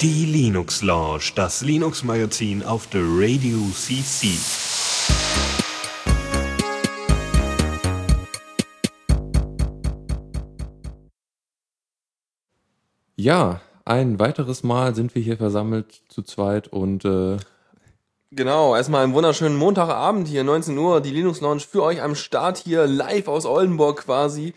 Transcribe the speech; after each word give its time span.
Die 0.00 0.24
Linux 0.24 0.80
Lounge, 0.80 1.32
das 1.34 1.60
Linux 1.60 2.04
Magazin 2.04 2.62
auf 2.62 2.86
der 2.86 3.02
Radio 3.04 3.58
CC. 3.74 4.28
Ja, 13.16 13.60
ein 13.84 14.18
weiteres 14.18 14.62
Mal 14.62 14.94
sind 14.94 15.14
wir 15.14 15.20
hier 15.20 15.36
versammelt 15.36 16.02
zu 16.08 16.22
zweit 16.22 16.68
und 16.68 17.04
äh, 17.04 17.36
Genau, 18.30 18.74
erstmal 18.74 19.04
einen 19.04 19.12
wunderschönen 19.12 19.56
Montagabend 19.56 20.28
hier, 20.28 20.44
19 20.44 20.78
Uhr, 20.78 21.02
die 21.02 21.10
Linux 21.10 21.42
Lounge 21.42 21.60
für 21.60 21.82
euch 21.82 22.00
am 22.00 22.14
Start 22.14 22.56
hier, 22.56 22.86
live 22.86 23.28
aus 23.28 23.44
Oldenburg 23.44 24.04
quasi. 24.04 24.54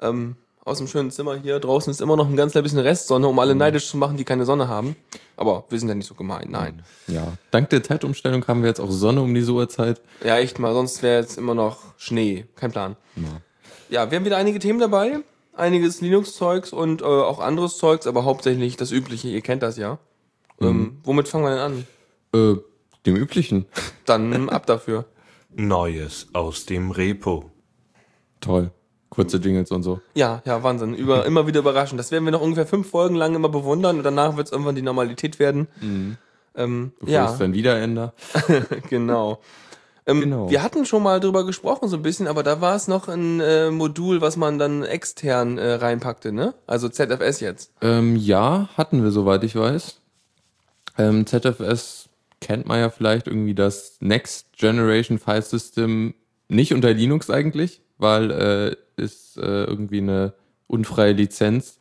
Ähm, 0.00 0.34
aus 0.64 0.78
dem 0.78 0.86
schönen 0.86 1.10
Zimmer 1.10 1.36
hier. 1.36 1.58
Draußen 1.58 1.90
ist 1.90 2.00
immer 2.00 2.16
noch 2.16 2.28
ein 2.28 2.36
ganz 2.36 2.52
klein 2.52 2.64
bisschen 2.64 2.78
Restsonne, 2.78 3.26
um 3.26 3.38
alle 3.38 3.54
neidisch 3.54 3.88
zu 3.88 3.96
machen, 3.96 4.16
die 4.16 4.24
keine 4.24 4.44
Sonne 4.44 4.68
haben. 4.68 4.96
Aber 5.36 5.64
wir 5.68 5.78
sind 5.78 5.88
ja 5.88 5.94
nicht 5.94 6.06
so 6.06 6.14
gemein, 6.14 6.48
nein. 6.50 6.82
ja, 7.08 7.32
dank 7.50 7.70
der 7.70 7.82
Zeitumstellung 7.82 8.46
haben 8.46 8.62
wir 8.62 8.68
jetzt 8.68 8.80
auch 8.80 8.90
Sonne 8.90 9.22
um 9.22 9.34
diese 9.34 9.52
Uhrzeit. 9.52 10.00
Ja, 10.24 10.38
echt 10.38 10.58
mal, 10.58 10.72
sonst 10.72 11.02
wäre 11.02 11.20
jetzt 11.20 11.38
immer 11.38 11.54
noch 11.54 11.78
Schnee. 11.96 12.46
Kein 12.54 12.70
Plan. 12.70 12.96
Ja, 13.88 14.10
wir 14.10 14.16
haben 14.18 14.24
wieder 14.24 14.36
einige 14.36 14.58
Themen 14.58 14.78
dabei. 14.78 15.18
Einiges 15.54 16.00
Linux-Zeugs 16.00 16.72
und 16.72 17.02
äh, 17.02 17.04
auch 17.04 17.38
anderes 17.38 17.76
Zeugs, 17.76 18.06
aber 18.06 18.24
hauptsächlich 18.24 18.76
das 18.76 18.90
Übliche, 18.90 19.28
ihr 19.28 19.42
kennt 19.42 19.62
das 19.62 19.76
ja. 19.76 19.98
Ähm, 20.60 20.98
womit 21.04 21.28
fangen 21.28 21.44
wir 21.44 21.50
denn 21.50 21.58
an? 21.58 21.86
Äh, 22.34 22.60
dem 23.04 23.16
üblichen. 23.16 23.66
Dann 24.06 24.48
ab 24.48 24.64
dafür. 24.66 25.04
Neues 25.50 26.28
aus 26.32 26.64
dem 26.64 26.90
Repo. 26.90 27.50
Toll. 28.40 28.70
Kurze 29.12 29.36
Jingles 29.36 29.70
und 29.70 29.82
so. 29.82 30.00
Ja, 30.14 30.40
ja, 30.46 30.62
Wahnsinn. 30.62 30.94
Über, 30.94 31.26
immer 31.26 31.46
wieder 31.46 31.60
überraschend. 31.60 32.00
Das 32.00 32.10
werden 32.10 32.24
wir 32.24 32.32
noch 32.32 32.40
ungefähr 32.40 32.66
fünf 32.66 32.88
Folgen 32.88 33.14
lang 33.14 33.34
immer 33.34 33.50
bewundern 33.50 33.98
und 33.98 34.04
danach 34.04 34.38
wird 34.38 34.46
es 34.46 34.52
irgendwann 34.52 34.74
die 34.74 34.82
Normalität 34.82 35.38
werden. 35.38 35.68
Ähm, 36.56 36.92
Bevor 36.98 37.12
ja, 37.12 37.30
es 37.30 37.38
dann 37.38 37.52
wieder 37.52 37.78
ändert. 37.78 38.14
genau. 38.88 39.40
Ähm, 40.06 40.20
Genau. 40.20 40.50
Wir 40.50 40.62
hatten 40.62 40.86
schon 40.86 41.02
mal 41.02 41.20
drüber 41.20 41.44
gesprochen, 41.44 41.88
so 41.88 41.96
ein 41.96 42.02
bisschen, 42.02 42.26
aber 42.26 42.42
da 42.42 42.62
war 42.62 42.74
es 42.74 42.88
noch 42.88 43.06
ein 43.06 43.40
äh, 43.40 43.70
Modul, 43.70 44.22
was 44.22 44.36
man 44.36 44.58
dann 44.58 44.82
extern 44.82 45.58
äh, 45.58 45.74
reinpackte, 45.74 46.32
ne? 46.32 46.54
Also 46.66 46.88
ZFS 46.88 47.40
jetzt. 47.40 47.70
Ähm, 47.82 48.16
ja, 48.16 48.70
hatten 48.76 49.02
wir, 49.02 49.10
soweit 49.10 49.44
ich 49.44 49.54
weiß. 49.54 50.00
Ähm, 50.96 51.26
ZFS 51.26 52.08
kennt 52.40 52.66
man 52.66 52.80
ja 52.80 52.88
vielleicht 52.88 53.26
irgendwie 53.26 53.54
das 53.54 53.98
Next 54.00 54.46
Generation 54.56 55.18
File 55.18 55.42
System 55.42 56.14
nicht 56.48 56.74
unter 56.74 56.92
Linux 56.92 57.30
eigentlich, 57.30 57.82
weil 57.98 58.30
äh, 58.30 58.76
ist 59.02 59.36
äh, 59.36 59.64
irgendwie 59.64 59.98
eine 59.98 60.34
unfreie 60.66 61.12
Lizenz. 61.12 61.78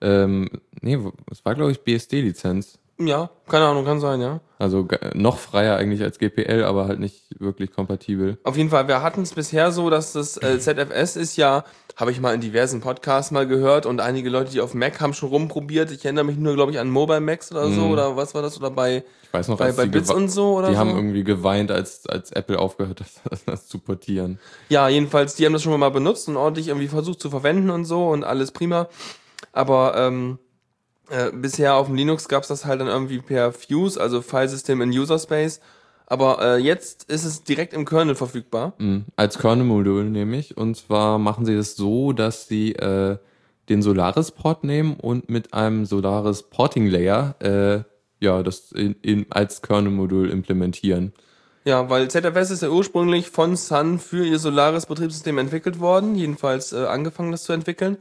Ähm, 0.00 0.48
nee, 0.80 0.98
es 1.30 1.44
war 1.44 1.54
glaube 1.54 1.72
ich 1.72 1.80
BSD-Lizenz. 1.80 2.78
Ja, 2.98 3.30
keine 3.48 3.66
Ahnung, 3.66 3.84
kann 3.84 3.98
sein, 3.98 4.20
ja. 4.20 4.40
Also 4.58 4.86
noch 5.14 5.38
freier 5.38 5.76
eigentlich 5.76 6.02
als 6.02 6.18
GPL, 6.18 6.62
aber 6.62 6.86
halt 6.86 7.00
nicht 7.00 7.40
wirklich 7.40 7.72
kompatibel. 7.72 8.38
Auf 8.44 8.56
jeden 8.56 8.70
Fall, 8.70 8.86
wir 8.86 9.02
hatten 9.02 9.22
es 9.22 9.34
bisher 9.34 9.72
so, 9.72 9.90
dass 9.90 10.12
das 10.12 10.36
äh, 10.36 10.60
ZFS 10.60 11.16
ist 11.16 11.36
ja, 11.36 11.64
habe 11.96 12.12
ich 12.12 12.20
mal 12.20 12.34
in 12.34 12.40
diversen 12.40 12.80
Podcasts 12.80 13.32
mal 13.32 13.48
gehört 13.48 13.84
und 13.84 14.00
einige 14.00 14.30
Leute, 14.30 14.52
die 14.52 14.60
auf 14.60 14.72
Mac 14.72 15.00
haben 15.00 15.12
schon 15.12 15.28
rumprobiert. 15.28 15.90
Ich 15.90 16.04
erinnere 16.04 16.24
mich 16.24 16.36
nur, 16.36 16.54
glaube 16.54 16.70
ich, 16.70 16.78
an 16.78 16.88
Mobile 16.88 17.20
Macs 17.20 17.50
oder 17.50 17.68
so 17.68 17.86
oder 17.86 18.16
was 18.16 18.34
war 18.34 18.42
das 18.42 18.56
oder 18.58 18.70
bei 18.70 19.02
Ich 19.24 19.32
weiß 19.32 19.48
noch, 19.48 19.58
bei, 19.58 19.72
bei 19.72 19.86
Bits 19.86 20.10
und 20.10 20.28
so 20.28 20.54
oder 20.58 20.68
die 20.68 20.74
so. 20.74 20.80
haben 20.80 20.94
irgendwie 20.94 21.24
geweint, 21.24 21.72
als, 21.72 22.06
als 22.06 22.30
Apple 22.30 22.58
aufgehört 22.58 23.00
hat, 23.00 23.10
das, 23.28 23.44
das 23.46 23.66
zu 23.66 23.80
portieren. 23.80 24.38
Ja, 24.68 24.88
jedenfalls, 24.88 25.34
die 25.34 25.46
haben 25.46 25.52
das 25.52 25.62
schon 25.64 25.78
mal 25.78 25.90
benutzt 25.90 26.28
und 26.28 26.36
ordentlich 26.36 26.68
irgendwie 26.68 26.88
versucht 26.88 27.20
zu 27.20 27.28
verwenden 27.28 27.70
und 27.70 27.86
so 27.86 28.08
und 28.08 28.22
alles 28.22 28.52
prima. 28.52 28.88
Aber 29.52 29.94
ähm, 29.96 30.38
äh, 31.10 31.30
bisher 31.32 31.74
auf 31.74 31.86
dem 31.86 31.96
Linux 31.96 32.28
gab's 32.28 32.48
das 32.48 32.64
halt 32.64 32.80
dann 32.80 32.88
irgendwie 32.88 33.18
per 33.18 33.52
Fuse, 33.52 34.00
also 34.00 34.22
Filesystem 34.22 34.80
in 34.80 34.90
User 34.90 35.18
Space. 35.18 35.60
Aber 36.06 36.40
äh, 36.42 36.56
jetzt 36.58 37.10
ist 37.10 37.24
es 37.24 37.44
direkt 37.44 37.72
im 37.72 37.84
Kernel 37.84 38.14
verfügbar. 38.14 38.74
Mhm, 38.78 39.06
Als 39.16 39.38
Kernel-Modul 39.38 40.04
nämlich. 40.04 40.56
Und 40.56 40.76
zwar 40.76 41.18
machen 41.18 41.46
sie 41.46 41.56
das 41.56 41.76
so, 41.76 42.12
dass 42.12 42.46
sie 42.46 42.72
äh, 42.72 43.16
den 43.70 43.80
Solaris-Port 43.80 44.64
nehmen 44.64 44.96
und 44.96 45.30
mit 45.30 45.54
einem 45.54 45.86
Solaris 45.86 46.42
Porting 46.42 46.88
Layer 46.88 47.34
äh, 47.40 47.90
ja, 48.20 48.42
das 48.42 48.72
in, 48.72 48.96
in, 49.02 49.26
als 49.30 49.62
Kernel-Modul 49.62 50.30
implementieren. 50.30 51.12
Ja, 51.64 51.88
weil 51.88 52.08
ZFS 52.08 52.50
ist 52.50 52.62
ja 52.62 52.68
ursprünglich 52.68 53.30
von 53.30 53.56
Sun 53.56 53.98
für 53.98 54.26
ihr 54.26 54.38
Solaris-Betriebssystem 54.38 55.38
entwickelt 55.38 55.80
worden, 55.80 56.14
jedenfalls 56.14 56.74
äh, 56.74 56.84
angefangen, 56.84 57.32
das 57.32 57.44
zu 57.44 57.52
entwickeln. 57.52 57.98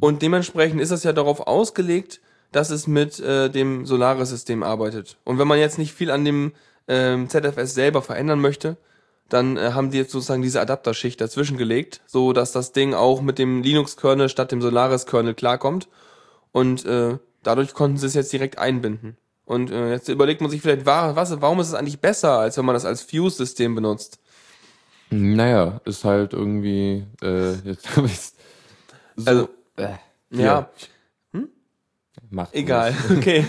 Und 0.00 0.22
dementsprechend 0.22 0.80
ist 0.80 0.90
es 0.90 1.04
ja 1.04 1.12
darauf 1.12 1.46
ausgelegt, 1.46 2.20
dass 2.52 2.70
es 2.70 2.86
mit 2.86 3.20
äh, 3.20 3.48
dem 3.50 3.84
Solaris-System 3.86 4.62
arbeitet. 4.62 5.16
Und 5.24 5.38
wenn 5.38 5.48
man 5.48 5.58
jetzt 5.58 5.78
nicht 5.78 5.92
viel 5.92 6.10
an 6.10 6.24
dem 6.24 6.52
ähm, 6.88 7.28
ZFS 7.28 7.74
selber 7.74 8.00
verändern 8.02 8.40
möchte, 8.40 8.76
dann 9.28 9.56
äh, 9.58 9.72
haben 9.72 9.90
die 9.90 9.98
jetzt 9.98 10.12
sozusagen 10.12 10.40
diese 10.42 10.60
Adapterschicht 10.60 11.20
dazwischen 11.20 11.58
gelegt, 11.58 12.00
so 12.06 12.32
dass 12.32 12.52
das 12.52 12.72
Ding 12.72 12.94
auch 12.94 13.20
mit 13.20 13.38
dem 13.38 13.62
Linux-Kernel 13.62 14.28
statt 14.30 14.52
dem 14.52 14.62
Solaris-Kernel 14.62 15.34
klarkommt. 15.34 15.88
Und 16.52 16.86
äh, 16.86 17.18
dadurch 17.42 17.74
konnten 17.74 17.98
sie 17.98 18.06
es 18.06 18.14
jetzt 18.14 18.32
direkt 18.32 18.56
einbinden. 18.58 19.18
Und 19.44 19.70
äh, 19.70 19.90
jetzt 19.90 20.08
überlegt 20.08 20.40
man 20.40 20.50
sich 20.50 20.62
vielleicht, 20.62 20.86
wa- 20.86 21.14
was, 21.14 21.38
warum 21.42 21.60
ist 21.60 21.68
es 21.68 21.74
eigentlich 21.74 22.00
besser, 22.00 22.38
als 22.38 22.56
wenn 22.56 22.64
man 22.64 22.74
das 22.74 22.86
als 22.86 23.02
Fuse-System 23.02 23.74
benutzt? 23.74 24.18
Naja, 25.10 25.80
ist 25.84 26.04
halt 26.04 26.32
irgendwie, 26.34 27.06
äh, 27.22 27.52
jetzt 27.64 27.96
habe 27.96 28.06
ich 28.06 28.18
so, 29.16 29.26
Also, 29.26 29.48
äh, 29.76 29.94
Ja, 30.30 30.68
macht 32.30 32.54
egal. 32.54 32.94
Okay. 33.16 33.44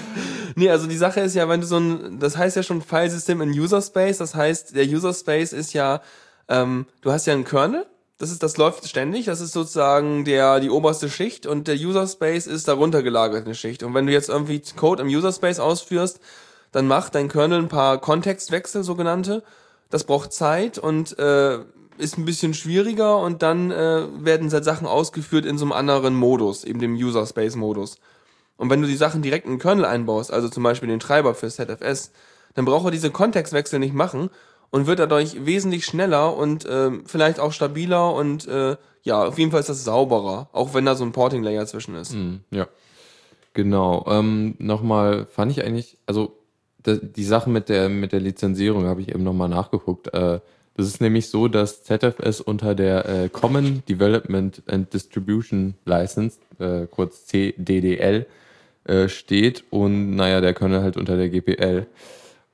Nee, 0.55 0.69
also 0.69 0.87
die 0.87 0.97
Sache 0.97 1.21
ist 1.21 1.35
ja, 1.35 1.47
wenn 1.47 1.61
du 1.61 1.67
so 1.67 1.77
ein, 1.77 2.19
das 2.19 2.35
heißt 2.35 2.55
ja 2.55 2.63
schon 2.63 2.81
Filesystem 2.81 3.39
in 3.41 3.51
User 3.51 3.81
Space, 3.81 4.17
das 4.17 4.35
heißt, 4.35 4.75
der 4.75 4.85
User 4.85 5.13
Space 5.13 5.53
ist 5.53 5.73
ja, 5.73 6.01
ähm, 6.47 6.85
du 7.01 7.11
hast 7.11 7.27
ja 7.27 7.33
einen 7.33 7.45
Kernel, 7.45 7.85
das 8.17 8.31
ist, 8.31 8.43
das 8.43 8.57
läuft 8.57 8.87
ständig, 8.87 9.25
das 9.25 9.39
ist 9.39 9.53
sozusagen 9.53 10.25
der, 10.25 10.59
die 10.59 10.69
oberste 10.69 11.09
Schicht 11.09 11.45
und 11.45 11.67
der 11.69 11.75
User 11.75 12.05
Space 12.05 12.47
ist 12.47 12.67
darunter 12.67 13.01
gelagert 13.01 13.45
eine 13.45 13.55
Schicht. 13.55 13.81
Und 13.83 13.93
wenn 13.93 14.05
du 14.05 14.11
jetzt 14.11 14.27
irgendwie 14.27 14.61
Code 14.75 15.01
im 15.01 15.07
User 15.07 15.31
Space 15.31 15.59
ausführst, 15.59 16.19
dann 16.73 16.85
macht 16.85 17.15
dein 17.15 17.29
Kernel 17.29 17.59
ein 17.59 17.69
paar 17.69 17.99
Kontextwechsel, 17.99 18.83
sogenannte. 18.83 19.43
Das 19.89 20.03
braucht 20.03 20.33
Zeit 20.33 20.77
und 20.77 21.17
äh, 21.17 21.59
ist 21.97 22.17
ein 22.17 22.25
bisschen 22.25 22.53
schwieriger 22.53 23.17
und 23.19 23.41
dann 23.41 23.71
äh, 23.71 24.05
werden 24.19 24.51
halt 24.51 24.65
Sachen 24.65 24.85
ausgeführt 24.85 25.45
in 25.45 25.57
so 25.57 25.65
einem 25.65 25.71
anderen 25.71 26.15
Modus, 26.15 26.65
eben 26.65 26.79
dem 26.79 26.95
User 26.95 27.25
Space 27.25 27.55
Modus. 27.55 27.97
Und 28.59 28.69
wenn 28.69 28.81
du 28.81 28.87
die 28.89 28.97
Sachen 28.97 29.21
direkt 29.21 29.45
in 29.45 29.53
den 29.53 29.59
Kernel 29.59 29.85
einbaust, 29.85 30.33
also 30.33 30.49
zum 30.49 30.63
Beispiel 30.63 30.89
den 30.89 30.99
Treiber 30.99 31.33
für 31.33 31.47
ZFS, 31.47 32.11
dann 32.55 32.65
braucht 32.65 32.85
er 32.85 32.91
diese 32.91 33.09
Kontextwechsel 33.09 33.79
nicht 33.79 33.93
machen 33.93 34.29
und 34.69 34.85
wird 34.85 34.99
dadurch 34.99 35.45
wesentlich 35.45 35.85
schneller 35.85 36.35
und 36.35 36.67
ähm, 36.69 37.03
vielleicht 37.05 37.39
auch 37.39 37.53
stabiler 37.53 38.13
und 38.13 38.47
äh, 38.49 38.75
ja, 39.03 39.23
auf 39.23 39.39
jeden 39.39 39.51
Fall 39.51 39.61
ist 39.61 39.69
das 39.69 39.85
sauberer, 39.85 40.49
auch 40.51 40.73
wenn 40.73 40.85
da 40.85 40.95
so 40.95 41.05
ein 41.05 41.13
Porting-Layer 41.13 41.65
zwischen 41.67 41.95
ist. 41.95 42.13
Mhm, 42.13 42.41
ja. 42.51 42.67
Genau. 43.53 44.05
Ähm, 44.09 44.55
nochmal 44.59 45.25
fand 45.25 45.53
ich 45.53 45.63
eigentlich, 45.63 45.97
also 46.05 46.35
die 46.85 47.23
Sache 47.23 47.49
mit 47.49 47.69
der 47.69 47.87
mit 47.87 48.11
der 48.11 48.19
Lizenzierung 48.19 48.85
habe 48.85 49.01
ich 49.01 49.09
eben 49.09 49.23
nochmal 49.23 49.49
nachgeguckt. 49.49 50.13
Äh, 50.13 50.41
das 50.75 50.87
ist 50.87 50.99
nämlich 50.99 51.29
so, 51.29 51.47
dass 51.47 51.83
ZFS 51.83 52.41
unter 52.41 52.75
der 52.75 53.05
äh, 53.07 53.29
Common 53.29 53.83
Development 53.87 54.61
and 54.67 54.93
Distribution 54.93 55.75
License, 55.85 56.39
äh, 56.59 56.87
kurz 56.87 57.25
CDDL, 57.25 58.25
äh, 58.89 59.07
steht 59.09 59.63
und 59.69 60.15
naja, 60.15 60.41
der 60.41 60.53
Kernel 60.53 60.81
halt 60.81 60.97
unter 60.97 61.15
der 61.15 61.29
GPL. 61.29 61.85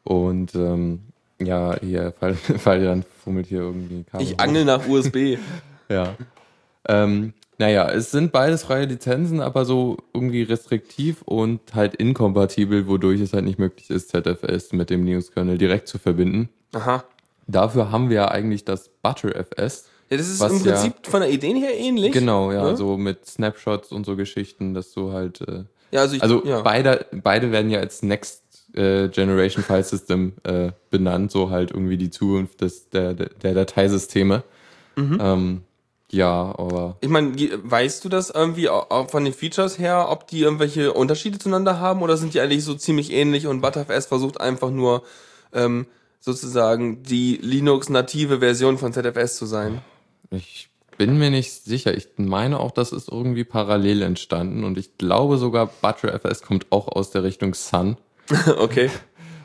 Und 0.03 0.53
ähm, 0.55 0.99
ja, 1.41 1.75
hier, 1.81 2.11
Fall, 2.19 2.35
Fall 2.35 2.83
dann 2.83 3.03
fummelt 3.23 3.47
hier 3.47 3.59
irgendwie 3.61 4.03
Kabel 4.03 4.25
Ich 4.25 4.39
angel 4.39 4.65
nach 4.65 4.87
USB. 4.87 5.37
Ja. 5.87 6.15
Ähm, 6.87 7.33
naja, 7.59 7.87
es 7.91 8.09
sind 8.09 8.31
beides 8.31 8.63
freie 8.63 8.85
Lizenzen, 8.85 9.39
aber 9.39 9.63
so 9.65 9.97
irgendwie 10.15 10.41
restriktiv 10.41 11.21
und 11.21 11.59
halt 11.75 11.93
inkompatibel, 11.95 12.87
wodurch 12.87 13.21
es 13.21 13.33
halt 13.33 13.45
nicht 13.45 13.59
möglich 13.59 13.91
ist, 13.91 14.09
ZFS 14.09 14.73
mit 14.73 14.89
dem 14.89 15.05
Linux-Kernel 15.05 15.59
direkt 15.59 15.87
zu 15.87 15.99
verbinden. 15.99 16.49
Aha. 16.73 17.03
Dafür 17.47 17.91
haben 17.91 18.09
wir 18.09 18.15
ja 18.15 18.27
eigentlich 18.29 18.65
das 18.65 18.89
ButterFS. 19.03 19.87
Ja, 20.09 20.17
das 20.17 20.27
ist 20.27 20.39
Was 20.39 20.51
im 20.53 20.65
ja- 20.65 20.73
Prinzip 20.73 20.93
von 21.05 21.21
der 21.21 21.29
Idee 21.29 21.53
her 21.53 21.77
ähnlich. 21.77 22.11
Genau, 22.11 22.51
ja, 22.51 22.63
Ne? 22.71 22.75
so 22.77 22.97
mit 22.97 23.25
Snapshots 23.27 23.91
und 23.91 24.05
so 24.07 24.15
Geschichten, 24.15 24.73
dass 24.73 24.91
du 24.91 25.11
halt. 25.13 25.41
Äh, 25.41 25.65
Ja, 25.91 26.01
also 26.01 26.15
ich, 26.15 26.21
also 26.23 26.43
ja. 26.45 26.61
beide, 26.61 27.05
beide 27.11 27.51
werden 27.51 27.69
ja 27.71 27.79
als 27.79 28.03
Next 28.03 28.43
äh, 28.73 29.07
Generation 29.09 29.63
File 29.63 29.83
System 29.83 30.33
äh, 30.43 30.71
benannt, 30.89 31.31
so 31.31 31.49
halt 31.49 31.71
irgendwie 31.71 31.97
die 31.97 32.09
Zukunft 32.09 32.61
des, 32.61 32.89
der, 32.89 33.13
der, 33.13 33.29
der 33.29 33.53
Dateisysteme. 33.53 34.43
Mhm. 34.95 35.17
Ähm, 35.21 35.61
ja, 36.11 36.53
aber 36.57 36.97
Ich 37.01 37.09
meine, 37.09 37.33
weißt 37.63 38.05
du 38.05 38.09
das 38.09 38.29
irgendwie 38.29 38.69
au- 38.69 38.85
auch 38.89 39.09
von 39.09 39.23
den 39.23 39.33
Features 39.33 39.79
her, 39.79 40.07
ob 40.09 40.27
die 40.27 40.41
irgendwelche 40.41 40.93
Unterschiede 40.93 41.39
zueinander 41.39 41.79
haben 41.79 42.01
oder 42.01 42.15
sind 42.17 42.33
die 42.33 42.39
eigentlich 42.41 42.63
so 42.63 42.75
ziemlich 42.75 43.11
ähnlich 43.11 43.47
und 43.47 43.61
ButterFS 43.61 44.05
versucht 44.05 44.39
einfach 44.39 44.69
nur 44.69 45.03
ähm, 45.53 45.87
sozusagen 46.19 47.03
die 47.03 47.37
Linux-native 47.41 48.39
Version 48.39 48.77
von 48.77 48.93
ZFS 48.93 49.35
zu 49.37 49.45
sein? 49.45 49.81
Ich 50.31 50.69
bin 50.97 51.17
mir 51.17 51.29
nicht 51.29 51.51
sicher. 51.63 51.95
Ich 51.95 52.09
meine 52.17 52.59
auch, 52.59 52.71
das 52.71 52.91
ist 52.91 53.09
irgendwie 53.09 53.43
parallel 53.43 54.01
entstanden 54.01 54.63
und 54.63 54.77
ich 54.77 54.97
glaube 54.97 55.37
sogar, 55.37 55.67
ButterFS 55.67 56.41
kommt 56.41 56.67
auch 56.71 56.87
aus 56.87 57.11
der 57.11 57.23
Richtung 57.23 57.53
Sun, 57.53 57.97
okay. 58.57 58.89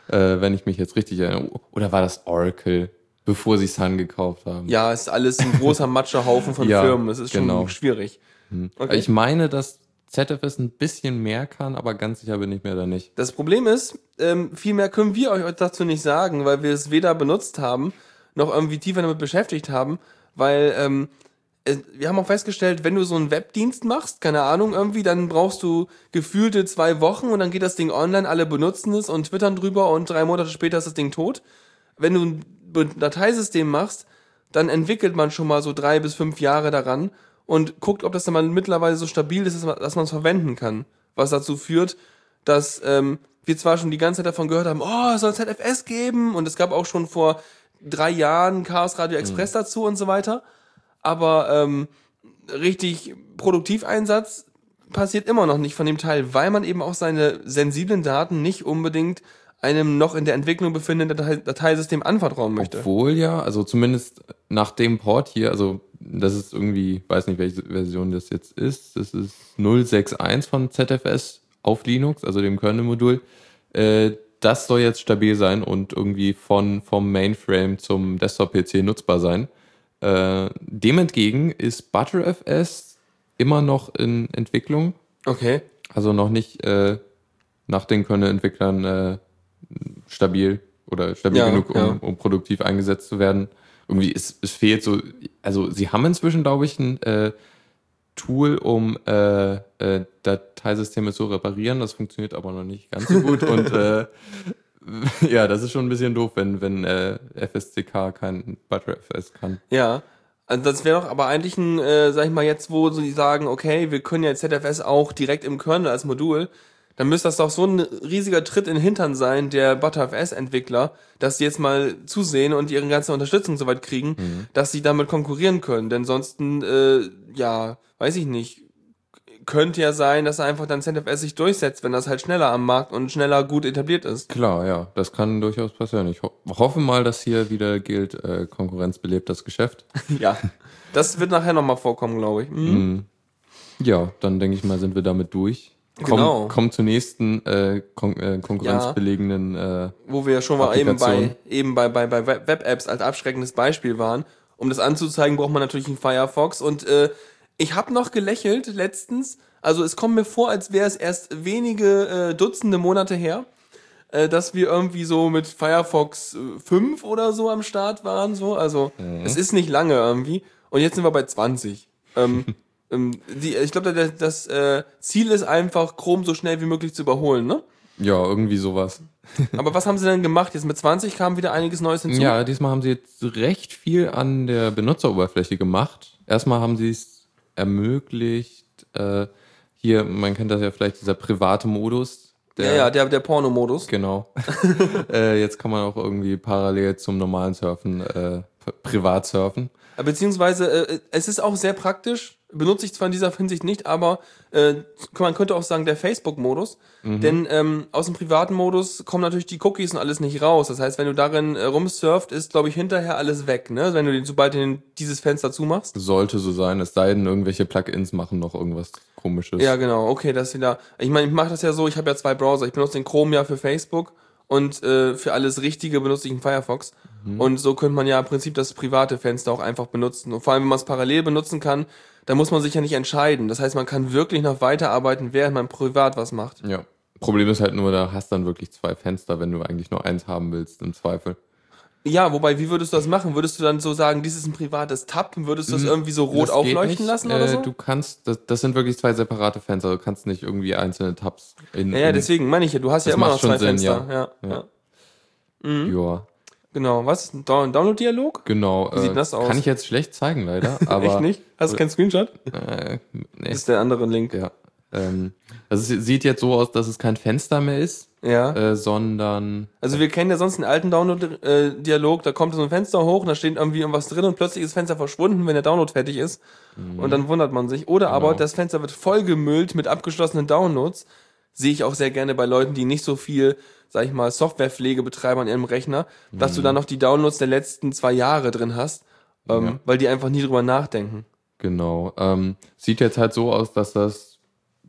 äh, 0.09 0.41
wenn 0.41 0.55
ich 0.55 0.67
mich 0.67 0.77
jetzt 0.77 0.97
richtig 0.97 1.19
erinnere. 1.21 1.61
Oder 1.73 1.93
war 1.93 2.03
das 2.03 2.27
Oracle, 2.27 2.91
bevor 3.25 3.59
sie 3.59 3.67
Sun 3.67 3.99
gekauft 3.99 4.47
haben? 4.47 4.69
Ja, 4.69 4.93
ist 4.93 5.09
alles 5.09 5.39
ein 5.39 5.53
großer 5.53 5.87
Matschehaufen 5.87 6.55
von 6.55 6.69
Ja, 6.69 6.83
Firmen. 6.83 7.07
Das 7.07 7.19
ist 7.19 7.33
schon 7.33 7.43
genau. 7.43 7.67
schwierig. 7.67 8.21
Okay. 8.79 8.97
Ich 8.97 9.09
meine, 9.09 9.49
dass 9.49 9.79
ZFS 10.09 10.59
ein 10.59 10.71
bisschen 10.71 11.23
mehr 11.23 11.47
kann, 11.47 11.77
aber 11.77 11.95
ganz 11.95 12.21
sicher 12.21 12.39
bin 12.39 12.51
ich 12.51 12.65
mir 12.65 12.75
da 12.75 12.85
nicht. 12.85 13.13
Das 13.17 13.31
Problem 13.31 13.69
ist, 13.69 13.99
ähm, 14.19 14.57
viel 14.57 14.75
mehr 14.75 14.89
können 14.89 15.15
wir 15.15 15.31
euch 15.31 15.45
dazu 15.55 15.85
nicht 15.85 16.03
sagen, 16.03 16.45
weil 16.45 16.65
wir 16.65 16.73
es 16.73 16.91
weder 16.91 17.15
benutzt 17.15 17.61
haben, 17.61 17.93
noch 18.35 18.53
irgendwie 18.53 18.79
tiefer 18.79 19.03
damit 19.03 19.19
beschäftigt 19.19 19.71
haben, 19.71 20.01
weil 20.35 20.75
ähm, 20.77 21.05
äh, 21.05 21.30
wir 21.93 22.09
haben 22.09 22.19
auch 22.19 22.27
festgestellt, 22.27 22.85
wenn 22.85 22.95
du 22.95 23.05
so 23.05 23.17
einen 23.17 23.31
Webdienst 23.31 23.85
machst, 23.85 24.21
keine 24.21 24.43
Ahnung, 24.43 24.73
irgendwie, 24.73 25.03
dann 25.03 25.29
brauchst 25.29 25.63
du 25.63 25.89
gefühlte 26.11 26.65
zwei 26.65 27.01
Wochen 27.01 27.27
und 27.29 27.39
dann 27.39 27.51
geht 27.51 27.63
das 27.63 27.77
Ding 27.77 27.91
online, 27.91 28.29
alle 28.29 28.47
benutzen 28.47 28.95
es 28.95 29.09
und 29.11 29.29
twittern 29.29 29.57
drüber 29.57 29.91
und 29.91 30.09
drei 30.09 30.25
Monate 30.25 30.49
später 30.51 30.79
ist 30.79 30.87
das 30.87 30.95
Ding 30.95 31.11
tot. 31.11 31.43
Wenn 31.99 32.15
du 32.15 32.23
ein 32.81 32.99
Dateisystem 32.99 33.69
machst, 33.69 34.07
dann 34.53 34.69
entwickelt 34.69 35.15
man 35.15 35.31
schon 35.31 35.47
mal 35.47 35.63
so 35.63 35.73
drei 35.73 36.01
bis 36.01 36.15
fünf 36.15 36.41
Jahre 36.41 36.71
daran 36.71 37.11
und 37.47 37.81
guckt, 37.81 38.05
ob 38.05 38.13
das 38.13 38.25
dann 38.25 38.35
mal 38.35 38.43
mittlerweile 38.43 38.97
so 38.97 39.07
stabil 39.07 39.47
ist, 39.47 39.55
dass 39.63 39.95
man- 39.97 40.05
es 40.05 40.11
verwenden 40.11 40.57
kann. 40.57 40.87
Was 41.15 41.31
dazu 41.31 41.57
führt, 41.57 41.97
dass 42.45 42.81
ähm, 42.85 43.19
wir 43.45 43.57
zwar 43.59 43.77
schon 43.77 43.91
die 43.91 43.99
ganze 43.99 44.19
Zeit 44.19 44.27
davon 44.27 44.49
gehört 44.49 44.67
haben, 44.67 44.81
oh, 44.81 45.13
es 45.15 45.21
soll 45.21 45.35
ZFS 45.35 45.85
geben 45.85 46.35
und 46.35 46.49
es 46.49 46.57
gab 46.57 46.73
auch 46.73 46.87
schon 46.87 47.07
vor 47.07 47.43
drei 47.83 48.11
Jahren 48.11 48.65
Chaos 48.65 48.99
Radio 48.99 49.19
Express 49.19 49.53
dazu 49.53 49.85
und 49.85 49.97
so 49.97 50.07
weiter, 50.07 50.43
aber 51.03 51.49
ähm, 51.51 51.89
richtig 52.53 53.15
Produktiveinsatz 53.37 54.47
passiert 54.93 55.29
immer 55.29 55.47
noch 55.47 55.59
nicht 55.59 55.75
von 55.75 55.87
dem 55.87 55.99
Teil, 55.99 56.35
weil 56.35 56.51
man 56.51 56.65
eben 56.65 56.83
auch 56.83 56.95
seine 56.95 57.41
sensiblen 57.45 58.03
Daten 58.03 58.43
nicht 58.43 58.65
unbedingt 58.65 59.23
einem 59.61 59.99
noch 59.99 60.15
in 60.15 60.25
der 60.25 60.35
Entwicklung 60.35 60.73
befindenden 60.73 61.17
Datei 61.17 61.37
Dateisystem 61.37 62.03
anvertrauen 62.03 62.55
möchte. 62.55 62.79
Obwohl 62.79 63.13
ja, 63.13 63.41
also 63.41 63.63
zumindest 63.63 64.23
nach 64.49 64.71
dem 64.71 64.99
Port 64.99 65.29
hier, 65.29 65.51
also 65.51 65.81
das 66.01 66.35
ist 66.35 66.55
irgendwie, 66.55 67.03
weiß 67.09 67.27
nicht, 67.27 67.39
welche 67.39 67.63
Version 67.63 68.11
das 68.11 68.31
jetzt 68.31 68.53
ist, 68.53 68.97
das 68.97 69.13
ist 69.13 69.35
061 69.59 70.49
von 70.49 70.71
ZFS 70.71 71.43
auf 71.63 71.85
Linux, 71.85 72.25
also 72.25 72.41
dem 72.41 72.59
Kernel-Modul. 72.59 73.21
Äh, 73.75 74.13
das 74.41 74.67
soll 74.67 74.81
jetzt 74.81 75.01
stabil 75.01 75.35
sein 75.35 75.63
und 75.63 75.93
irgendwie 75.93 76.33
von, 76.33 76.81
vom 76.81 77.13
Mainframe 77.13 77.79
zum 77.79 78.19
Desktop-PC 78.19 78.83
nutzbar 78.83 79.21
sein. 79.21 79.49
Äh, 80.01 80.49
dem 80.61 80.99
entgegen 80.99 81.51
ist 81.51 81.93
ButterFS 81.93 82.99
immer 83.39 83.63
noch 83.63 83.95
in 83.95 84.29
Entwicklung, 84.33 84.95
Okay. 85.27 85.63
also 85.93 86.13
noch 86.13 86.31
nicht 86.31 86.65
äh, 86.65 86.99
nach 87.67 87.85
den 87.85 88.07
Kernel-Entwicklern 88.07 88.85
äh, 88.85 89.19
stabil 90.09 90.61
oder 90.87 91.15
stabil 91.15 91.39
Ja, 91.39 91.51
genug, 91.51 91.71
um, 91.71 91.77
ja. 91.77 91.99
um 92.01 92.17
produktiv 92.17 92.61
eingesetzt 92.61 93.09
zu 93.09 93.19
werden. 93.19 93.49
Irgendwie, 93.89 94.13
es, 94.15 94.39
es 94.43 94.53
fehlt 94.53 94.83
so, 94.83 95.01
also 95.43 95.71
sie 95.71 95.89
haben 95.89 96.05
inzwischen, 96.07 96.43
glaube 96.43 96.65
ich, 96.65 96.79
ein 96.79 97.03
äh, 97.03 97.33
Tool, 98.17 98.57
um 98.59 98.99
äh, 99.07 99.55
äh, 99.79 100.05
Dateisysteme 100.23 101.13
zu 101.13 101.27
reparieren. 101.27 101.81
Das 101.81 101.93
funktioniert 101.93 102.35
aber 102.35 102.53
noch 102.53 102.65
nicht 102.65 102.91
ganz 102.91 103.09
so 103.09 103.21
gut. 103.21 103.43
Und 103.43 103.71
äh, 103.73 104.07
ja, 105.29 105.47
das 105.47 105.63
ist 105.63 105.73
schon 105.73 105.87
ein 105.87 105.89
bisschen 105.89 106.15
doof, 106.15 106.33
wenn, 106.35 106.61
wenn 106.61 106.85
äh, 106.85 107.19
FSCK 107.35 108.15
kein 108.15 108.57
ButterFS 108.69 109.33
kann. 109.33 109.61
Ja. 109.71 110.03
Also 110.47 110.65
das 110.65 110.85
wäre 110.85 111.01
doch 111.01 111.09
aber 111.09 111.27
eigentlich 111.27 111.57
ein, 111.59 111.79
äh, 111.79 112.13
sag 112.13 112.25
ich 112.25 112.33
mal, 112.33 112.45
jetzt, 112.45 112.71
wo 112.71 112.91
sie 112.91 113.13
sagen, 113.13 113.47
okay, 113.47 113.93
wir 113.93 114.01
können 114.01 114.25
ja 114.25 114.35
ZFS 114.35 114.81
auch 114.81 115.13
direkt 115.13 115.45
im 115.45 115.59
Kernel 115.59 115.87
als 115.89 116.05
Modul, 116.05 116.49
dann 116.97 117.09
müsste 117.09 117.29
das 117.29 117.37
doch 117.37 117.51
so 117.51 117.65
ein 117.65 117.79
riesiger 117.79 118.43
Tritt 118.43 118.67
in 118.67 118.75
den 118.75 118.83
Hintern 118.83 119.15
sein, 119.15 119.49
der 119.49 119.77
ButterFS-Entwickler, 119.77 120.93
dass 121.21 121.39
sie 121.39 121.45
jetzt 121.45 121.61
mal 121.61 121.95
zusehen 122.05 122.53
und 122.53 122.73
ihre 122.73 122.89
ganze 122.89 123.13
Unterstützung 123.13 123.57
soweit 123.57 123.81
kriegen, 123.81 124.17
dass 124.53 124.73
sie 124.73 124.83
damit 124.83 125.07
konkurrieren 125.07 125.61
können. 125.61 125.89
Denn 125.89 126.05
sonst, 126.05 126.41
äh, 126.41 127.09
ja, 127.33 127.79
weiß 127.99 128.17
ich 128.17 128.27
nicht, 128.27 128.65
könnte 129.47 129.81
ja 129.81 129.93
sein, 129.93 130.25
dass 130.25 130.39
einfach 130.41 130.67
dann 130.67 130.83
ZFS 130.83 131.21
sich 131.23 131.35
durchsetzt, 131.35 131.83
wenn 131.83 131.93
das 131.93 132.07
halt 132.09 132.21
schneller 132.21 132.51
am 132.53 132.65
Markt 132.67 132.93
und 132.93 133.11
schneller 133.11 133.43
gut 133.45 133.65
etabliert 133.65 134.05
ist. 134.05 134.29
Klar, 134.29 134.67
ja, 134.67 134.89
das 134.95 135.13
kann 135.13 135.41
durchaus 135.41 135.73
passieren. 135.73 136.09
Ich 136.09 136.23
ho 136.23 136.31
hoffe 136.49 136.81
mal, 136.81 137.05
dass 137.05 137.23
hier 137.23 137.51
wieder 137.51 137.81
gilt, 137.81 138.15
äh, 138.25 138.47
Konkurrenz 138.47 138.99
belebt 138.99 139.29
das 139.29 139.45
Geschäft. 139.45 139.85
Ja. 140.19 140.37
Das 140.93 141.21
wird 141.21 141.31
nachher 141.31 141.53
nochmal 141.53 141.77
vorkommen, 141.77 142.19
glaube 142.19 142.43
ich. 142.43 142.51
Mhm. 142.51 143.05
Ja, 143.79 144.11
dann 144.21 144.41
denke 144.41 144.57
ich 144.57 144.65
mal, 144.65 144.79
sind 144.79 144.95
wir 144.97 145.03
damit 145.03 145.33
durch. 145.35 145.73
Komm, 146.03 146.17
Genau. 146.19 146.49
Kommen 146.49 146.71
zur 146.73 146.85
nächsten 146.85 147.45
äh, 147.47 147.83
kon 147.95 148.17
äh, 148.17 148.39
konkurrenzbelegenen. 148.43 149.55
Äh, 149.55 149.91
wo 150.09 150.27
wir 150.27 150.41
schon 150.43 150.59
mal 150.59 150.77
eben 150.77 150.97
bei, 150.97 151.37
eben 151.49 151.75
bei, 151.75 151.89
bei, 151.89 152.07
bei 152.07 152.27
Web- 152.27 152.47
Web-Apps 152.49 152.89
als 152.89 153.03
abschreckendes 153.03 153.53
Beispiel 153.53 153.99
waren. 153.99 154.25
Um 154.57 154.69
das 154.69 154.79
anzuzeigen, 154.79 155.37
braucht 155.37 155.53
man 155.53 155.61
natürlich 155.63 155.87
einen 155.87 155.97
Firefox. 155.97 156.61
Und 156.61 156.87
äh, 156.87 157.11
ich 157.61 157.75
habe 157.75 157.93
noch 157.93 158.11
gelächelt 158.11 158.67
letztens. 158.69 159.39
Also 159.61 159.85
es 159.85 159.95
kommt 159.95 160.15
mir 160.15 160.25
vor, 160.25 160.49
als 160.49 160.73
wäre 160.73 160.87
es 160.87 160.97
erst 160.97 161.45
wenige 161.45 162.31
äh, 162.31 162.35
Dutzende 162.35 162.79
Monate 162.79 163.15
her, 163.15 163.45
äh, 164.09 164.29
dass 164.31 164.55
wir 164.55 164.67
irgendwie 164.67 165.05
so 165.05 165.29
mit 165.29 165.47
Firefox 165.47 166.35
äh, 166.35 166.59
5 166.59 167.05
oder 167.05 167.35
so 167.35 167.51
am 167.51 167.63
Start 167.63 168.03
waren. 168.03 168.35
So. 168.35 168.57
Also 168.57 168.93
es 169.25 169.37
ist 169.37 169.53
nicht 169.53 169.69
lange 169.69 169.95
irgendwie. 169.95 170.43
Und 170.71 170.81
jetzt 170.81 170.95
sind 170.95 171.05
wir 171.05 171.11
bei 171.11 171.25
20. 171.25 171.89
Ähm, 172.17 172.47
ähm, 172.91 173.21
die, 173.29 173.55
ich 173.57 173.73
glaube, 173.73 173.93
das, 173.93 174.17
das 174.17 174.47
äh, 174.47 174.85
Ziel 175.01 175.31
ist 175.31 175.43
einfach, 175.43 175.99
Chrome 175.99 176.25
so 176.25 176.33
schnell 176.33 176.63
wie 176.63 176.67
möglich 176.67 176.95
zu 176.95 177.03
überholen, 177.03 177.47
ne? 177.47 177.63
ja, 178.01 178.25
irgendwie 178.25 178.57
sowas. 178.57 179.03
Aber 179.57 179.75
was 179.75 179.87
haben 179.87 179.99
sie 179.99 180.07
denn 180.07 180.23
gemacht? 180.23 180.55
Jetzt 180.55 180.65
mit 180.65 180.77
20 180.77 181.17
kam 181.17 181.37
wieder 181.37 181.53
einiges 181.53 181.81
Neues 181.81 182.03
hinzu. 182.03 182.21
Ja, 182.21 182.43
diesmal 182.45 182.71
haben 182.71 182.83
sie 182.83 182.89
jetzt 182.89 183.23
recht 183.37 183.73
viel 183.73 184.09
an 184.09 184.47
der 184.47 184.71
Benutzeroberfläche 184.71 185.59
gemacht. 185.59 186.19
Erstmal 186.27 186.61
haben 186.61 186.77
sie 186.77 186.91
es 186.91 187.20
ermöglicht, 187.61 188.87
äh, 188.95 189.27
hier, 189.77 190.05
man 190.05 190.35
kennt 190.35 190.51
das 190.51 190.61
ja 190.61 190.71
vielleicht, 190.71 191.01
dieser 191.01 191.15
private 191.15 191.69
Modus. 191.69 192.35
ja, 192.59 192.73
ja, 192.73 192.91
der, 192.91 193.07
der 193.07 193.21
Porno-Modus. 193.21 193.87
Genau. 193.87 194.33
äh, 195.13 195.41
jetzt 195.41 195.59
kann 195.59 195.71
man 195.71 195.85
auch 195.85 195.97
irgendwie 195.97 196.37
parallel 196.37 196.97
zum 196.97 197.17
normalen 197.17 197.55
Surfen 197.55 198.01
äh, 198.01 198.43
privat 198.83 199.27
surfen. 199.27 199.71
Beziehungsweise, 199.97 200.89
äh, 200.89 201.01
es 201.11 201.29
ist 201.29 201.41
auch 201.41 201.57
sehr 201.57 201.73
praktisch, 201.73 202.40
benutze 202.53 202.87
ich 202.87 202.95
zwar 202.95 203.07
in 203.07 203.13
dieser 203.13 203.31
Hinsicht 203.31 203.65
nicht, 203.65 203.87
aber 203.87 204.21
äh, 204.51 204.75
man 205.19 205.35
könnte 205.35 205.55
auch 205.55 205.63
sagen, 205.63 205.85
der 205.85 205.97
Facebook-Modus. 205.97 206.79
Denn 207.03 207.49
ähm, 207.51 207.87
aus 207.93 208.07
dem 208.07 208.15
privaten 208.15 208.53
Modus 208.53 209.07
kommen 209.07 209.23
natürlich 209.23 209.47
die 209.47 209.59
Cookies 209.63 209.93
und 209.93 209.99
alles 209.99 210.21
nicht 210.21 210.43
raus. 210.43 210.69
Das 210.69 210.81
heißt, 210.81 210.99
wenn 210.99 211.07
du 211.07 211.15
darin 211.15 211.57
äh, 211.57 211.65
rumsurft, 211.65 212.31
ist, 212.31 212.53
glaube 212.53 212.69
ich, 212.69 212.75
hinterher 212.75 213.17
alles 213.17 213.47
weg, 213.47 213.71
ne? 213.71 213.95
Wenn 213.95 214.05
du 214.05 214.13
den, 214.13 214.27
sobald 214.27 214.53
du 214.53 214.59
den, 214.59 214.83
dieses 214.99 215.19
Fenster 215.21 215.51
zumachst. 215.51 215.95
Sollte 215.97 216.39
so 216.39 216.53
sein, 216.53 216.79
es 216.81 216.93
sei 216.93 217.15
denn, 217.15 217.25
irgendwelche 217.25 217.65
Plugins 217.65 218.13
machen 218.13 218.39
noch 218.39 218.55
irgendwas 218.55 218.93
komisches. 219.17 219.63
Ja, 219.63 219.77
genau, 219.77 220.09
okay, 220.09 220.35
das 220.35 220.53
wieder. 220.53 220.79
Ich 220.99 221.09
meine, 221.09 221.29
ich 221.29 221.33
mache 221.33 221.49
das 221.49 221.63
ja 221.63 221.73
so, 221.73 221.89
ich 221.89 221.97
habe 221.97 222.11
ja 222.11 222.17
zwei 222.17 222.35
Browser. 222.35 222.67
Ich 222.67 222.73
benutze 222.73 222.99
den 222.99 223.05
Chrome 223.05 223.35
ja 223.35 223.45
für 223.45 223.57
Facebook 223.57 224.13
und 224.51 224.83
äh, 224.83 225.15
für 225.15 225.33
alles 225.33 225.63
Richtige 225.63 226.01
benutze 226.01 226.27
ich 226.27 226.33
einen 226.33 226.43
Firefox. 226.43 226.91
Und 227.39 227.59
so 227.59 227.75
könnte 227.75 227.95
man 227.95 228.09
ja 228.09 228.19
im 228.19 228.25
Prinzip 228.25 228.55
das 228.55 228.75
private 228.75 229.17
Fenster 229.17 229.53
auch 229.53 229.61
einfach 229.61 229.87
benutzen. 229.87 230.33
Und 230.33 230.41
vor 230.41 230.55
allem, 230.55 230.63
wenn 230.63 230.69
man 230.69 230.77
es 230.77 230.85
parallel 230.85 231.23
benutzen 231.23 231.61
kann, 231.61 231.87
dann 232.27 232.37
muss 232.37 232.51
man 232.51 232.61
sich 232.61 232.75
ja 232.75 232.81
nicht 232.81 232.95
entscheiden. 232.95 233.47
Das 233.47 233.61
heißt, 233.61 233.77
man 233.77 233.87
kann 233.87 234.13
wirklich 234.13 234.43
noch 234.43 234.61
weiterarbeiten, 234.61 235.33
während 235.33 235.55
man 235.55 235.69
privat 235.69 236.17
was 236.17 236.33
macht. 236.33 236.67
Ja. 236.67 236.85
Problem 237.21 237.49
ist 237.49 237.61
halt 237.61 237.75
nur, 237.75 237.93
da 237.93 238.11
hast 238.13 238.33
dann 238.33 238.45
wirklich 238.45 238.73
zwei 238.73 238.97
Fenster, 238.97 239.39
wenn 239.39 239.53
du 239.53 239.63
eigentlich 239.63 239.91
nur 239.91 240.05
eins 240.05 240.27
haben 240.27 240.51
willst, 240.51 240.83
im 240.83 240.95
Zweifel. 240.95 241.37
Ja, 242.03 242.33
wobei, 242.33 242.59
wie 242.59 242.71
würdest 242.71 242.93
du 242.93 242.97
das 242.97 243.07
machen? 243.07 243.35
Würdest 243.35 243.59
du 243.59 243.63
dann 243.63 243.79
so 243.79 243.93
sagen, 243.93 244.23
dies 244.23 244.35
ist 244.35 244.47
ein 244.47 244.53
privates 244.55 245.05
Tab? 245.05 245.37
Würdest 245.37 245.69
du 245.69 245.75
das 245.75 245.83
irgendwie 245.85 246.13
so 246.13 246.25
rot 246.25 246.35
Mhm. 246.35 246.39
Das 246.39 246.49
geht 246.49 246.55
aufleuchten 246.77 246.89
nicht. 247.05 247.07
lassen 247.13 247.27
oder 247.29 247.45
äh, 247.45 247.49
so? 247.49 247.61
Du 247.61 247.73
kannst, 247.75 248.27
das, 248.27 248.39
das 248.47 248.63
sind 248.63 248.75
wirklich 248.75 248.97
zwei 248.97 249.13
separate 249.13 249.61
Fenster, 249.61 249.91
du 249.91 249.99
kannst 249.99 250.27
nicht 250.27 250.43
irgendwie 250.43 250.75
einzelne 250.75 251.15
Tabs 251.15 251.57
in. 251.75 251.93
ja, 251.93 251.99
ja, 251.99 252.09
in 252.09 252.15
deswegen 252.15 252.49
meine 252.49 252.65
ich 252.65 252.73
ja, 252.73 252.79
du 252.79 252.91
hast 252.91 253.05
ja 253.07 253.11
Das 253.11 253.17
immer 253.19 253.27
noch 253.27 253.33
macht 253.35 253.41
schon 253.43 253.51
zwei 253.51 253.59
Sinn, 253.59 253.69
Fenster. 253.79 254.07
ja. 254.09 254.29
Ja. 254.43 254.49
Ja. 254.49 254.65
Ja. 255.63 255.87
Ja, 255.93 256.27
Genau. 256.73 257.05
Was? 257.05 257.35
Ein 257.35 257.45
Down- 257.45 257.73
Download-Dialog? 257.73 258.45
genau. 258.47 258.91
Wie 258.95 259.01
sieht 259.01 259.17
das 259.17 259.35
aus? 259.35 259.49
Kann 259.49 259.59
ich 259.59 259.67
jetzt 259.67 259.87
schlecht 259.87 260.15
zeigen, 260.15 260.47
leider. 260.47 260.79
Aber, 260.87 261.05
Echt 261.07 261.21
nicht? 261.21 261.43
Hast 261.59 261.73
du 261.73 261.77
keinen 261.77 261.91
Screenshot? 261.91 262.29
Äh, 262.53 262.99
nee. 263.13 263.25
Das 263.41 263.57
ist 263.57 263.69
der 263.69 263.81
andere 263.81 264.07
Link. 264.07 264.33
Ja. 264.33 264.53
Ähm, 264.93 265.33
also 265.69 265.95
es 265.95 266.05
sieht 266.07 266.25
jetzt 266.25 266.41
so 266.41 266.55
aus, 266.55 266.71
dass 266.73 266.87
es 266.89 266.99
kein 266.99 267.17
Fenster 267.17 267.61
mehr 267.61 267.79
ist, 267.79 268.09
Ja. 268.23 268.53
äh, 268.55 268.77
sondern 268.77 269.69
Also 269.81 269.99
wir 269.99 270.09
kennen 270.09 270.31
ja 270.31 270.37
sonst 270.37 270.57
einen 270.57 270.65
alten 270.65 270.91
Download-Dialog, 270.91 272.23
da 272.23 272.33
kommt 272.33 272.55
so 272.55 272.63
ein 272.63 272.69
Fenster 272.69 273.03
hoch 273.05 273.21
und 273.23 273.29
da 273.29 273.35
steht 273.35 273.57
irgendwie 273.57 273.81
irgendwas 273.81 274.09
drin 274.09 274.25
und 274.27 274.37
plötzlich 274.37 274.63
ist 274.63 274.71
das 274.71 274.75
Fenster 274.75 274.97
verschwunden, 274.97 275.47
wenn 275.47 275.55
der 275.55 275.63
Download 275.63 275.91
fertig 275.91 276.17
ist. 276.19 276.41
Und 276.99 277.11
dann 277.11 277.29
wundert 277.29 277.53
man 277.53 277.69
sich. 277.69 277.89
Oder 277.89 278.11
aber 278.11 278.29
Genau. 278.29 278.39
das 278.39 278.55
Fenster 278.55 278.81
wird 278.81 278.91
vollgemüllt 278.91 279.75
mit 279.75 279.87
abgeschlossenen 279.89 280.47
Downloads. 280.47 281.07
Sehe 281.53 281.73
ich 281.73 281.83
auch 281.85 281.95
sehr 281.95 282.11
gerne 282.11 282.35
bei 282.35 282.47
Leuten, 282.47 282.75
die 282.75 282.85
nicht 282.85 283.05
so 283.05 283.17
viel, 283.17 283.57
sag 283.89 284.05
ich 284.05 284.13
mal, 284.13 284.31
Softwarepflege 284.31 285.03
betreiben 285.03 285.41
an 285.41 285.49
ihrem 285.49 285.65
Rechner, 285.65 286.07
dass 286.31 286.55
du 286.55 286.63
dann 286.63 286.75
noch 286.75 286.85
die 286.85 286.99
Downloads 286.99 287.39
der 287.39 287.49
letzten 287.49 287.93
zwei 287.93 288.13
Jahre 288.13 288.51
drin 288.51 288.77
hast, 288.77 289.05
ähm, 289.49 289.65
Ja. 289.65 289.81
weil 289.85 289.99
die 289.99 290.09
einfach 290.09 290.29
nie 290.29 290.43
drüber 290.43 290.63
nachdenken. 290.63 291.25
Genau. 291.59 292.13
Ähm, 292.19 292.57
sieht 292.77 293.01
jetzt 293.01 293.19
halt 293.19 293.33
so 293.35 293.53
aus, 293.53 293.73
dass 293.73 293.93
das 293.93 294.39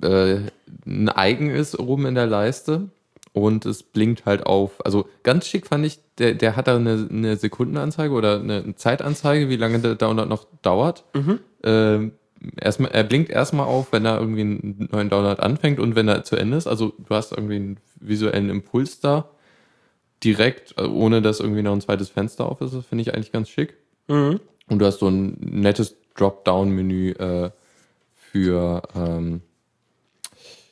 äh, 0.02 0.38
ein 0.86 1.12
Icon 1.18 1.50
ist 1.50 1.78
oben 1.80 2.06
in 2.06 2.16
der 2.16 2.28
Leiste 2.28 2.90
und 3.34 3.66
es 3.66 3.84
blinkt 3.84 4.26
halt 4.26 4.46
auf. 4.46 4.84
Also 4.86 5.08
ganz 5.24 5.48
schick 5.48 5.68
fand 5.68 5.86
ich, 5.86 6.00
der, 6.18 6.34
der 6.34 6.56
hat 6.56 6.68
da 6.68 6.76
eine, 6.76 7.08
eine 7.10 7.36
Sekundenanzeige 7.38 8.14
oder 8.14 8.40
eine 8.40 8.76
Zeitanzeige, 8.76 9.50
wie 9.50 9.56
lange 9.56 9.80
der 9.80 9.96
Download 9.96 10.28
noch 10.28 10.46
dauert. 10.62 11.06
Ähm, 11.64 12.14
erstmal, 12.58 12.92
er 12.92 13.04
blinkt 13.04 13.30
erstmal 13.30 13.68
auf, 13.68 13.92
wenn 13.94 14.06
er 14.06 14.20
irgendwie 14.20 14.42
einen 14.42 14.90
neuen 14.92 15.10
Download 15.10 15.42
anfängt 15.42 15.80
und 15.80 15.96
wenn 15.96 16.08
er 16.08 16.24
zu 16.24 16.36
Ende 16.36 16.58
ist. 16.58 16.68
Also 16.68 16.94
du 16.98 17.16
hast 17.16 17.32
irgendwie 17.32 17.56
einen 17.56 17.78
visuellen 18.00 18.50
Impuls 18.50 19.00
da 19.00 19.30
direkt, 20.24 20.76
äh, 20.78 20.84
ohne 20.84 21.22
dass 21.22 21.40
irgendwie 21.40 21.62
noch 21.62 21.74
ein 21.74 21.82
zweites 21.82 22.10
Fenster 22.10 22.46
auf 22.46 22.62
ist. 22.62 22.74
Das 22.74 22.86
finde 22.86 23.04
ich 23.04 23.14
eigentlich 23.14 23.32
ganz 23.32 23.50
schick. 23.50 23.76
Und 24.68 24.80
du 24.80 24.86
hast 24.86 25.00
so 25.00 25.08
ein 25.08 25.38
nettes 25.40 25.96
Dropdown-Menü 26.16 27.12
äh, 27.12 27.52
für, 28.16 28.82
ähm, 28.96 29.42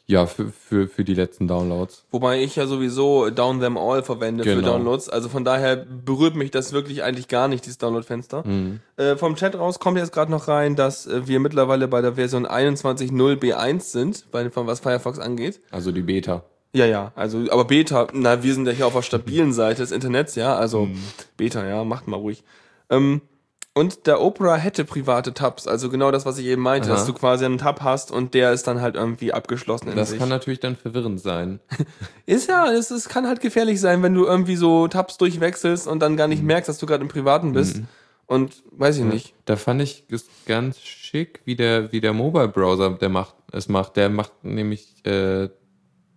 ja, 0.10 0.26
für, 0.26 0.52
für, 0.52 0.88
für 0.88 1.04
die 1.04 1.14
letzten 1.14 1.48
Downloads. 1.48 2.04
Wobei 2.10 2.42
ich 2.42 2.56
ja 2.56 2.66
sowieso 2.66 3.30
Down 3.30 3.60
Them 3.60 3.78
All 3.78 4.02
verwende 4.02 4.44
für 4.44 4.56
Genau. 4.56 4.74
Downloads. 4.74 5.08
Also 5.08 5.30
von 5.30 5.46
daher 5.46 5.76
berührt 5.76 6.36
mich 6.36 6.50
das 6.50 6.74
wirklich 6.74 7.04
eigentlich 7.04 7.28
gar 7.28 7.48
nicht, 7.48 7.64
dieses 7.64 7.78
Download-Fenster. 7.78 8.44
Äh, 8.98 9.18
vom 9.18 9.36
Chat 9.36 9.56
raus 9.56 9.78
kommt 9.78 10.00
jetzt 10.00 10.12
gerade 10.12 10.32
noch 10.32 10.48
rein, 10.48 10.76
dass 10.76 11.06
äh, 11.06 11.28
wir 11.28 11.40
mittlerweile 11.40 11.88
bei 11.88 12.02
der 12.02 12.16
Version 12.16 12.48
21.0 12.48 13.12
B1 13.36 13.82
sind, 13.82 14.32
bei, 14.32 14.50
von 14.50 14.66
was 14.66 14.80
Firefox 14.80 15.20
angeht. 15.20 15.62
Also 15.70 15.92
die 15.92 16.02
Beta. 16.02 16.44
Ja, 16.74 16.88
ja, 16.88 17.12
also, 17.16 17.46
aber 17.52 17.66
Beta, 17.66 18.08
na, 18.14 18.42
wir 18.42 18.54
sind 18.56 18.66
ja 18.66 18.72
hier 18.74 18.88
auf 18.88 18.94
der 18.94 19.04
stabilen 19.04 19.54
Seite 19.54 19.84
des 19.84 19.92
Internets, 19.92 20.34
ja, 20.36 20.56
also 20.56 20.88
Beta, 21.38 21.68
ja, 21.68 21.84
macht 21.84 22.08
mal 22.08 22.18
ruhig. 22.18 22.44
Ähm, 22.90 23.22
und 23.76 24.08
der 24.08 24.22
Opera 24.22 24.56
hätte 24.56 24.84
private 24.84 25.34
Tabs, 25.34 25.68
also 25.68 25.90
genau 25.90 26.12
das, 26.12 26.26
was 26.26 26.38
ich 26.38 26.46
eben 26.48 26.62
meinte, 26.62 26.90
Aha. 26.90 26.96
dass 26.98 27.06
du 27.06 27.14
quasi 27.14 27.46
einen 27.46 27.58
Tab 27.60 27.82
hast 27.82 28.12
und 28.12 28.34
der 28.34 28.52
ist 28.52 28.68
dann 28.68 28.82
halt 28.82 28.96
irgendwie 28.96 29.32
abgeschlossen 29.32 29.90
in 29.90 29.96
Das 29.96 30.10
sich. 30.10 30.20
kann 30.20 30.28
natürlich 30.30 30.60
dann 30.60 30.76
verwirrend 30.76 31.22
sein. 31.22 31.60
Ist 32.26 32.50
ja, 32.50 32.70
es, 32.72 32.92
es 32.92 33.08
kann 33.10 33.28
halt 33.28 33.42
gefährlich 33.42 33.80
sein, 33.80 34.04
wenn 34.04 34.14
du 34.14 34.26
irgendwie 34.26 34.56
so 34.56 34.88
Tabs 34.88 35.18
durchwechselst 35.18 35.88
und 35.88 36.00
dann 36.00 36.18
gar 36.18 36.28
nicht 36.28 36.44
merkst, 36.44 36.68
dass 36.68 36.78
du 36.80 36.86
gerade 36.86 37.04
im 37.04 37.08
Privaten 37.10 37.54
bist. 37.54 37.82
Und 38.28 38.62
weiß 38.72 38.98
ich 38.98 39.04
nicht. 39.06 39.34
Da 39.46 39.56
fand 39.56 39.82
ich 39.82 40.04
es 40.12 40.26
ganz 40.46 40.80
schick, 40.80 41.42
wie 41.46 41.56
der, 41.56 41.92
wie 41.92 42.00
der 42.02 42.14
Mobile-Browser 42.14 42.92
der 42.92 43.10
macht, 43.10 43.34
es 43.52 43.70
macht. 43.70 43.96
Der 43.98 44.10
macht 44.10 44.44
nämlich, 44.44 45.04
äh, 45.06 45.50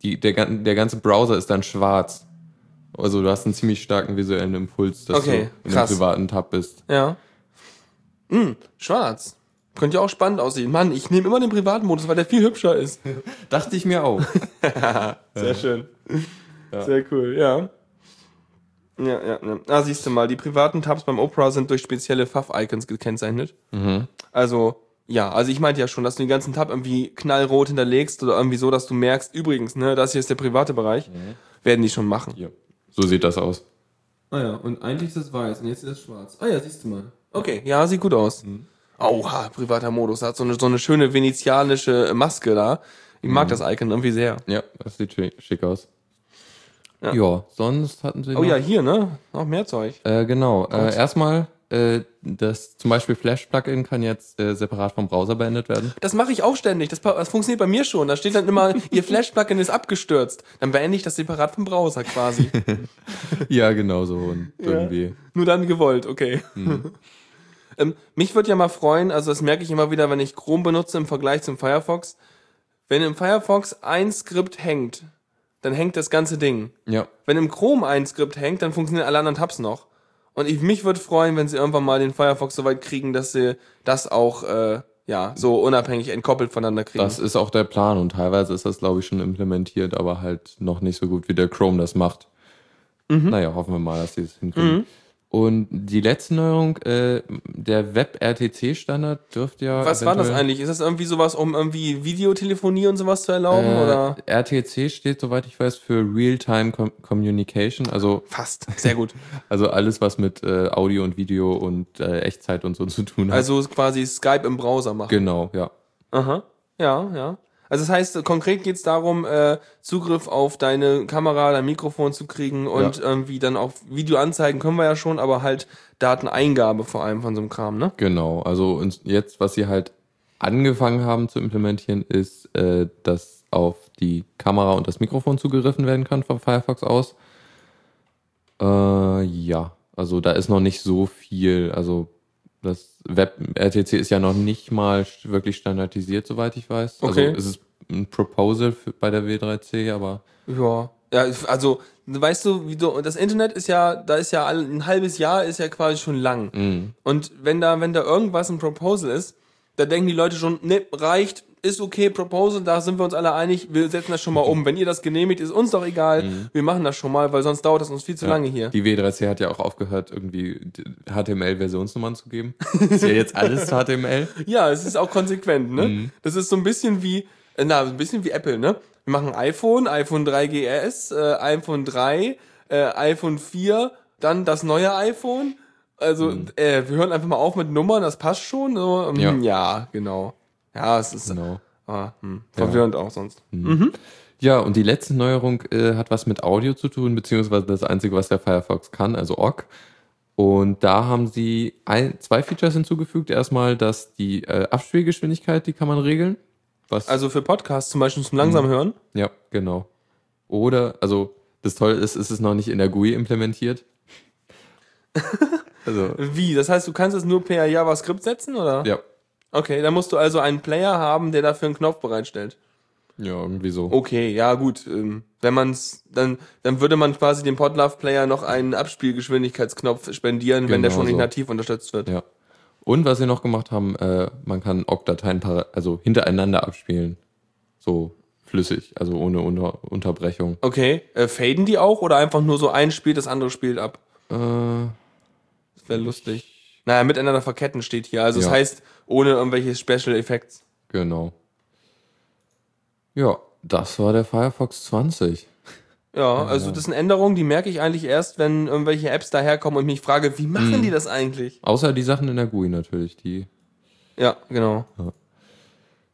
die, 0.02 0.20
der, 0.20 0.44
der 0.46 0.74
ganze 0.74 0.96
Browser 0.96 1.38
ist 1.38 1.48
dann 1.48 1.62
schwarz. 1.62 2.26
Also 2.98 3.22
du 3.22 3.30
hast 3.30 3.46
einen 3.46 3.54
ziemlich 3.54 3.82
starken 3.82 4.16
visuellen 4.18 4.54
Impuls, 4.54 5.06
dass 5.06 5.20
Okay, 5.20 5.48
du 5.62 5.68
in 5.68 5.72
krass. 5.74 5.88
einem 5.90 5.98
privaten 5.98 6.28
Tab 6.28 6.50
bist. 6.50 6.84
Ja. 6.90 7.16
Hm, 8.32 8.56
schwarz. 8.78 9.36
Könnte 9.74 9.96
ja 9.96 10.02
auch 10.02 10.08
spannend 10.08 10.40
aussehen. 10.40 10.70
Mann, 10.70 10.92
ich 10.92 11.10
nehme 11.10 11.26
immer 11.28 11.40
den 11.40 11.50
Privatmodus, 11.50 12.08
weil 12.08 12.16
der 12.16 12.26
viel 12.26 12.42
hübscher 12.42 12.76
ist. 12.76 13.00
Dachte 13.50 13.76
ich 13.76 13.84
mir 13.84 14.04
auch. 14.04 14.20
Sehr 15.34 15.54
schön. 15.54 15.88
Sehr 16.70 17.04
cool, 17.10 17.36
ja. 17.38 17.68
Ja, 18.98 19.22
ja, 19.22 19.38
ja. 19.42 19.60
Ah, 19.68 19.82
siehst 19.82 20.04
du 20.06 20.10
mal, 20.10 20.28
die 20.28 20.36
privaten 20.36 20.82
Tabs 20.82 21.04
beim 21.04 21.18
Opera 21.18 21.50
sind 21.50 21.70
durch 21.70 21.82
spezielle 21.82 22.26
Pfaff-Icons 22.26 22.86
gekennzeichnet. 22.86 23.54
Also, 24.30 24.76
ja, 25.06 25.30
also 25.30 25.50
ich 25.50 25.60
meinte 25.60 25.80
ja 25.80 25.88
schon, 25.88 26.04
dass 26.04 26.16
du 26.16 26.22
den 26.22 26.28
ganzen 26.28 26.52
Tab 26.52 26.68
irgendwie 26.70 27.08
knallrot 27.14 27.68
hinterlegst 27.68 28.22
oder 28.22 28.36
irgendwie 28.36 28.56
so, 28.58 28.70
dass 28.70 28.86
du 28.86 28.94
merkst, 28.94 29.34
übrigens, 29.34 29.74
ne, 29.76 29.94
das 29.94 30.12
hier 30.12 30.20
ist 30.20 30.30
der 30.30 30.34
private 30.36 30.74
Bereich, 30.74 31.10
werden 31.62 31.82
die 31.82 31.90
schon 31.90 32.06
machen. 32.06 32.34
ja. 32.36 32.48
So 32.90 33.02
sieht 33.06 33.24
das 33.24 33.38
aus. 33.38 33.64
Ah 34.30 34.38
ja, 34.40 34.54
und 34.54 34.82
eigentlich 34.82 35.08
ist 35.08 35.16
das 35.16 35.32
weiß 35.32 35.60
und 35.60 35.68
jetzt 35.68 35.82
ist 35.82 35.90
das 35.90 36.00
schwarz. 36.00 36.36
Ah 36.40 36.46
ja, 36.46 36.60
siehst 36.60 36.84
du 36.84 36.88
mal. 36.88 37.12
Okay, 37.32 37.62
ja, 37.64 37.86
sieht 37.86 38.00
gut 38.00 38.14
aus. 38.14 38.44
Oha, 38.98 39.48
privater 39.48 39.90
Modus. 39.90 40.22
Hat 40.22 40.36
so 40.36 40.44
eine, 40.44 40.54
so 40.58 40.66
eine 40.66 40.78
schöne 40.78 41.12
venezianische 41.12 42.12
Maske 42.14 42.54
da. 42.54 42.80
Ich 43.22 43.30
mag 43.30 43.48
das 43.48 43.60
Icon 43.60 43.90
irgendwie 43.90 44.10
sehr. 44.10 44.36
Ja, 44.46 44.62
das 44.78 44.96
sieht 44.96 45.14
schick, 45.14 45.40
schick 45.40 45.62
aus. 45.62 45.88
Ja. 47.00 47.14
Ja. 47.14 47.44
sonst 47.50 48.04
hatten 48.04 48.22
sie 48.22 48.36
Oh 48.36 48.44
ja, 48.44 48.56
hier, 48.56 48.82
ne? 48.82 49.18
Noch 49.32 49.44
mehr 49.44 49.66
Zeug. 49.66 50.00
Äh, 50.04 50.24
genau. 50.24 50.66
Äh, 50.66 50.94
erstmal, 50.94 51.48
äh, 51.68 52.02
das 52.20 52.76
zum 52.76 52.90
Beispiel 52.90 53.14
Flash-Plugin 53.16 53.82
kann 53.84 54.02
jetzt 54.02 54.38
äh, 54.38 54.54
separat 54.54 54.92
vom 54.92 55.08
Browser 55.08 55.34
beendet 55.34 55.68
werden. 55.68 55.92
Das 56.00 56.12
mache 56.12 56.30
ich 56.30 56.42
auch 56.42 56.54
ständig. 56.54 56.90
Das, 56.90 57.00
das 57.00 57.28
funktioniert 57.28 57.58
bei 57.58 57.66
mir 57.66 57.84
schon. 57.84 58.06
Da 58.08 58.16
steht 58.16 58.34
dann 58.34 58.46
immer, 58.46 58.74
Ihr 58.90 59.02
Flash-Plugin 59.02 59.58
ist 59.58 59.70
abgestürzt. 59.70 60.44
Dann 60.60 60.70
beende 60.70 60.96
ich 60.96 61.02
das 61.02 61.16
separat 61.16 61.54
vom 61.54 61.64
Browser 61.64 62.04
quasi. 62.04 62.50
ja, 63.48 63.72
genau 63.72 64.04
so. 64.04 64.16
Und 64.16 64.52
irgendwie. 64.58 65.14
Nur 65.34 65.46
dann 65.46 65.66
gewollt, 65.66 66.06
okay. 66.06 66.42
Ähm, 67.82 67.94
mich 68.14 68.34
würde 68.34 68.48
ja 68.48 68.56
mal 68.56 68.68
freuen, 68.68 69.10
also 69.10 69.30
das 69.30 69.42
merke 69.42 69.62
ich 69.62 69.70
immer 69.70 69.90
wieder, 69.90 70.08
wenn 70.08 70.20
ich 70.20 70.36
Chrome 70.36 70.62
benutze 70.62 70.98
im 70.98 71.06
Vergleich 71.06 71.42
zum 71.42 71.58
Firefox. 71.58 72.16
Wenn 72.88 73.02
im 73.02 73.14
Firefox 73.14 73.82
ein 73.82 74.12
Skript 74.12 74.62
hängt, 74.62 75.04
dann 75.62 75.72
hängt 75.72 75.96
das 75.96 76.10
ganze 76.10 76.38
Ding. 76.38 76.70
Ja. 76.86 77.08
Wenn 77.26 77.36
im 77.36 77.50
Chrome 77.50 77.86
ein 77.86 78.06
Skript 78.06 78.36
hängt, 78.36 78.62
dann 78.62 78.72
funktionieren 78.72 79.06
alle 79.06 79.18
anderen 79.18 79.36
Tabs 79.36 79.58
noch. 79.58 79.86
Und 80.34 80.48
ich, 80.48 80.60
mich 80.60 80.84
würde 80.84 81.00
freuen, 81.00 81.36
wenn 81.36 81.48
sie 81.48 81.56
irgendwann 81.56 81.84
mal 81.84 82.00
den 82.00 82.14
Firefox 82.14 82.54
so 82.54 82.64
weit 82.64 82.80
kriegen, 82.80 83.12
dass 83.12 83.32
sie 83.32 83.56
das 83.84 84.10
auch 84.10 84.44
äh, 84.44 84.80
ja 85.06 85.32
so 85.36 85.60
unabhängig 85.60 86.08
entkoppelt 86.08 86.52
voneinander 86.52 86.84
kriegen. 86.84 87.04
Das 87.04 87.18
ist 87.18 87.36
auch 87.36 87.50
der 87.50 87.64
Plan 87.64 87.98
und 87.98 88.12
teilweise 88.12 88.54
ist 88.54 88.64
das, 88.64 88.78
glaube 88.78 89.00
ich, 89.00 89.06
schon 89.06 89.20
implementiert, 89.20 89.96
aber 89.96 90.20
halt 90.22 90.56
noch 90.58 90.80
nicht 90.80 90.98
so 90.98 91.06
gut, 91.06 91.28
wie 91.28 91.34
der 91.34 91.48
Chrome 91.48 91.78
das 91.78 91.94
macht. 91.94 92.28
Mhm. 93.08 93.30
Naja, 93.30 93.54
hoffen 93.54 93.72
wir 93.72 93.78
mal, 93.78 94.00
dass 94.00 94.14
sie 94.14 94.22
es 94.22 94.38
hinkriegen. 94.38 94.86
Und 95.32 95.66
die 95.70 96.02
letzte 96.02 96.34
Neuerung, 96.34 96.76
äh, 96.82 97.22
der 97.46 97.94
Web-RTC-Standard 97.94 99.34
dürfte 99.34 99.64
ja. 99.64 99.82
Was 99.82 100.04
war 100.04 100.14
das 100.14 100.28
eigentlich? 100.28 100.60
Ist 100.60 100.68
das 100.68 100.80
irgendwie 100.80 101.06
sowas, 101.06 101.34
um 101.34 101.54
irgendwie 101.54 102.04
Videotelefonie 102.04 102.86
und 102.86 102.98
sowas 102.98 103.22
zu 103.22 103.32
erlauben? 103.32 103.66
oder? 103.66 104.16
Äh, 104.26 104.32
RTC 104.32 104.90
steht, 104.90 105.22
soweit 105.22 105.46
ich 105.46 105.58
weiß, 105.58 105.78
für 105.78 106.04
Real-Time 106.14 106.72
Com 106.72 106.92
Communication, 107.00 107.88
also, 107.88 108.22
Fast. 108.26 108.66
Sehr 108.76 108.94
gut. 108.94 109.14
also 109.48 109.70
alles, 109.70 110.02
was 110.02 110.18
mit 110.18 110.42
äh, 110.42 110.68
Audio 110.68 111.02
und 111.02 111.16
Video 111.16 111.54
und 111.54 111.98
äh, 111.98 112.20
Echtzeit 112.20 112.66
und 112.66 112.76
so 112.76 112.84
zu 112.84 113.02
tun 113.02 113.30
hat. 113.30 113.36
Also 113.36 113.62
quasi 113.62 114.04
Skype 114.04 114.46
im 114.46 114.58
Browser 114.58 114.92
machen. 114.92 115.08
genau, 115.08 115.48
ja. 115.54 115.70
Aha. 116.10 116.42
Ja, 116.78 117.10
ja. 117.14 117.38
Also 117.72 117.84
das 117.86 117.88
heißt, 117.88 118.24
konkret 118.24 118.64
geht 118.64 118.76
es 118.76 118.82
darum, 118.82 119.24
äh, 119.24 119.56
Zugriff 119.80 120.28
auf 120.28 120.58
deine 120.58 121.06
Kamera, 121.06 121.52
dein 121.52 121.64
Mikrofon 121.64 122.12
zu 122.12 122.26
kriegen 122.26 122.66
und 122.66 122.98
Ja. 122.98 123.02
irgendwie 123.02 123.38
dann 123.38 123.56
auch 123.56 123.72
Video 123.88 124.18
anzeigen 124.18 124.58
können 124.58 124.76
wir 124.76 124.84
ja 124.84 124.94
schon, 124.94 125.18
aber 125.18 125.40
halt 125.40 125.66
Dateneingabe 125.98 126.84
vor 126.84 127.02
allem 127.02 127.22
von 127.22 127.34
so 127.34 127.40
einem 127.40 127.48
Kram, 127.48 127.78
ne? 127.78 127.90
Genau, 127.96 128.42
also 128.42 128.74
und 128.74 129.00
jetzt, 129.04 129.40
was 129.40 129.54
sie 129.54 129.68
halt 129.68 129.90
angefangen 130.38 131.06
haben 131.06 131.30
zu 131.30 131.38
implementieren, 131.38 132.04
ist, 132.06 132.54
äh, 132.54 132.88
dass 133.04 133.44
auf 133.50 133.76
die 134.00 134.24
Kamera 134.36 134.72
und 134.72 134.86
das 134.86 135.00
Mikrofon 135.00 135.38
zugegriffen 135.38 135.86
werden 135.86 136.04
kann 136.04 136.24
von 136.24 136.40
Firefox 136.40 136.82
aus. 136.82 137.14
Äh, 138.60 139.22
ja, 139.22 139.72
also 139.96 140.20
da 140.20 140.32
ist 140.32 140.50
noch 140.50 140.60
nicht 140.60 140.82
so 140.82 141.06
viel. 141.06 141.72
Also 141.72 142.08
das 142.62 142.91
Web-RTC 143.04 143.94
ist 143.94 144.10
ja 144.10 144.18
noch 144.18 144.34
nicht 144.34 144.70
mal 144.70 145.06
wirklich 145.24 145.56
standardisiert, 145.56 146.26
soweit 146.26 146.56
ich 146.56 146.68
weiß. 146.68 146.98
Okay. 147.02 147.28
Also 147.28 147.38
es 147.38 147.46
ist 147.46 147.60
ein 147.90 148.06
Proposal 148.06 148.72
für, 148.72 148.92
bei 148.92 149.10
der 149.10 149.22
W3C, 149.22 149.92
aber 149.92 150.22
Ja. 150.46 150.90
Ja, 151.12 151.26
also, 151.46 151.82
weißt 152.06 152.46
du, 152.46 152.68
wie 152.68 152.76
du, 152.76 153.02
das 153.02 153.16
Internet 153.16 153.52
ist 153.52 153.66
ja, 153.66 153.96
da 153.96 154.14
ist 154.14 154.30
ja 154.30 154.46
ein 154.46 154.86
halbes 154.86 155.18
Jahr 155.18 155.44
ist 155.44 155.58
ja 155.58 155.68
quasi 155.68 155.98
schon 155.98 156.16
lang. 156.16 156.94
Und 157.02 157.32
wenn 157.42 157.60
da, 157.60 157.78
wenn 157.82 157.92
da 157.92 158.02
irgendwas 158.02 158.48
ein 158.48 158.58
Proposal 158.58 159.10
ist, 159.10 159.36
da 159.76 159.84
denken 159.86 160.06
die 160.08 160.14
Leute 160.14 160.36
schon, 160.36 160.58
ne, 160.62 160.82
reicht, 160.92 161.44
ist 161.64 161.80
okay, 161.80 162.10
Proposal, 162.10 162.62
da 162.62 162.80
sind 162.80 162.98
wir 162.98 163.04
uns 163.04 163.14
alle 163.14 163.34
einig, 163.34 163.68
wir 163.70 163.88
setzen 163.88 164.10
das 164.10 164.20
schon 164.20 164.34
mal 164.34 164.40
um. 164.40 164.64
Wenn 164.64 164.76
ihr 164.76 164.84
das 164.84 165.00
genehmigt, 165.00 165.40
ist 165.40 165.52
uns 165.52 165.70
doch 165.70 165.86
egal, 165.86 166.24
wir 166.52 166.62
machen 166.64 166.82
das 166.82 166.96
schon 166.96 167.12
mal, 167.12 167.32
weil 167.32 167.44
sonst 167.44 167.62
dauert 167.62 167.80
das 167.82 167.90
uns 167.90 168.02
viel 168.02 168.16
zu 168.16 168.26
lange 168.26 168.48
hier. 168.48 168.70
die 168.70 168.82
W3C 168.82 169.28
hat 169.28 169.38
ja 169.38 169.48
auch 169.48 169.60
aufgehört, 169.60 170.10
irgendwie 170.10 170.60
HTML-Versionsnummern 171.08 172.16
zu 172.16 172.28
geben. 172.28 172.54
ist 172.90 173.02
ja 173.02 173.10
jetzt 173.10 173.36
alles 173.36 173.68
HTML. 173.70 174.26
Ja, 174.46 174.70
es 174.70 174.84
ist 174.84 174.96
auch 174.96 175.10
konsequent, 175.10 175.72
ne? 175.72 176.10
Das 176.22 176.34
ist 176.34 176.48
so 176.48 176.56
ein 176.56 176.64
bisschen 176.64 177.02
wie, 177.02 177.28
äh, 177.56 177.64
na, 177.64 177.82
ein 177.82 177.96
bisschen 177.96 178.24
wie 178.24 178.30
Apple, 178.30 178.58
ne? 178.58 178.76
Wir 179.04 179.12
machen 179.12 179.34
iPhone, 179.34 179.86
iPhone 179.86 180.26
3GS, 180.26 181.14
äh, 181.14 181.34
iPhone 181.40 181.84
3, 181.84 182.38
äh, 182.68 182.76
iPhone 182.94 183.38
4, 183.38 183.92
dann 184.20 184.44
das 184.44 184.62
neue 184.64 184.94
iPhone. 184.94 185.54
Also, 186.02 186.30
äh, 186.56 186.82
wir 186.88 186.96
hören 186.96 187.12
einfach 187.12 187.28
mal 187.28 187.36
auf 187.36 187.56
mit 187.56 187.70
Nummern, 187.70 188.02
das 188.02 188.18
passt 188.18 188.42
schon. 188.42 188.76
So, 188.76 189.06
ähm, 189.08 189.16
Ja. 189.16 189.32
ja. 189.34 189.88
genau. 189.92 190.34
Ja, 190.74 190.98
es 190.98 191.12
ist 191.14 191.28
Genau. 191.28 191.60
ah, 191.86 192.12
hm, 192.20 192.42
verwirrend 192.52 192.96
auch 192.96 193.10
sonst. 193.10 193.42
Ja, 194.40 194.58
und 194.58 194.74
die 194.76 194.82
letzte 194.82 195.14
Neuerung 195.14 195.62
äh, 195.70 195.94
hat 195.94 196.10
was 196.10 196.26
mit 196.26 196.42
Audio 196.42 196.74
zu 196.74 196.88
tun, 196.88 197.14
beziehungsweise 197.14 197.64
das 197.66 197.82
Einzige, 197.84 198.16
was 198.16 198.28
der 198.28 198.38
Firefox 198.40 198.90
kann, 198.90 199.14
also 199.14 199.38
OGG. 199.38 199.64
Und 200.34 200.82
da 200.82 201.04
haben 201.04 201.26
sie 201.28 201.74
ein, 201.84 202.18
zwei 202.20 202.42
Features 202.42 202.72
hinzugefügt. 202.72 203.30
Erstmal, 203.30 203.76
dass 203.76 204.14
die 204.14 204.42
äh, 204.44 204.66
Abspielgeschwindigkeit, 204.70 205.66
die 205.66 205.72
kann 205.74 205.86
man 205.88 205.98
regeln. 205.98 206.36
Was, 206.88 207.06
Also 207.08 207.28
für 207.30 207.42
Podcasts 207.42 207.90
zum 207.90 208.00
Beispiel 208.00 208.24
zum 208.24 208.38
langsam 208.38 208.66
hören. 208.66 208.94
ja, 209.14 209.30
genau. 209.50 209.86
Oder, 210.48 210.96
also 211.00 211.34
das 211.62 211.74
Tolle 211.76 211.94
ist, 211.94 212.16
ist 212.16 212.30
es 212.30 212.40
noch 212.40 212.54
nicht 212.54 212.68
in 212.68 212.78
der 212.78 212.88
GUI 212.88 213.12
implementiert. 213.12 213.84
also, 215.86 216.14
Wie? 216.18 216.54
Das 216.54 216.68
heißt, 216.68 216.86
du 216.86 216.92
kannst 216.92 217.16
es 217.16 217.24
nur 217.24 217.44
per 217.44 217.66
JavaScript 217.66 218.22
setzen, 218.22 218.56
oder? 218.56 218.84
ja. 218.86 218.98
Okay, 219.54 219.82
dann 219.82 219.92
musst 219.92 220.10
du 220.12 220.16
also 220.16 220.38
einen 220.40 220.60
Player 220.60 220.98
haben, 220.98 221.30
der 221.30 221.42
dafür 221.42 221.66
einen 221.66 221.76
Knopf 221.76 222.00
bereitstellt. 222.00 222.56
Ja, 223.18 223.32
irgendwie 223.34 223.68
so. 223.70 223.90
Okay, 223.92 224.30
ja 224.30 224.54
gut. 224.54 224.86
Ähm, 224.86 225.24
wenn 225.42 225.52
man's, 225.52 226.02
dann, 226.10 226.38
dann 226.62 226.80
würde 226.80 226.96
man 226.96 227.16
quasi 227.16 227.42
dem 227.42 227.56
Podlove-Player 227.56 228.26
noch 228.26 228.42
einen 228.42 228.72
Abspielgeschwindigkeitsknopf 228.72 230.12
spendieren, 230.14 230.70
wenn 230.70 230.80
der 230.80 230.90
Genau 230.90 231.00
schon 231.00 231.06
nicht 231.06 231.16
so. 231.16 231.18
nativ 231.18 231.50
unterstützt 231.50 231.92
wird. 231.92 232.08
Ja. 232.08 232.22
Und 232.84 233.04
was 233.04 233.18
sie 233.18 233.26
noch 233.26 233.42
gemacht 233.42 233.70
haben, 233.70 233.94
äh, 233.96 234.30
man 234.44 234.62
kann 234.62 234.84
OGG-Dateien 234.86 235.42
also 235.72 236.00
hintereinander 236.02 236.66
abspielen. 236.66 237.18
So 237.78 238.16
flüssig, 238.46 238.92
also 238.98 239.14
ohne 239.14 239.40
Unter 239.40 239.78
Unterbrechung. 239.84 240.56
Okay, 240.62 241.02
äh, 241.14 241.28
faden 241.28 241.66
die 241.66 241.78
auch 241.78 242.00
oder 242.00 242.16
einfach 242.16 242.40
nur 242.40 242.58
so 242.58 242.70
ein 242.70 242.90
spielt, 242.90 243.18
das 243.18 243.26
andere 243.26 243.50
spielt 243.50 243.78
ab? 243.78 243.98
Äh, 244.30 244.34
wäre 245.88 246.00
lustig. 246.00 246.48
Naja, 246.84 247.04
miteinander 247.04 247.42
verketten 247.42 247.82
steht 247.82 248.06
hier. 248.06 248.24
Also 248.24 248.40
das 248.40 248.46
Ja. 248.46 248.52
heißt, 248.52 248.82
ohne 249.06 249.30
irgendwelche 249.30 249.74
Special 249.74 250.16
Effects. 250.16 250.62
genau. 250.88 251.32
Ja, 253.14 253.38
das 253.62 253.98
war 253.98 254.12
der 254.14 254.24
Firefox 254.24 254.84
20. 254.86 255.46
Ja, 256.16 256.44
also 256.46 256.70
das 256.70 256.84
sind 256.84 256.92
Änderungen, 256.94 257.34
die 257.36 257.44
merke 257.44 257.68
ich 257.70 257.80
eigentlich 257.80 258.04
erst, 258.04 258.38
wenn 258.38 258.66
irgendwelche 258.68 259.10
Apps 259.10 259.30
daherkommen 259.30 259.78
und 259.78 259.86
mich 259.86 260.00
frage, 260.00 260.38
wie 260.38 260.46
machen 260.46 260.78
Mhm. 260.78 260.82
die 260.82 260.90
das 260.90 261.06
eigentlich? 261.06 261.58
Außer 261.62 261.92
die 261.92 262.02
Sachen 262.02 262.28
in 262.28 262.36
der 262.36 262.46
GUI 262.46 262.68
natürlich, 262.68 263.16
die 263.16 263.46
Ja, 264.16 264.36
genau. 264.50 264.84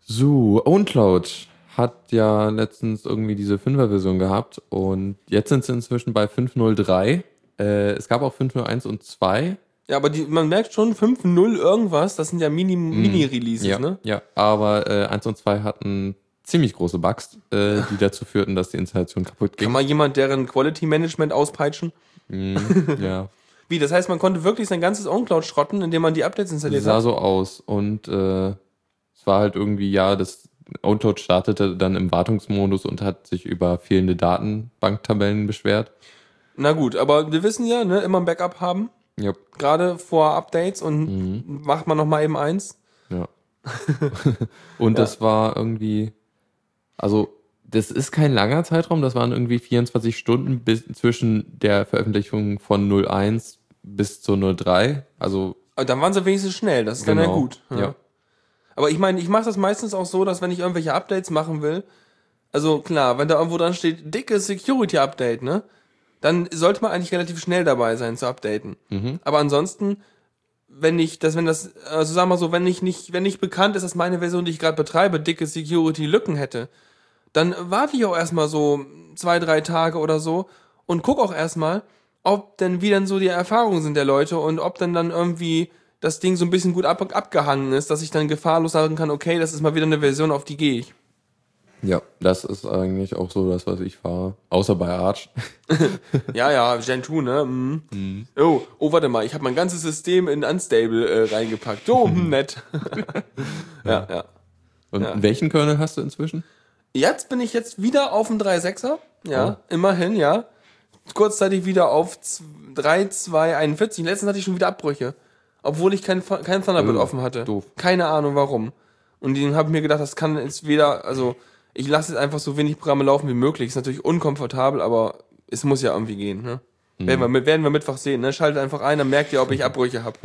So, 0.01 0.63
OwnCloud 0.65 1.49
hat 1.77 2.13
ja 2.13 2.49
letztens 2.49 3.05
irgendwie 3.05 3.35
diese 3.35 3.59
5er-Version 3.59 4.19
gehabt 4.19 4.61
und 4.69 5.17
jetzt 5.29 5.49
sind 5.49 5.65
sie 5.65 5.73
inzwischen 5.73 6.13
bei 6.13 6.27
5.03. 6.29 7.23
Äh, 7.59 7.93
es 7.93 8.09
gab 8.09 8.23
auch 8.23 8.35
5.01 8.35 8.87
und 8.87 9.03
2. 9.03 9.57
Ja, 9.89 9.97
aber 9.97 10.11
die, 10.11 10.23
man 10.27 10.49
merkt 10.49 10.73
schon, 10.75 10.95
5.0 10.95 11.57
irgendwas, 11.57 12.15
das 12.17 12.29
sind 12.29 12.41
ja 12.41 12.51
Mini- 12.51 12.77
Mini-Releases, 12.77 13.65
Mhm. 13.65 13.71
Ja, 13.71 13.79
ne? 13.79 13.99
ja 14.03 14.23
aber 14.35 14.87
äh, 14.91 15.07
1 15.07 15.27
und 15.27 15.37
2 15.39 15.61
hatten 15.61 16.15
ziemlich 16.45 16.75
große 16.75 16.99
Bugs, 16.99 17.39
äh, 17.51 17.83
die 17.91 17.97
dazu 17.99 18.25
führten, 18.25 18.55
dass 18.55 18.71
die 18.71 18.77
Installation 18.77 19.25
kaputt 19.25 19.57
Kann 19.57 19.67
ging. 19.67 19.73
mal 19.73 19.83
jemand 19.83 20.17
deren 20.17 20.47
Quality 20.47 20.87
Management 20.87 21.33
auspeitschen? 21.33 21.93
ja, 23.01 23.29
Wie, 23.69 23.79
das 23.79 23.91
heißt, 23.93 24.09
man 24.09 24.19
konnte 24.19 24.45
wirklich 24.45 24.69
sein 24.69 24.81
ganzes 24.81 25.07
OwnCloud 25.07 25.45
schrotten, 25.45 25.83
indem 25.83 26.03
man 26.03 26.15
die 26.15 26.25
Updates 26.25 26.53
installiert 26.53 26.83
sah 26.83 26.97
hat? 26.97 27.03
so 27.03 27.17
aus 27.17 27.61
und 27.61 28.09
äh, 28.09 28.49
es 28.51 29.27
war 29.27 29.41
halt 29.41 29.57
irgendwie, 29.57 29.91
ja, 29.91 30.15
das 30.17 30.49
OwnCloud 30.83 31.19
startete 31.21 31.77
dann 31.77 31.97
im 31.97 32.13
Wartungsmodus 32.13 32.85
und 32.85 33.01
hat 33.01 33.27
sich 33.27 33.47
über 33.47 33.79
fehlende 33.79 34.17
Datenbanktabellen 34.17 35.47
beschwert. 35.47 35.93
Na 36.61 36.73
gut, 36.73 36.97
aber 36.97 37.31
wir 37.33 37.43
wissen 37.43 37.65
ja, 37.67 37.85
ne, 37.85 38.01
immer 38.01 38.19
ein 38.19 38.25
Backup 38.25 38.61
haben, 38.61 38.91
Ja, 39.19 39.33
gerade 39.57 39.99
vor 39.99 40.33
Updates 40.35 40.83
und 40.83 41.07
Mhm. 41.07 41.61
macht 41.65 41.87
man 41.87 41.97
noch 41.97 42.05
mal 42.07 42.23
eben 42.25 42.37
eins. 42.37 42.79
Ja. 43.11 43.29
und 44.79 44.99
das 44.99 45.21
war 45.21 45.57
irgendwie, 45.57 46.13
also 46.97 47.29
das 47.65 47.91
ist 47.91 48.13
kein 48.13 48.33
langer 48.33 48.65
Zeitraum, 48.65 49.03
das 49.03 49.15
waren 49.15 49.33
irgendwie 49.33 49.59
24 49.59 50.17
Stunden 50.17 50.61
bis 50.61 50.85
zwischen 50.95 51.59
der 51.59 51.85
Veröffentlichung 51.87 52.59
von 52.61 52.89
01 52.91 53.59
bis 53.83 54.23
zur 54.23 54.37
03. 54.55 55.05
Also 55.19 55.57
Aber 55.77 55.85
dann 55.85 56.01
waren 56.01 56.13
sie 56.13 56.25
wenigstens 56.25 56.55
schnell, 56.55 56.85
das 56.85 57.01
ist 57.01 57.09
dann 57.09 57.19
ja 57.19 57.25
Genau, 57.27 57.39
gut. 57.41 57.61
ja. 57.71 57.95
Aber 58.77 58.91
ich 58.91 58.99
meine, 58.99 59.21
ich 59.21 59.29
mache 59.29 59.45
das 59.45 59.57
meistens 59.57 59.93
auch 59.95 60.07
so, 60.07 60.25
dass 60.25 60.41
wenn 60.41 60.51
ich 60.53 60.61
irgendwelche 60.61 60.95
Updates 60.95 61.31
machen 61.31 61.63
will, 61.63 61.83
also 62.53 62.81
klar, 62.81 63.19
wenn 63.19 63.29
da 63.29 63.37
irgendwo 63.37 63.59
dran 63.59 63.75
steht, 63.75 64.15
dicke 64.15 64.39
Security-Update, 64.41 65.43
ne? 65.43 65.63
Dann 66.21 66.49
sollte 66.53 66.83
man 66.83 66.91
eigentlich 66.91 67.13
relativ 67.13 67.41
schnell 67.41 67.65
dabei 67.65 67.97
sein 67.97 68.17
zu 68.17 68.27
updaten. 68.27 68.77
Mhm. 68.89 69.21
Aber 69.23 69.39
ansonsten, 69.39 69.99
wenn 70.69 70.99
ich, 70.99 71.19
das, 71.19 71.37
wenn 71.37 71.47
das, 71.47 71.77
also 71.87 72.13
sag 72.13 72.29
mal 72.29 72.39
so, 72.39 72.53
wenn 72.53 72.67
ich 72.67 72.83
nicht, 72.83 73.13
wenn 73.13 73.23
nicht 73.23 73.41
bekannt 73.41 73.77
ist, 73.77 73.83
dass 73.83 73.95
meine 73.95 74.19
Version, 74.19 74.45
die 74.45 74.51
ich 74.51 74.59
gerade 74.59 74.77
betreibe, 74.77 75.21
dicke 75.21 75.47
Security-Lücken 75.47 76.37
hätte, 76.37 76.69
dann 77.33 77.55
warte 77.59 77.97
ich 77.97 78.05
auch 78.05 78.17
erstmal 78.17 78.49
so 78.49 78.85
zwei, 79.15 79.39
drei 79.39 79.61
Tage 79.61 79.99
oder 79.99 80.19
so 80.21 80.49
und 80.87 81.03
guck 81.03 81.19
auch 81.21 81.35
erstmal, 81.35 81.83
ob 82.23 82.59
denn 82.59 82.81
wie 82.81 82.91
dann 82.91 83.07
so 83.07 83.19
die 83.19 83.29
Erfahrungen 83.29 83.83
sind 83.83 83.95
der 83.95 84.05
Leute 84.05 84.39
und 84.39 84.59
ob 84.59 84.79
dann 84.79 84.95
dann 84.95 85.11
irgendwie 85.11 85.71
das 86.01 86.21
Ding 86.21 86.37
so 86.37 86.45
ein 86.45 86.51
bisschen 86.51 86.75
gut 86.75 86.85
ab, 86.85 87.15
abgehangen 87.15 87.73
ist, 87.73 87.91
dass 87.91 88.03
ich 88.03 88.11
dann 88.11 88.29
gefahrlos 88.29 88.73
sagen 88.73 88.97
kann, 88.97 89.11
okay, 89.11 89.39
das 89.39 89.53
ist 89.53 89.61
mal 89.61 89.75
wieder 89.75 89.87
eine 89.87 90.01
Version, 90.01 90.31
auf 90.31 90.45
die 90.45 90.57
gehe 90.57 90.81
ich. 90.81 90.95
Ja, 91.83 92.03
das 92.21 92.45
ist 92.45 92.67
eigentlich 92.67 93.15
auch 93.17 93.31
so 93.31 93.51
das, 93.51 93.67
was 93.67 93.81
ich 93.81 93.97
fahre. 93.97 94.35
Außer 94.51 94.75
bei 94.75 94.89
Arch. 94.89 95.29
Ja, 96.35 96.51
ja, 96.51 96.77
Gen 96.77 97.03
2, 97.03 97.21
ne? 97.23 97.45
Mhm. 97.45 98.27
Oh, 98.37 98.63
oh, 98.79 98.91
warte 98.93 99.09
mal, 99.09 99.25
ich 99.25 99.35
habe 99.35 99.45
mein 99.45 99.55
ganzes 99.55 99.83
System 99.83 100.27
in 100.29 100.43
Unstable 100.45 101.07
äh, 101.09 101.35
reingepackt. 101.35 101.89
Oh, 101.91 102.09
nett. 102.15 102.63
ja, 103.85 104.07
ja. 104.11 104.25
Und 104.91 105.03
Ja. 105.03 105.15
welchen 105.23 105.51
Kernel 105.51 105.79
hast 105.79 105.97
du 105.99 106.01
inzwischen? 106.01 106.45
Jetzt 106.95 107.29
bin 107.29 107.41
ich 107.41 107.53
jetzt 107.53 107.83
wieder 107.83 108.13
auf 108.13 108.29
dem 108.29 108.39
3.6er. 108.39 108.99
Ja, 109.25 109.59
Oh. 109.61 109.65
immerhin, 109.75 110.17
ja. 110.17 110.45
Kurzzeitig 111.15 111.65
wieder 111.67 111.91
auf 111.91 112.19
3.241. 112.75 114.05
Letztens 114.05 114.29
hatte 114.29 114.39
ich 114.39 114.45
schon 114.45 114.55
wieder 114.55 114.69
Abbrüche. 114.69 115.15
Obwohl 115.63 115.93
ich 115.93 116.03
kein, 116.03 116.23
Th- 116.23 116.43
kein 116.45 116.63
Thunderbird 116.65 116.97
Oh, 116.97 117.01
offen 117.01 117.21
hatte. 117.21 117.45
doof. 117.45 117.65
Keine 117.77 118.07
Ahnung 118.07 118.35
warum. 118.35 118.73
Und 119.21 119.35
den 119.35 119.55
habe 119.55 119.69
ich 119.69 119.73
mir 119.73 119.83
gedacht, 119.83 120.01
das 120.01 120.17
kann 120.17 120.37
jetzt 120.39 120.67
weder, 120.67 121.05
also 121.05 121.37
ich 121.75 121.89
lasse 121.89 122.13
jetzt 122.13 122.21
einfach 122.21 122.39
so 122.39 122.57
wenig 122.57 122.79
Programme 122.79 123.05
laufen 123.05 123.29
wie 123.29 123.35
möglich. 123.35 123.69
Ist 123.69 123.77
natürlich 123.77 124.05
unkomfortabel, 124.05 124.81
aber 124.81 125.19
es 125.51 125.65
muss 125.65 125.83
ja 125.83 125.93
irgendwie 125.93 126.17
gehen. 126.17 126.43
Ne? 126.43 126.61
Mhm. 126.99 127.07
Werden, 127.07 127.21
wir, 127.21 127.29
mit- 127.29 127.47
werden 127.47 127.63
wir 127.63 127.71
Mittwoch 127.71 127.97
sehen. 127.97 128.21
Ne? 128.21 128.33
Schaltet 128.33 128.61
einfach 128.63 128.81
ein, 128.81 128.99
dann 128.99 129.11
merkt 129.11 129.33
ihr, 129.33 129.41
ob 129.43 129.51
ich 129.53 129.65
Abbrüche 129.65 130.03
habe. 130.05 130.19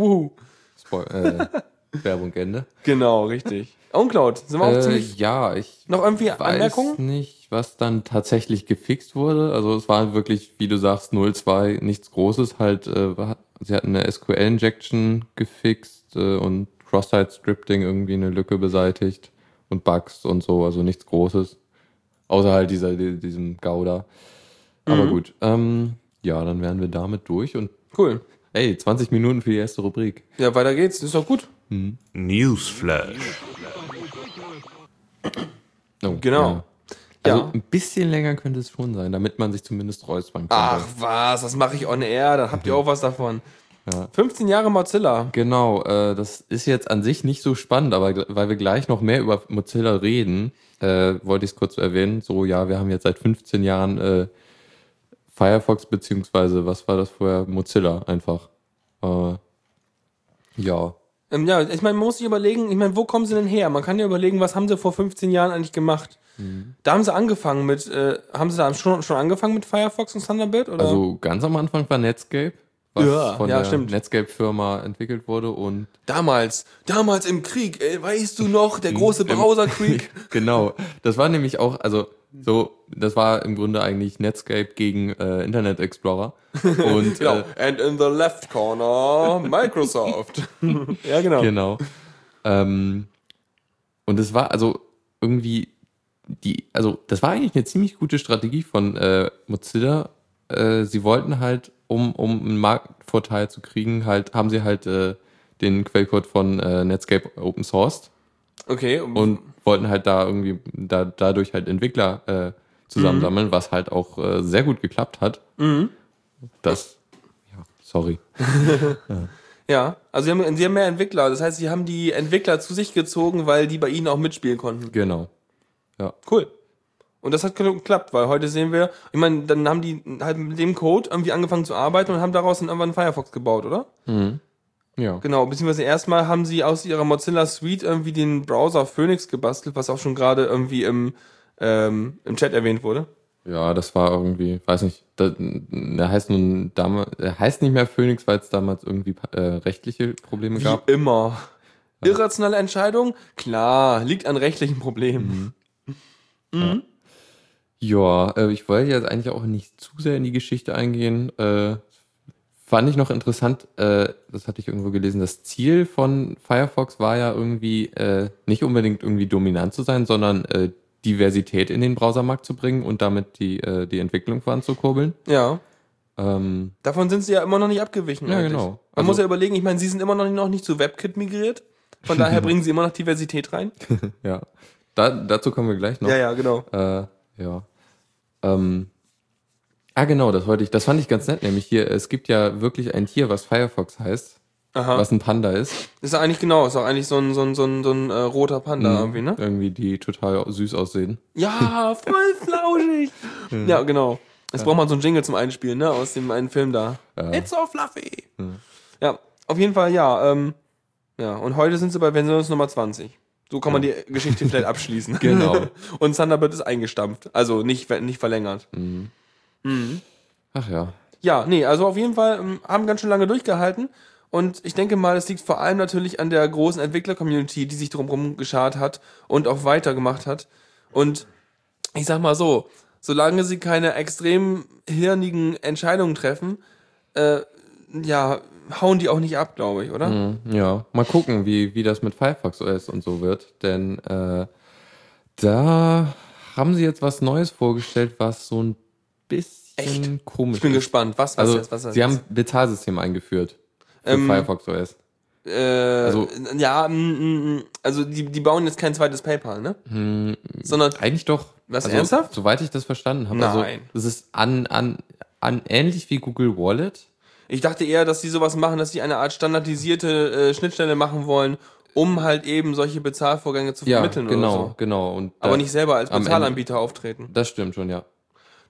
Äh, 0.92 1.46
Werbung 2.04 2.34
Ende. 2.34 2.66
Genau, 2.84 3.26
richtig. 3.26 3.76
OwnCloud, 3.92 4.40
sind 4.50 4.60
wir 4.60 4.66
auch 4.66 4.72
Äh, 4.74 4.82
ziemlich. 4.82 5.18
ja, 5.18 5.56
ich 5.56 5.84
Noch 5.88 6.04
irgendwie 6.04 6.26
weiß 6.30 6.40
Anmerkungen? 6.42 6.96
nicht, 7.06 7.48
was 7.52 7.78
dann 7.78 8.04
tatsächlich 8.04 8.66
gefixt 8.66 9.16
wurde. 9.16 9.54
Also 9.54 9.76
es 9.76 9.88
war 9.88 10.16
wirklich, 10.16 10.56
wie 10.58 10.68
du 10.68 10.78
sagst, 10.78 11.14
0.2, 11.14 11.84
nichts 11.84 12.10
Großes. 12.10 12.58
Halt, 12.58 12.88
äh, 12.88 13.14
sie 13.62 13.76
hatten 13.76 13.96
eine 13.96 14.12
SQL-Injection 14.12 15.26
gefixt 15.36 16.16
äh, 16.16 16.38
und 16.38 16.68
Cross-Site-Scripting 16.90 17.84
irgendwie 17.84 18.14
eine 18.16 18.32
Lücke 18.32 18.58
beseitigt 18.58 19.32
und 19.74 19.84
Bugs 19.84 20.24
und 20.24 20.42
so, 20.44 20.64
also 20.64 20.82
nichts 20.84 21.06
Großes. 21.06 21.58
Außer 22.30 22.52
halt 22.54 22.72
dieser, 22.72 22.96
die- 22.96 23.20
diesem 23.20 23.58
Gouda. 23.58 24.06
Aber 24.86 25.08
gut, 25.08 25.34
ähm, 25.42 25.94
ja, 26.24 26.44
dann 26.46 26.62
wären 26.62 26.80
wir 26.80 26.88
damit 26.88 27.28
durch 27.28 27.56
und 27.58 27.70
Cool. 27.98 28.22
ey, 28.54 28.78
20 28.78 29.12
Minuten 29.12 29.42
für 29.42 29.50
die 29.52 29.58
erste 29.58 29.82
Rubrik. 29.82 30.24
Ja, 30.38 30.54
weiter 30.56 30.74
geht's. 30.76 31.04
Ist 31.04 31.16
doch 31.16 31.26
gut. 31.28 31.48
Newsflash. 32.14 33.18
Oh, 36.06 36.18
Genau. 36.22 36.50
Ja. 36.52 36.64
Also 37.26 37.40
Ja. 37.40 37.52
ein 37.54 37.62
bisschen 37.62 38.10
länger 38.10 38.36
könnte 38.36 38.60
es 38.60 38.70
schon 38.70 38.94
sein, 38.94 39.14
damit 39.14 39.40
man 39.40 39.54
sich 39.54 39.64
zumindest 39.64 40.08
räuspern 40.10 40.42
könnte. 40.50 40.56
Ach 40.56 40.86
was, 41.00 41.42
das 41.42 41.56
mache 41.56 41.76
ich 41.78 41.88
on 41.88 42.02
air, 42.02 42.36
da 42.36 42.52
habt 42.52 42.68
ihr 42.68 42.76
auch 42.76 42.86
was 42.86 43.00
davon. 43.00 43.42
Ja. 43.92 44.08
15 44.14 44.48
Jahre 44.48 44.72
Mozilla. 44.72 45.28
Genau, 45.34 45.84
äh, 45.84 46.16
das 46.16 46.42
ist 46.42 46.66
jetzt 46.66 46.90
an 46.90 47.04
sich 47.04 47.24
nicht 47.24 47.42
so 47.42 47.54
spannend, 47.54 47.94
aber 47.94 48.26
weil 48.30 48.48
wir 48.48 48.56
gleich 48.56 48.88
noch 48.88 49.02
mehr 49.02 49.20
über 49.20 49.44
Mozilla 49.50 49.96
reden, 49.96 50.54
äh, 50.80 51.16
wollte 51.24 51.46
ich 51.46 51.52
es 51.52 51.56
kurz 51.58 51.78
erwähnen. 51.78 52.22
So, 52.22 52.46
ja, 52.46 52.70
wir 52.70 52.80
haben 52.80 52.90
jetzt 52.90 53.04
seit 53.04 53.20
15 53.20 53.64
Jahren 53.64 53.98
äh, 53.98 54.28
Firefox, 55.34 55.86
beziehungsweise, 55.86 56.66
was 56.66 56.88
war 56.88 56.96
das 56.96 57.10
vorher? 57.10 57.46
Mozilla 57.46 58.04
einfach. 58.08 58.50
Äh, 59.02 59.36
ja. 60.58 60.94
Ähm, 61.32 61.48
ja, 61.48 61.62
ich 61.62 61.82
meine, 61.82 61.98
man 61.98 62.06
muss 62.06 62.20
sich 62.20 62.28
überlegen, 62.28 62.72
ich 62.72 62.78
meine, 62.78 62.96
wo 62.96 63.06
kommen 63.06 63.26
sie 63.26 63.36
denn 63.36 63.48
her? 63.48 63.70
Man 63.70 63.84
kann 63.84 64.00
ja 64.00 64.06
überlegen, 64.06 64.40
was 64.40 64.56
haben 64.56 64.68
sie 64.68 64.78
vor 64.78 64.94
15 64.94 65.32
Jahren 65.32 65.52
eigentlich 65.52 65.72
gemacht? 65.72 66.20
Mhm. 66.38 66.76
Da 66.84 66.94
haben 66.94 67.04
sie 67.04 67.14
angefangen 67.14 67.66
mit, 67.66 67.88
äh, 67.90 68.20
haben 68.34 68.52
sie 68.52 68.58
da 68.58 68.74
schon, 68.74 69.02
schon 69.04 69.18
angefangen 69.18 69.56
mit 69.56 69.66
Firefox 69.66 70.16
und 70.16 70.26
Thunderbird? 70.26 70.70
Oder? 70.70 70.86
Also 70.86 71.18
ganz 71.20 71.44
am 71.44 71.56
Anfang 71.56 71.90
war 71.90 71.98
Netscape, 71.98 72.54
was 72.94 73.06
Ja, 73.06 73.34
von 73.34 73.50
ja, 73.50 73.62
der. 73.62 73.80
Netscape-Firma 73.80 74.82
entwickelt 74.82 75.28
wurde 75.28 75.52
und 75.52 75.88
damals, 76.06 76.66
damals 76.86 77.26
im 77.26 77.44
Krieg, 77.44 77.82
ey, 77.82 78.02
weißt 78.02 78.40
du 78.40 78.48
noch, 78.48 78.80
der 78.80 78.94
große 78.94 79.26
Browserkrieg? 79.26 80.10
genau. 80.30 80.76
Das 81.02 81.18
war 81.18 81.30
nämlich 81.30 81.60
auch, 81.60 81.80
also 81.80 82.08
so, 82.42 82.80
das 82.88 83.16
war 83.16 83.46
im 83.46 83.56
Grunde 83.56 83.82
eigentlich 83.82 84.20
Netscape 84.20 84.70
gegen 84.76 85.12
äh, 85.12 85.44
Internet 85.44 85.80
Explorer. 85.80 86.34
Und 86.64 87.20
genau. 87.20 87.40
äh, 87.56 87.68
And 87.70 87.80
in 87.80 87.98
the 87.98 88.06
left 88.06 88.50
corner, 88.50 89.40
Microsoft. 89.48 90.42
ja, 91.04 91.22
genau. 91.22 91.42
genau. 91.42 91.78
Ähm, 92.44 93.08
und 94.06 94.20
es 94.20 94.34
war 94.34 94.52
also 94.52 94.82
irgendwie 95.22 95.70
die, 96.28 96.68
also 96.74 97.00
das 97.08 97.22
war 97.22 97.32
eigentlich 97.32 97.56
eine 97.56 97.64
ziemlich 97.64 97.98
gute 97.98 98.20
Strategie 98.20 98.64
von 98.64 98.96
äh, 98.98 99.30
Mozilla. 99.48 100.10
Äh, 100.50 100.84
sie 100.84 101.04
wollten 101.04 101.40
halt, 101.40 101.72
um, 101.94 102.14
um 102.14 102.40
einen 102.42 102.58
Marktvorteil 102.58 103.50
zu 103.50 103.62
kriegen, 103.62 104.06
halt, 104.06 104.34
haben 104.34 104.50
sie 104.50 104.64
halt 104.64 104.86
äh, 104.88 105.16
den 105.62 105.84
Quellcode 105.84 106.26
von 106.28 106.60
äh, 106.60 106.84
Netscape 106.84 107.32
open 107.38 107.64
sourced 107.64 108.10
Okay. 108.68 109.00
und 109.00 109.40
wollten 109.64 109.88
halt 109.90 110.06
da 110.08 110.26
irgendwie 110.26 110.60
da, 110.74 111.06
dadurch 111.06 111.54
halt 111.54 111.68
Entwickler 111.68 112.22
äh, 112.28 112.52
zusammensammeln, 112.90 113.52
was 113.52 113.72
halt 113.72 113.92
auch 113.92 114.18
äh, 114.18 114.42
sehr 114.44 114.64
gut 114.64 114.82
geklappt 114.82 115.22
hat. 115.22 115.42
Das, 116.62 116.98
ja, 117.52 117.64
sorry. 117.82 118.20
Ja, 119.70 119.96
also 120.12 120.26
sie 120.26 120.32
haben, 120.32 120.58
sie 120.58 120.66
haben 120.66 120.74
mehr 120.74 120.88
Entwickler. 120.88 121.30
Das 121.30 121.40
heißt, 121.40 121.58
sie 121.58 121.70
haben 121.70 121.86
die 121.86 122.12
Entwickler 122.12 122.60
zu 122.60 122.74
sich 122.74 122.94
gezogen, 122.94 123.46
weil 123.46 123.66
die 123.66 123.78
bei 123.78 123.88
ihnen 123.88 124.10
auch 124.10 124.18
mitspielen 124.18 124.58
konnten. 124.58 124.92
Genau. 124.92 125.30
Ja. 125.98 126.14
Cool. 126.30 126.48
Und 127.24 127.34
das 127.34 127.46
hat 127.46 127.56
geklappt, 127.56 128.14
weil 128.14 128.28
heute 128.28 128.50
sehen 128.50 128.74
wir, 128.74 128.90
ich 129.14 129.20
meine, 129.20 129.44
dann 129.44 129.68
haben 129.68 129.82
die 129.82 130.04
halt 130.20 130.38
mit 130.38 130.60
dem 130.60 130.76
Code 130.76 131.10
irgendwie 131.10 131.32
angefangen 131.32 131.64
zu 131.64 131.74
arbeiten 131.74 132.12
und 132.12 132.20
haben 132.20 132.34
daraus 132.34 132.60
dann 132.60 132.68
irgendwann 132.68 132.90
einen 132.90 132.94
Firefox 132.94 133.32
gebaut, 133.32 133.66
oder? 133.66 133.86
Ja. 134.98 135.18
Genau, 135.20 135.46
beziehungsweise 135.46 135.84
erstmal 135.84 136.28
haben 136.28 136.46
sie 136.46 136.66
aus 136.66 136.86
ihrer 136.86 137.06
Mozilla 137.06 137.46
Suite 137.46 137.82
irgendwie 137.84 138.12
den 138.12 138.42
Browser 138.42 138.86
Phoenix 138.86 139.30
gebastelt, 139.30 139.76
was 139.78 139.90
auch 139.90 140.00
schon 140.00 140.16
gerade 140.16 140.44
irgendwie 140.44 140.84
im, 140.84 141.14
ähm, 141.60 142.20
im 142.26 142.36
Chat 142.36 142.54
erwähnt 142.54 142.84
wurde. 142.84 143.08
Ja, 143.46 143.74
das 143.74 143.96
war 143.96 144.12
irgendwie, 144.12 144.60
weiß 144.66 144.82
nicht, 144.82 145.04
da, 145.16 145.34
der 145.38 146.10
heißt 146.10 146.30
nun 146.30 146.72
damals, 146.76 147.12
er 147.20 147.40
heißt 147.40 147.62
nicht 147.62 147.72
mehr 147.72 147.88
Phoenix, 147.88 148.28
weil 148.28 148.40
es 148.40 148.50
damals 148.50 148.84
irgendwie 148.84 149.16
äh, 149.32 149.40
rechtliche 149.40 150.10
Probleme 150.14 150.60
Wie 150.60 150.64
gab. 150.64 150.90
immer. 150.90 151.38
Irrationale 152.04 152.58
Entscheidung? 152.58 153.16
Klar, 153.38 154.04
liegt 154.04 154.26
an 154.28 154.36
rechtlichen 154.36 154.80
Problemen. 154.80 155.54
Ja, 156.54 156.82
äh, 157.92 158.52
ich 158.52 158.68
wollte 158.70 158.92
jetzt 158.92 159.08
eigentlich 159.08 159.30
auch 159.34 159.44
nicht 159.44 159.80
zu 159.80 159.92
sehr 159.98 160.16
in 160.18 160.24
die 160.24 160.32
Geschichte 160.32 160.76
eingehen. 160.76 161.32
Äh, 161.38 161.76
fand 162.66 162.90
ich 162.90 162.96
noch 162.96 163.10
interessant, 163.10 163.68
äh, 163.78 164.10
das 164.32 164.48
hatte 164.48 164.60
ich 164.62 164.68
irgendwo 164.68 164.90
gelesen, 164.92 165.20
das 165.20 165.44
Ziel 165.44 165.86
von 165.86 166.38
Firefox 166.42 167.00
war 167.00 167.18
ja 167.18 167.32
irgendwie 167.34 167.88
äh, 167.94 168.30
nicht 168.48 168.64
unbedingt 168.64 169.04
irgendwie 169.04 169.28
dominant 169.28 169.74
zu 169.74 169.84
sein, 169.84 170.06
sondern 170.06 170.46
äh, 170.46 170.72
Diversität 171.06 171.70
in 171.70 171.82
den 171.82 171.96
Browsermarkt 171.96 172.46
zu 172.46 172.56
bringen 172.56 172.84
und 172.84 173.02
damit 173.02 173.38
die, 173.40 173.60
äh, 173.60 173.86
die 173.86 174.00
Entwicklung 174.00 174.42
voranzukurbeln. 174.42 175.14
Ja. 175.28 175.60
Ähm, 176.18 176.72
Davon 176.84 177.10
sind 177.10 177.24
sie 177.24 177.34
ja 177.34 177.44
immer 177.44 177.60
noch 177.60 177.68
nicht 177.68 177.82
abgewichen. 177.82 178.28
Ja, 178.30 178.38
eigentlich. 178.38 178.52
genau. 178.54 178.66
Man 178.68 178.80
Also- 178.96 179.08
muss 179.08 179.18
ja 179.18 179.26
überlegen, 179.26 179.56
ich 179.56 179.64
meine, 179.64 179.78
sie 179.80 179.88
sind 179.88 180.02
immer 180.02 180.16
noch 180.16 180.24
nicht, 180.24 180.34
noch 180.36 180.48
nicht 180.50 180.64
zu 180.66 180.80
WebKit 180.80 181.18
migriert. 181.18 181.64
Von 182.04 182.18
daher 182.18 182.40
bringen 182.42 182.64
sie 182.64 182.70
immer 182.70 182.84
noch 182.88 182.94
Diversität 182.94 183.52
rein. 183.54 183.72
ja, 184.24 184.42
da, 184.96 185.10
dazu 185.10 185.52
kommen 185.52 185.68
wir 185.70 185.76
gleich 185.76 186.00
noch. 186.02 186.10
Ja, 186.10 186.18
ja, 186.18 186.34
genau. 186.34 186.64
Ja. 186.72 187.64
Ähm, 188.44 188.88
ah, 189.96 190.06
genau, 190.06 190.32
das 190.32 190.46
wollte 190.48 190.64
ich, 190.64 190.72
das 190.72 190.86
fand 190.86 191.00
ich 191.00 191.08
ganz 191.08 191.28
nett, 191.28 191.44
nämlich 191.44 191.66
hier, 191.66 191.90
es 191.90 192.10
gibt 192.10 192.28
ja 192.28 192.62
wirklich 192.62 192.94
ein 192.94 193.06
Tier, 193.06 193.30
was 193.30 193.46
Firefox 193.46 194.00
heißt, 194.00 194.40
Aha. 194.74 194.98
was 194.98 195.12
ein 195.12 195.20
Panda 195.20 195.52
ist. 195.52 195.90
Ist 196.02 196.14
ja 196.14 196.20
eigentlich 196.20 196.40
genau, 196.40 196.68
ist 196.68 196.76
auch 196.76 196.86
eigentlich 196.86 197.08
so 197.08 197.18
ein, 197.18 197.34
so 197.34 197.42
ein, 197.42 197.56
so 197.56 197.64
ein, 197.64 197.84
so 197.84 197.92
ein 197.92 198.10
äh, 198.10 198.14
roter 198.14 198.60
Panda 198.60 199.00
irgendwie, 199.00 199.22
ne? 199.22 199.36
Irgendwie, 199.38 199.72
die 199.72 199.98
total 199.98 200.44
süß 200.52 200.74
aussehen. 200.74 201.18
Ja, 201.34 201.96
voll 202.06 202.36
flauschig. 202.42 203.12
ja, 203.68 203.82
genau. 203.84 204.20
Jetzt 204.52 204.66
braucht 204.66 204.78
man 204.78 204.88
so 204.88 204.94
einen 204.94 205.02
Jingle 205.02 205.24
zum 205.24 205.34
Einspielen, 205.34 205.80
ne? 205.80 205.90
Aus 205.90 206.14
dem 206.14 206.30
einen 206.30 206.50
Film 206.50 206.72
da. 206.74 207.00
It's 207.32 207.50
so 207.50 207.66
fluffy. 207.66 208.24
Ja, 209.02 209.18
auf 209.48 209.58
jeden 209.58 209.74
Fall, 209.74 209.92
ja. 209.92 210.32
Ähm, 210.32 210.54
ja, 211.20 211.36
und 211.36 211.56
heute 211.56 211.78
sind 211.78 211.92
sie 211.92 212.00
bei 212.00 212.12
Version 212.12 212.44
Nummer 212.50 212.68
20. 212.68 213.18
So 213.54 213.60
kann 213.60 213.72
man 213.72 213.84
die 213.84 213.94
Geschichte 214.08 214.48
vielleicht 214.48 214.66
abschließen. 214.66 215.20
Genau. 215.20 215.68
und 216.00 216.18
Thunderbird 216.18 216.56
ist 216.56 216.62
eingestampft. 216.62 217.30
Also 217.36 217.62
nicht, 217.62 217.88
nicht 218.02 218.20
verlängert. 218.20 218.68
Ach 220.56 220.68
ja. 220.68 220.92
Ja, 221.22 221.46
nee, 221.46 221.64
also 221.64 221.86
auf 221.86 221.96
jeden 221.96 222.16
Fall 222.16 222.40
ähm, 222.40 222.60
haben 222.68 222.88
ganz 222.88 223.02
schön 223.02 223.12
lange 223.12 223.28
durchgehalten. 223.28 223.90
Und 224.32 224.62
ich 224.64 224.74
denke 224.74 224.96
mal, 224.96 225.16
es 225.18 225.30
liegt 225.30 225.42
vor 225.42 225.62
allem 225.62 225.78
natürlich 225.78 226.20
an 226.20 226.32
der 226.32 226.50
großen 226.50 226.82
Entwickler-Community, 226.82 227.68
die 227.68 227.76
sich 227.76 227.92
drumherum 227.92 228.38
geschart 228.38 228.78
hat 228.78 229.02
und 229.28 229.48
auch 229.48 229.64
weitergemacht 229.64 230.26
hat. 230.26 230.48
Und 230.92 231.28
ich 231.94 232.08
sag 232.08 232.22
mal 232.22 232.34
so, 232.34 232.72
solange 233.02 233.44
sie 233.44 233.60
keine 233.60 233.94
extrem 233.94 234.66
hirnigen 234.90 235.58
Entscheidungen 235.62 236.16
treffen, 236.16 236.58
äh, 237.14 237.42
ja, 238.02 238.42
hauen 238.82 239.00
die 239.00 239.10
auch 239.10 239.20
nicht 239.20 239.38
ab, 239.38 239.56
glaube 239.56 239.86
ich, 239.86 239.92
oder? 239.92 240.08
Hm, 240.10 240.38
Ja, 240.52 240.86
mal 240.94 241.06
gucken, 241.06 241.46
wie, 241.46 241.76
wie 241.76 241.84
das 241.84 242.02
mit 242.02 242.16
Firefox 242.16 242.62
OS 242.62 242.90
und 242.90 243.04
so 243.04 243.22
wird, 243.22 243.54
denn 243.64 244.00
äh, 244.00 244.48
da 245.38 246.14
haben 246.56 246.76
sie 246.76 246.84
jetzt 246.84 247.02
was 247.02 247.22
Neues 247.22 247.50
vorgestellt, 247.50 248.16
was 248.20 248.48
so 248.48 248.62
ein 248.62 248.76
bisschen 249.28 250.22
komisch 250.26 250.58
Ich 250.58 250.62
bin 250.62 250.72
ist. 250.72 250.78
gespannt, 250.80 251.16
was, 251.18 251.38
was 251.38 251.40
Also, 251.40 251.58
jetzt, 251.58 251.72
was 251.72 251.94
sie 251.94 252.04
haben 252.04 252.14
ein 252.16 252.34
Bezahlsystem 252.34 253.00
eingeführt 253.00 253.56
für 254.04 254.12
Ähm, 254.12 254.28
Firefox 254.28 254.68
OS. 254.68 254.96
äh, 255.46 255.52
also- 255.52 256.28
ja, 256.58 256.88
mm, 256.88 256.94
mm, 256.94 257.56
mm, 257.58 257.64
also 257.82 258.04
die, 258.04 258.26
die 258.26 258.40
bauen 258.40 258.66
jetzt 258.66 258.78
kein 258.78 258.94
zweites 258.94 259.22
PayPal, 259.22 259.62
ne? 259.62 260.38
Sondern 260.64 260.94
Eigentlich 261.00 261.26
doch. 261.26 261.46
Was, 261.68 261.86
also, 261.86 261.98
ernsthaft? 261.98 262.34
Soweit 262.34 262.62
ich 262.62 262.70
das 262.70 262.84
verstanden 262.84 263.30
habe. 263.30 263.40
Nein. 263.40 263.82
Also, 263.94 263.98
es 263.98 264.06
ist 264.06 264.28
an, 264.32 264.68
an, 264.68 264.98
an 265.40 265.62
ähnlich 265.68 266.10
wie 266.10 266.18
Google 266.18 266.56
Wallet. 266.58 267.08
Ich 267.48 267.62
dachte 267.62 267.84
eher, 267.86 268.06
dass 268.06 268.22
die 268.22 268.30
sowas 268.30 268.56
machen, 268.56 268.78
dass 268.78 268.92
die 268.92 269.02
eine 269.02 269.18
Art 269.18 269.34
standardisierte 269.34 270.50
äh, 270.50 270.54
Schnittstelle 270.54 270.96
machen 270.96 271.26
wollen, 271.28 271.58
um 271.94 272.22
halt 272.24 272.46
eben 272.46 272.74
solche 272.76 273.02
Bezahlvorgänge 273.02 273.74
zu 273.74 273.86
Ja, 273.86 273.98
vermitteln 273.98 274.28
genau, 274.28 274.56
oder 274.56 274.68
so. 274.70 274.74
genau. 274.78 275.14
Und 275.16 275.34
Aber 275.40 275.58
nicht 275.58 275.72
selber 275.72 275.96
als 275.96 276.10
Ende- 276.10 276.24
Bezahlanbieter 276.24 276.80
auftreten. 276.80 277.30
Das 277.34 277.50
stimmt 277.50 277.76
schon, 277.76 277.90
ja. 277.90 278.04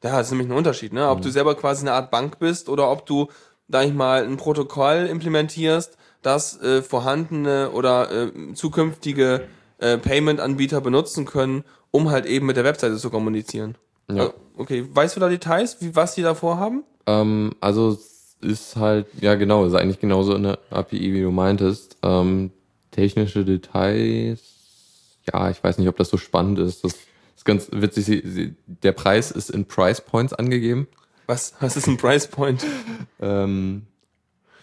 Ja, 0.04 0.18
das 0.18 0.28
ist 0.28 0.32
nämlich 0.32 0.50
ein 0.50 0.58
Unterschied, 0.58 0.92
ne? 0.92 1.02
Mhm. 1.06 1.08
Ob 1.12 1.22
du 1.22 1.30
selber 1.32 1.56
quasi 1.56 1.82
eine 1.82 1.94
Art 1.94 2.12
Bank 2.12 2.40
bist 2.40 2.68
oder 2.68 2.92
ob 2.92 3.06
du, 3.06 3.28
sag 3.70 3.86
ich 3.86 3.94
mal, 3.94 4.24
ein 4.26 4.36
Protokoll 4.36 5.08
implementierst, 5.10 5.98
das 6.22 6.62
äh, 6.62 6.82
vorhandene 6.82 7.72
oder 7.72 8.12
äh, 8.12 8.54
zukünftige 8.54 9.48
äh, 9.78 9.98
Payment-Anbieter 9.98 10.82
benutzen 10.82 11.26
können, 11.26 11.64
um 11.92 12.10
halt 12.12 12.26
eben 12.26 12.46
mit 12.48 12.58
der 12.58 12.64
Webseite 12.66 12.98
zu 12.98 13.10
kommunizieren. 13.10 13.78
Ja. 14.12 14.26
Äh, 14.26 14.30
okay, 14.58 14.86
weißt 14.92 15.16
du 15.16 15.20
da 15.22 15.30
Details, 15.30 15.78
wie, 15.82 15.96
was 15.96 16.16
die 16.16 16.22
da 16.22 16.34
vorhaben? 16.36 16.84
Ähm, 17.06 17.54
also 17.62 17.98
ist 18.44 18.76
halt, 18.76 19.08
ja 19.20 19.36
genau, 19.36 19.66
ist 19.66 19.74
eigentlich 19.74 20.00
genauso 20.00 20.36
eine 20.36 20.60
API, 20.70 21.14
wie 21.14 21.22
du 21.22 21.32
meintest. 21.32 21.98
Ähm, 22.04 22.52
technische 22.92 23.46
Details, 23.46 24.42
ja, 25.32 25.50
ich 25.50 25.64
weiß 25.64 25.78
nicht, 25.78 25.88
ob 25.88 25.98
das 25.98 26.10
so 26.10 26.18
spannend 26.18 26.60
ist. 26.60 26.84
Das 26.84 26.94
ist 27.36 27.46
ganz 27.46 27.70
witzig. 27.72 28.06
Sie, 28.06 28.22
sie, 28.26 28.56
der 28.66 28.92
Preis 28.92 29.32
ist 29.32 29.50
in 29.50 29.66
Price 29.66 30.02
Points 30.02 30.34
angegeben. 30.34 30.88
Was, 31.28 31.54
was 31.60 31.78
ist 31.78 31.88
ein 31.88 31.98
Price 31.98 32.28
Point? 32.28 32.66
Ähm, 33.22 33.84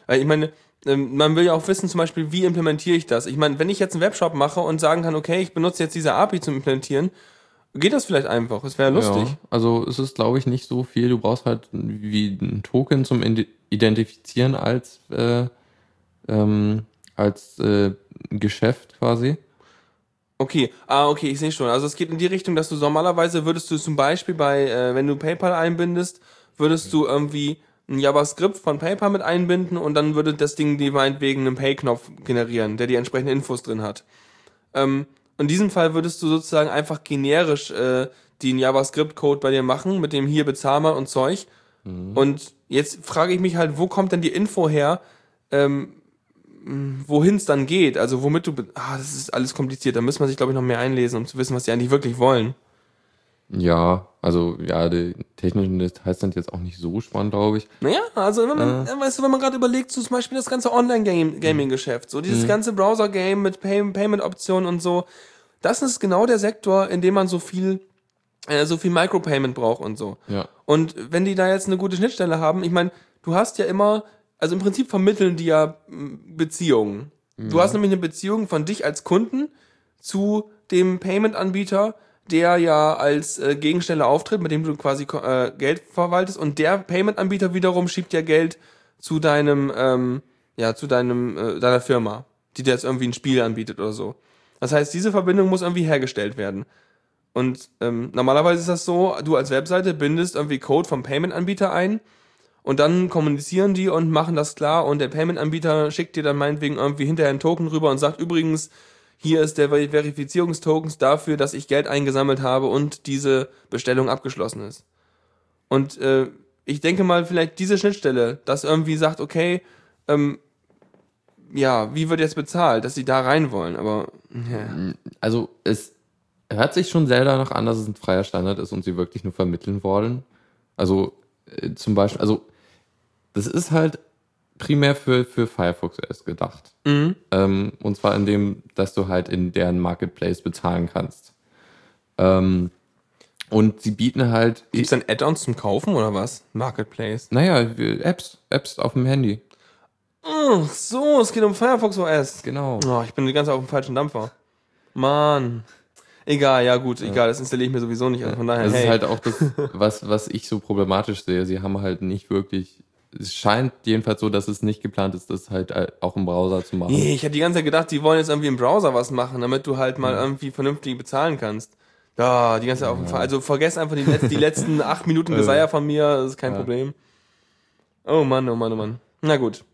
Weil 0.07 0.21
ich 0.21 0.27
meine, 0.27 0.53
ähm, 0.85 1.17
man 1.17 1.35
will 1.35 1.45
ja 1.45 1.55
auch 1.55 1.67
wissen, 1.67 1.89
zum 1.89 1.97
Beispiel, 1.97 2.31
wie 2.33 2.45
implementiere 2.45 2.97
ich 2.97 3.07
das? 3.07 3.27
Ich 3.27 3.39
meine, 3.39 3.59
wenn 3.59 3.71
ich 3.71 3.79
jetzt 3.79 3.95
einen 3.95 4.03
Webshop 4.03 4.35
mache 4.35 4.61
und 4.61 4.81
sagen 4.81 5.03
kann, 5.03 5.15
okay, 5.15 5.41
ich 5.41 5.55
benutze 5.55 5.83
jetzt 5.83 5.95
diese 5.95 6.13
API 6.13 6.41
zum 6.41 6.57
Implementieren, 6.57 7.11
geht 7.75 7.93
das 7.93 8.05
vielleicht 8.05 8.27
einfach. 8.27 8.65
Es 8.65 8.77
wäre 8.77 8.91
lustig. 8.91 9.29
Ja, 9.29 9.39
also 9.49 9.87
es 9.87 9.99
ist, 9.99 10.17
glaube 10.17 10.39
ich, 10.39 10.47
nicht 10.47 10.67
so 10.67 10.83
viel. 10.83 11.09
Du 11.09 11.19
brauchst 11.19 11.47
halt 11.47 11.69
wie 11.73 12.39
ein 12.41 12.63
Token 12.63 13.05
zum 13.05 13.23
Identifizieren 13.71 14.55
als, 14.55 15.01
äh, 15.11 15.47
ähm, 16.29 16.85
als 17.17 17.59
äh, 17.59 17.93
Geschäft 18.31 18.99
quasi. 18.99 19.37
Okay, 20.39 20.73
ah, 20.87 21.09
okay, 21.09 21.29
ich 21.29 21.39
sehe 21.39 21.53
schon. 21.53 21.69
Also 21.69 21.87
es 21.87 21.97
geht 21.97 22.11
in 22.11 22.19
die 22.19 22.27
Richtung, 22.27 22.57
dass 22.57 22.69
du 22.69 22.77
normalerweise 22.77 23.45
würdest 23.45 23.71
du 23.71 23.77
zum 23.77 23.97
Beispiel 23.97 24.35
bei, 24.35 24.69
äh, 24.69 24.95
wenn 24.95 25.07
du 25.07 25.17
PayPal 25.17 25.53
einbindest, 25.53 26.21
würdest 26.57 26.93
du 26.93 27.07
irgendwie 27.07 27.59
ein 27.89 27.99
JavaScript 27.99 28.57
von 28.57 28.79
PayPal 28.79 29.11
mit 29.11 29.23
einbinden 29.23 29.77
und 29.77 29.95
dann 29.95 30.15
würde 30.15 30.35
das 30.35 30.55
Ding 30.55 30.79
dir 30.79 30.93
meinetwegen 30.93 31.47
einen 31.47 31.57
Pay-Knopf 31.57 32.11
generieren, 32.25 32.77
der 32.77 32.87
die 32.87 32.95
entsprechenden 32.95 33.37
Infos 33.37 33.63
drin 33.63 33.83
hat. 33.83 34.05
Ähm, 34.73 35.07
in 35.39 35.49
diesem 35.49 35.71
Fall 35.71 35.95
würdest 35.95 36.23
du 36.23 36.29
sozusagen 36.29 36.71
einfach 36.71 37.05
generisch 37.05 37.71
äh, 37.71 38.09
den 38.43 38.59
JavaScript-Code 38.59 39.41
bei 39.41 39.51
dir 39.51 39.63
machen, 39.63 40.01
mit 40.01 40.13
dem 40.13 40.27
hier 40.27 40.45
bezahlbar 40.45 40.97
und 40.97 41.09
Zeug. 41.09 41.47
Und 41.85 42.53
jetzt 42.71 43.05
frage 43.05 43.35
ich 43.35 43.41
mich 43.41 43.57
halt, 43.57 43.77
wo 43.77 43.87
kommt 43.87 44.13
denn 44.13 44.23
die 44.23 44.33
Info 44.33 44.69
her, 44.69 45.01
ähm, 45.51 45.93
wohin 47.07 47.37
es 47.37 47.45
dann 47.45 47.67
geht, 47.67 47.99
also 47.99 48.23
womit 48.23 48.47
du, 48.47 48.53
ah, 48.75 48.97
das 48.97 49.15
ist 49.15 49.35
alles 49.35 49.55
kompliziert, 49.55 49.97
da 49.97 50.01
müssen 50.01 50.21
wir 50.21 50.29
sich, 50.29 50.37
glaube 50.37 50.53
ich, 50.53 50.55
noch 50.55 50.63
mehr 50.63 50.79
einlesen, 50.79 51.19
um 51.19 51.27
zu 51.27 51.37
wissen, 51.37 51.55
was 51.55 51.65
die 51.65 51.73
eigentlich 51.73 51.91
wirklich 51.91 52.19
wollen. 52.19 52.55
Ja, 53.53 54.07
also 54.23 54.57
ja, 54.65 54.89
die 54.89 55.15
technischen 55.37 55.79
Details 55.81 56.21
sind 56.21 56.37
jetzt 56.37 56.53
auch 56.53 56.61
nicht 56.61 56.79
so 56.79 57.01
spannend, 57.01 57.33
glaube 57.33 57.59
ich. 57.59 57.69
Naja, 57.81 58.01
also 58.15 58.49
wenn 58.49 58.57
man, 58.57 58.87
äh, 58.87 59.01
weißt 59.01 59.19
du, 59.19 59.23
wenn 59.25 59.31
man 59.31 59.41
gerade 59.41 59.57
überlegt, 59.57 59.91
so 59.91 60.01
zum 60.01 60.17
Beispiel 60.17 60.37
das 60.39 60.49
ganze 60.49 60.73
Online-Gaming-Geschäft, 60.73 62.11
so 62.11 62.21
dieses 62.21 62.47
ganze 62.47 62.73
Browser-Game 62.73 63.43
mit 63.43 63.61
Pay 63.61 63.91
Payment-Optionen 63.91 64.69
und 64.69 64.81
so, 64.81 65.05
das 65.63 65.83
ist 65.83 65.99
genau 65.99 66.27
der 66.27 66.39
Sektor, 66.39 66.89
in 66.89 67.01
dem 67.01 67.15
man 67.15 67.27
so 67.27 67.41
viel, 67.41 67.73
äh, 67.75 67.90
so 68.65 68.77
viel 68.77 68.91
Micropayment 68.91 69.55
braucht 69.55 69.83
und 69.83 69.97
so. 69.97 70.17
Ja. 70.29 70.49
Und 70.65 70.95
wenn 71.13 71.25
die 71.25 71.35
da 71.35 71.49
jetzt 71.49 71.67
eine 71.67 71.77
gute 71.77 71.97
Schnittstelle 71.97 72.39
haben, 72.39 72.65
ich 72.65 72.71
meine, 72.71 72.91
du 73.23 73.35
hast 73.35 73.59
ja 73.59 73.65
immer, 73.65 74.05
also 74.39 74.55
im 74.55 74.61
Prinzip 74.61 74.91
vermitteln 74.91 75.37
die 75.37 75.47
ja 75.47 75.77
Beziehungen. 75.89 77.13
Du 77.49 77.61
hast 77.61 77.73
nämlich 77.73 77.91
eine 77.91 78.01
Beziehung 78.01 78.49
von 78.49 78.67
dich 78.67 78.85
als 78.85 79.03
Kunden 79.03 79.49
zu 79.99 80.51
dem 80.71 81.01
Payment-Anbieter, 81.01 81.95
der 82.31 82.59
ja 82.59 82.95
als 82.95 83.39
äh, 83.39 83.57
Gegenstelle 83.57 84.05
auftritt, 84.05 84.43
mit 84.43 84.53
dem 84.53 84.63
du 84.63 84.77
quasi 84.77 85.05
äh, 85.05 85.51
Geld 85.57 85.81
verwaltest 85.91 86.39
und 86.39 86.59
der 86.59 86.79
Payment-Anbieter 86.79 87.55
wiederum 87.55 87.89
schiebt 87.89 88.13
ja 88.13 88.21
Geld 88.21 88.59
zu 88.99 89.19
deinem, 89.19 89.73
ähm, 89.75 90.23
ja, 90.57 90.75
zu 90.75 90.87
deinem, 90.87 91.37
äh, 91.37 91.61
deiner 91.61 91.81
Firma, 91.81 92.27
die 92.57 92.63
dir 92.63 92.73
jetzt 92.73 92.85
irgendwie 92.85 93.09
ein 93.09 93.15
Spiel 93.15 93.41
anbietet 93.41 93.79
oder 93.79 93.93
so. 93.93 94.17
Das 94.61 94.73
heißt, 94.73 94.93
diese 94.93 95.11
Verbindung 95.11 95.49
muss 95.49 95.63
irgendwie 95.63 95.85
hergestellt 95.85 96.37
werden. 96.37 96.67
Und 97.33 97.71
ähm, 97.81 98.11
normalerweise 98.13 98.61
ist 98.61 98.69
das 98.69 98.85
so, 98.85 99.15
du 99.25 99.37
als 99.37 99.51
Webseite 99.51 99.95
bindest 99.95 100.35
irgendwie 100.35 100.59
Code 100.59 100.89
vom 100.89 101.03
Payment-Anbieter 101.03 101.73
ein 101.73 102.01
Und 102.63 102.79
dann 102.79 103.09
kommunizieren 103.09 103.73
die 103.75 103.89
und 103.89 104.11
machen 104.11 104.37
das 104.37 104.55
klar 104.55 104.85
und 104.87 104.99
der 104.99 105.09
Payment-Anbieter 105.09 105.91
schickt 105.91 106.17
dir 106.17 106.23
dann 106.23 106.37
meinetwegen 106.37 106.77
irgendwie 106.77 107.07
hinterher 107.07 107.31
einen 107.31 107.41
Token 107.41 107.69
rüber 107.69 107.91
und 107.91 107.99
sagt 107.99 108.21
übrigens, 108.21 108.71
hier 109.17 109.43
ist 109.43 109.59
der 109.59 109.69
Ver- 109.69 109.91
Verifizierungstokens 109.91 110.99
dafür, 110.99 111.37
dass 111.37 111.55
ich 111.55 111.69
Geld 111.69 111.87
eingesammelt 111.87 112.43
habe 112.43 112.67
und 112.67 113.07
diese 113.07 113.49
Bestellung 113.71 114.09
abgeschlossen 114.09 114.67
ist. 114.67 114.85
Und 115.69 115.99
äh, 115.99 116.29
ich 116.65 116.81
denke 116.81 117.05
mal, 117.05 117.25
vielleicht 117.25 117.59
diese 117.59 117.79
Schnittstelle, 117.79 118.41
dass 118.45 118.65
irgendwie 118.65 118.97
sagt, 118.97 119.21
okay, 119.21 119.63
ähm, 120.09 120.39
ja, 121.53 121.95
wie 121.95 122.09
wird 122.09 122.21
jetzt 122.21 122.37
bezahlt, 122.37 122.85
dass 122.85 122.95
sie 122.95 123.05
da 123.05 123.21
rein 123.21 123.51
wollen, 123.51 123.77
aber 123.77 124.09
ja. 124.31 124.93
Also 125.21 125.49
es 125.65 125.93
hört 126.51 126.75
sich 126.75 126.89
schon 126.89 127.07
sehr 127.07 127.25
danach 127.25 127.51
an, 127.51 127.67
dass 127.67 127.79
es 127.79 127.87
ein 127.89 127.95
freier 127.95 128.25
Standard 128.25 128.59
ist 128.59 128.73
und 128.73 128.85
sie 128.85 128.97
wirklich 128.97 129.25
nur 129.25 129.33
vermitteln 129.33 129.83
wollen. 129.83 130.25
Also 130.77 131.13
äh, 131.47 131.75
zum 131.75 131.95
Beispiel, 131.95 132.21
also 132.21 132.47
das 133.33 133.47
ist 133.47 133.71
halt 133.71 133.99
primär 134.59 134.95
für, 134.95 135.25
für 135.25 135.47
Firefox 135.47 135.99
OS 136.09 136.25
gedacht. 136.25 136.73
Mhm. 136.85 137.17
Ähm, 137.31 137.73
und 137.83 137.97
zwar 137.97 138.15
in 138.15 138.27
dem, 138.27 138.63
dass 138.75 138.95
du 138.95 139.09
halt 139.09 139.29
in 139.29 139.53
deren 139.53 139.79
Marketplace 139.79 140.43
bezahlen 140.43 140.89
kannst. 140.93 141.33
Ähm, 142.19 142.71
und 143.49 143.81
sie 143.81 143.91
bieten 143.91 144.31
halt, 144.31 144.65
Gibt's 144.73 144.91
dann 144.91 145.05
Add-ons 145.09 145.43
zum 145.43 145.57
Kaufen 145.57 145.95
oder 145.95 146.15
was? 146.15 146.45
Marketplace. 146.53 147.29
naja, 147.31 147.61
Apps, 147.61 148.39
Apps 148.49 148.79
auf 148.79 148.93
dem 148.93 149.07
Handy. 149.07 149.41
Ach 150.23 150.69
so, 150.69 151.21
es 151.21 151.33
geht 151.33 151.43
um 151.43 151.55
Firefox 151.55 151.99
OS. 151.99 152.43
Genau. 152.43 152.79
Oh, 152.87 153.03
ich 153.05 153.15
bin 153.15 153.27
die 153.27 153.33
ganze 153.33 153.51
Zeit 153.51 153.59
auf 153.59 153.65
dem 153.65 153.69
falschen 153.69 153.95
Dampfer. 153.95 154.31
Mann. 154.95 155.65
Egal, 156.31 156.65
ja 156.65 156.77
gut, 156.77 157.01
egal, 157.03 157.27
das 157.27 157.41
installiere 157.41 157.67
ich 157.67 157.73
mir 157.75 157.81
sowieso 157.81 158.09
nicht. 158.09 158.23
Also 158.25 158.37
von 158.37 158.47
daher, 158.47 158.65
Das 158.65 158.75
hey. 158.75 158.85
ist 158.85 158.89
halt 158.89 159.05
auch 159.05 159.19
das, 159.19 159.35
was, 159.73 160.09
was 160.09 160.29
ich 160.29 160.47
so 160.49 160.61
problematisch 160.61 161.25
sehe. 161.25 161.45
Sie 161.45 161.61
haben 161.61 161.81
halt 161.81 162.03
nicht 162.03 162.31
wirklich, 162.31 162.85
es 163.19 163.35
scheint 163.35 163.73
jedenfalls 163.85 164.21
so, 164.21 164.29
dass 164.29 164.47
es 164.47 164.63
nicht 164.63 164.81
geplant 164.81 165.17
ist, 165.17 165.29
das 165.31 165.51
halt 165.51 165.73
auch 166.01 166.15
im 166.17 166.27
Browser 166.27 166.65
zu 166.65 166.77
machen. 166.77 166.95
Nee, 166.95 167.15
ich 167.15 167.25
hätte 167.25 167.33
die 167.33 167.41
ganze 167.41 167.57
Zeit 167.59 167.65
gedacht, 167.65 167.91
die 167.91 168.03
wollen 168.05 168.19
jetzt 168.19 168.29
irgendwie 168.29 168.47
im 168.47 168.57
Browser 168.57 168.95
was 168.95 169.11
machen, 169.11 169.41
damit 169.41 169.67
du 169.67 169.77
halt 169.77 169.99
mal 169.99 170.15
irgendwie 170.15 170.53
vernünftig 170.53 170.97
bezahlen 170.97 171.37
kannst. 171.37 171.77
Ja, 172.17 172.61
die 172.61 172.69
ganze 172.69 172.83
Zeit 172.83 172.91
auf 172.93 172.99
dem 172.99 173.09
Fall. 173.09 173.21
Also 173.23 173.41
vergesst 173.41 173.77
einfach 173.77 173.97
die, 173.97 174.05
letzten, 174.05 174.29
die 174.29 174.37
letzten 174.37 174.81
acht 174.83 175.09
Minuten 175.09 175.35
Desire 175.35 175.67
von 175.67 175.85
mir, 175.85 176.03
das 176.19 176.33
ist 176.33 176.37
kein 176.37 176.53
Ja. 176.53 176.59
Problem. 176.59 176.95
Oh 178.05 178.23
Mann, 178.25 178.49
oh 178.49 178.55
Mann, 178.55 178.73
oh 178.73 178.77
Mann. 178.77 179.01
Na 179.23 179.37
gut. 179.37 179.65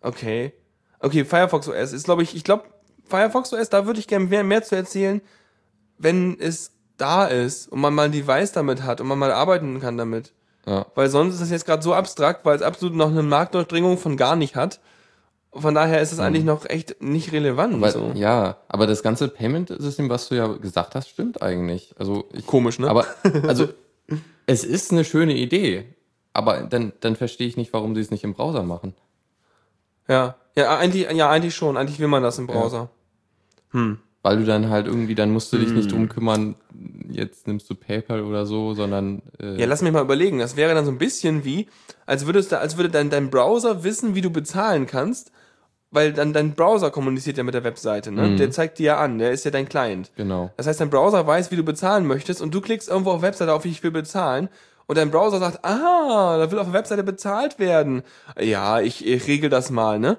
Okay. 0.00 0.52
Okay, 0.98 1.24
Firefox 1.24 1.68
OS 1.68 1.92
ist, 1.92 2.04
glaube 2.04 2.24
ich, 2.24 2.34
ich 2.34 2.42
glaube, 2.42 2.64
Firefox 3.08 3.52
OS, 3.52 3.68
da 3.68 3.86
würde 3.86 4.00
ich 4.00 4.08
gerne 4.08 4.24
mehr, 4.26 4.42
mehr 4.42 4.62
zu 4.62 4.74
erzählen, 4.74 5.20
wenn 5.98 6.38
es 6.38 6.72
da 6.96 7.26
ist 7.26 7.68
und 7.68 7.80
man 7.80 7.94
mal 7.94 8.04
ein 8.06 8.12
Device 8.12 8.52
damit 8.52 8.82
hat 8.82 9.00
und 9.00 9.08
man 9.08 9.18
mal 9.18 9.32
arbeiten 9.32 9.80
kann 9.80 9.96
damit. 9.96 10.32
Ja. 10.66 10.86
Weil 10.94 11.08
sonst 11.08 11.34
ist 11.34 11.40
das 11.42 11.50
jetzt 11.50 11.66
gerade 11.66 11.82
so 11.82 11.94
abstrakt, 11.94 12.44
weil 12.44 12.56
es 12.56 12.62
absolut 12.62 12.94
noch 12.94 13.10
eine 13.10 13.22
Marktdurchdringung 13.22 13.98
von 13.98 14.16
gar 14.16 14.36
nicht 14.36 14.54
hat. 14.54 14.80
Von 15.54 15.74
daher 15.74 16.00
ist 16.00 16.12
es 16.12 16.18
eigentlich 16.18 16.44
noch 16.44 16.64
echt 16.64 17.02
nicht 17.02 17.32
relevant. 17.32 17.78
Weil, 17.80 17.92
so. 17.92 18.12
Ja, 18.14 18.58
aber 18.68 18.86
das 18.86 19.02
ganze 19.02 19.28
Payment-System, 19.28 20.08
was 20.08 20.28
du 20.28 20.36
ja 20.36 20.46
gesagt 20.46 20.94
hast, 20.94 21.10
stimmt 21.10 21.42
eigentlich. 21.42 21.94
Also 21.98 22.24
ich, 22.32 22.46
Komisch, 22.46 22.78
ne? 22.78 22.88
Aber 22.88 23.06
also 23.46 23.68
es 24.46 24.64
ist 24.64 24.92
eine 24.92 25.04
schöne 25.04 25.34
Idee, 25.34 25.94
aber 26.32 26.62
dann, 26.62 26.92
dann 27.00 27.16
verstehe 27.16 27.46
ich 27.46 27.56
nicht, 27.56 27.72
warum 27.72 27.94
sie 27.94 28.00
es 28.00 28.10
nicht 28.10 28.24
im 28.24 28.32
Browser 28.32 28.62
machen. 28.62 28.94
Ja, 30.08 30.36
ja, 30.56 30.76
eigentlich, 30.78 31.10
ja, 31.10 31.28
eigentlich 31.28 31.54
schon. 31.54 31.76
Eigentlich 31.76 32.00
will 32.00 32.08
man 32.08 32.22
das 32.22 32.38
im 32.38 32.46
Browser. 32.46 32.88
Weil 34.24 34.38
du 34.38 34.44
dann 34.44 34.70
halt 34.70 34.86
irgendwie, 34.86 35.16
dann 35.16 35.32
musst 35.32 35.52
du 35.52 35.58
dich 35.58 35.72
nicht 35.74 35.90
Hm. 35.90 35.98
drum 35.98 36.08
kümmern, 36.08 36.54
jetzt 37.10 37.48
nimmst 37.48 37.68
du 37.68 37.74
PayPal 37.74 38.22
oder 38.22 38.46
so, 38.46 38.72
sondern 38.74 39.22
äh, 39.40 39.60
Ja, 39.60 39.66
lass 39.66 39.82
mich 39.82 39.92
mal 39.92 40.02
überlegen. 40.02 40.38
Das 40.38 40.54
wäre 40.56 40.74
dann 40.74 40.84
so 40.84 40.92
ein 40.92 40.98
bisschen 40.98 41.44
wie, 41.44 41.66
als 42.06 42.24
würdest 42.26 42.52
du, 42.52 42.58
als 42.60 42.76
würde 42.76 42.88
dein, 42.88 43.10
dein 43.10 43.30
Browser 43.30 43.82
wissen, 43.82 44.14
wie 44.14 44.20
du 44.20 44.30
bezahlen 44.30 44.86
kannst, 44.86 45.32
weil 45.90 46.12
dann 46.12 46.32
dein 46.32 46.54
Browser 46.54 46.90
kommuniziert 46.90 47.36
ja 47.36 47.42
mit 47.44 47.52
der 47.54 47.64
Webseite, 47.64 48.12
ne? 48.12 48.36
Der 48.36 48.50
zeigt 48.50 48.78
dir 48.78 48.84
ja 48.86 48.98
an, 48.98 49.18
der 49.18 49.32
ist 49.32 49.44
ja 49.44 49.50
dein 49.50 49.68
Client. 49.68 50.10
genau. 50.16 50.50
Das 50.56 50.66
heißt, 50.66 50.80
dein 50.80 50.88
Browser 50.88 51.26
weiß, 51.26 51.50
wie 51.50 51.56
du 51.56 51.64
bezahlen 51.64 52.06
möchtest 52.06 52.40
und 52.40 52.54
du 52.54 52.60
klickst 52.62 52.88
irgendwo 52.88 53.10
auf 53.10 53.22
Webseite 53.22 53.52
auf, 53.52 53.64
ich 53.66 53.82
will 53.82 53.90
bezahlen 53.90 54.48
und 54.86 54.98
dein 54.98 55.10
Browser 55.10 55.38
sagt, 55.38 55.64
ah, 55.64 56.36
da 56.38 56.50
will 56.50 56.58
auf 56.58 56.66
der 56.66 56.74
Webseite 56.74 57.02
bezahlt 57.02 57.58
werden. 57.58 58.02
Ja, 58.40 58.80
ich, 58.80 59.06
ich 59.06 59.26
regel 59.26 59.50
das 59.50 59.70
mal, 59.70 59.98
ne? 59.98 60.18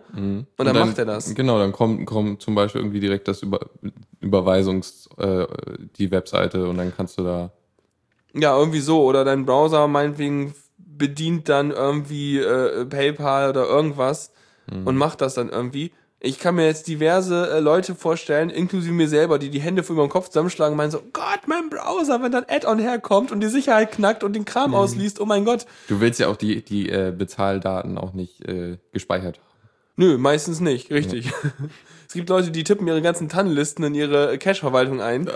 Und 0.57 0.65
dann, 0.65 0.77
macht 0.77 0.97
er 0.97 1.05
das. 1.05 1.33
Genau, 1.35 1.59
dann 1.59 1.71
kommt, 1.71 2.05
kommt 2.05 2.41
zum 2.41 2.55
Beispiel 2.55 2.81
irgendwie 2.81 2.99
direkt 2.99 3.27
das 3.27 3.41
Über, 3.41 3.59
Überweisungs, 4.19 5.09
äh, 5.17 5.45
die 5.97 6.11
Webseite 6.11 6.67
und 6.67 6.77
dann 6.77 6.93
kannst 6.95 7.17
du 7.17 7.23
da. 7.23 7.51
Ja, 8.33 8.57
irgendwie 8.57 8.79
so. 8.79 9.03
Oder 9.03 9.25
dein 9.25 9.45
Browser 9.45 9.87
meinetwegen 9.87 10.55
bedient 10.77 11.49
dann 11.49 11.71
irgendwie 11.71 12.39
äh, 12.39 12.85
PayPal 12.85 13.49
oder 13.49 13.67
irgendwas 13.67 14.31
und 14.85 14.95
macht 14.95 15.19
das 15.21 15.33
dann 15.33 15.49
irgendwie. 15.49 15.91
Ich 16.25 16.39
kann 16.39 16.55
mir 16.55 16.65
jetzt 16.65 16.87
diverse 16.87 17.51
äh, 17.51 17.59
Leute 17.59 17.95
vorstellen, 17.95 18.49
inklusive 18.49 18.93
mir 18.93 19.09
selber, 19.09 19.39
die 19.39 19.49
die 19.49 19.59
Hände 19.59 19.83
vor 19.83 19.95
über 19.95 20.05
den 20.05 20.09
Kopf 20.09 20.29
zusammenschlagen 20.29 20.71
und 20.71 20.77
meinen 20.77 20.89
so, 20.89 21.01
Gott, 21.11 21.41
mein 21.47 21.69
Browser, 21.69 22.23
wenn 22.23 22.31
dann 22.31 22.45
Add-on 22.47 22.79
herkommt 22.79 23.33
und 23.33 23.41
die 23.41 23.47
Sicherheit 23.47 23.91
knackt 23.91 24.23
und 24.23 24.31
den 24.31 24.45
Kram 24.45 24.73
ausliest, 24.73 25.19
oh 25.19 25.25
mein 25.25 25.43
Gott. 25.43 25.65
Du 25.89 25.99
willst 25.99 26.21
ja 26.21 26.29
auch 26.29 26.37
die, 26.37 26.63
die 26.63 26.87
äh, 26.87 27.13
Bezahldaten 27.15 27.97
auch 27.97 28.13
nicht 28.13 28.39
äh, 28.47 28.77
gespeichert 28.93 29.37
haben. 29.37 29.47
Nö, 29.97 30.17
meistens 30.17 30.61
nicht, 30.61 30.91
richtig. 30.91 31.29
Es 32.13 32.15
gibt 32.15 32.29
Leute, 32.29 32.51
die 32.51 32.63
tippen 32.63 32.87
ihre 32.87 33.01
ganzen 33.01 33.27
Tannenlisten 33.27 33.83
in 33.85 33.95
ihre 33.95 34.37
Cache-Verwaltung 34.37 35.01
ein, 35.01 35.27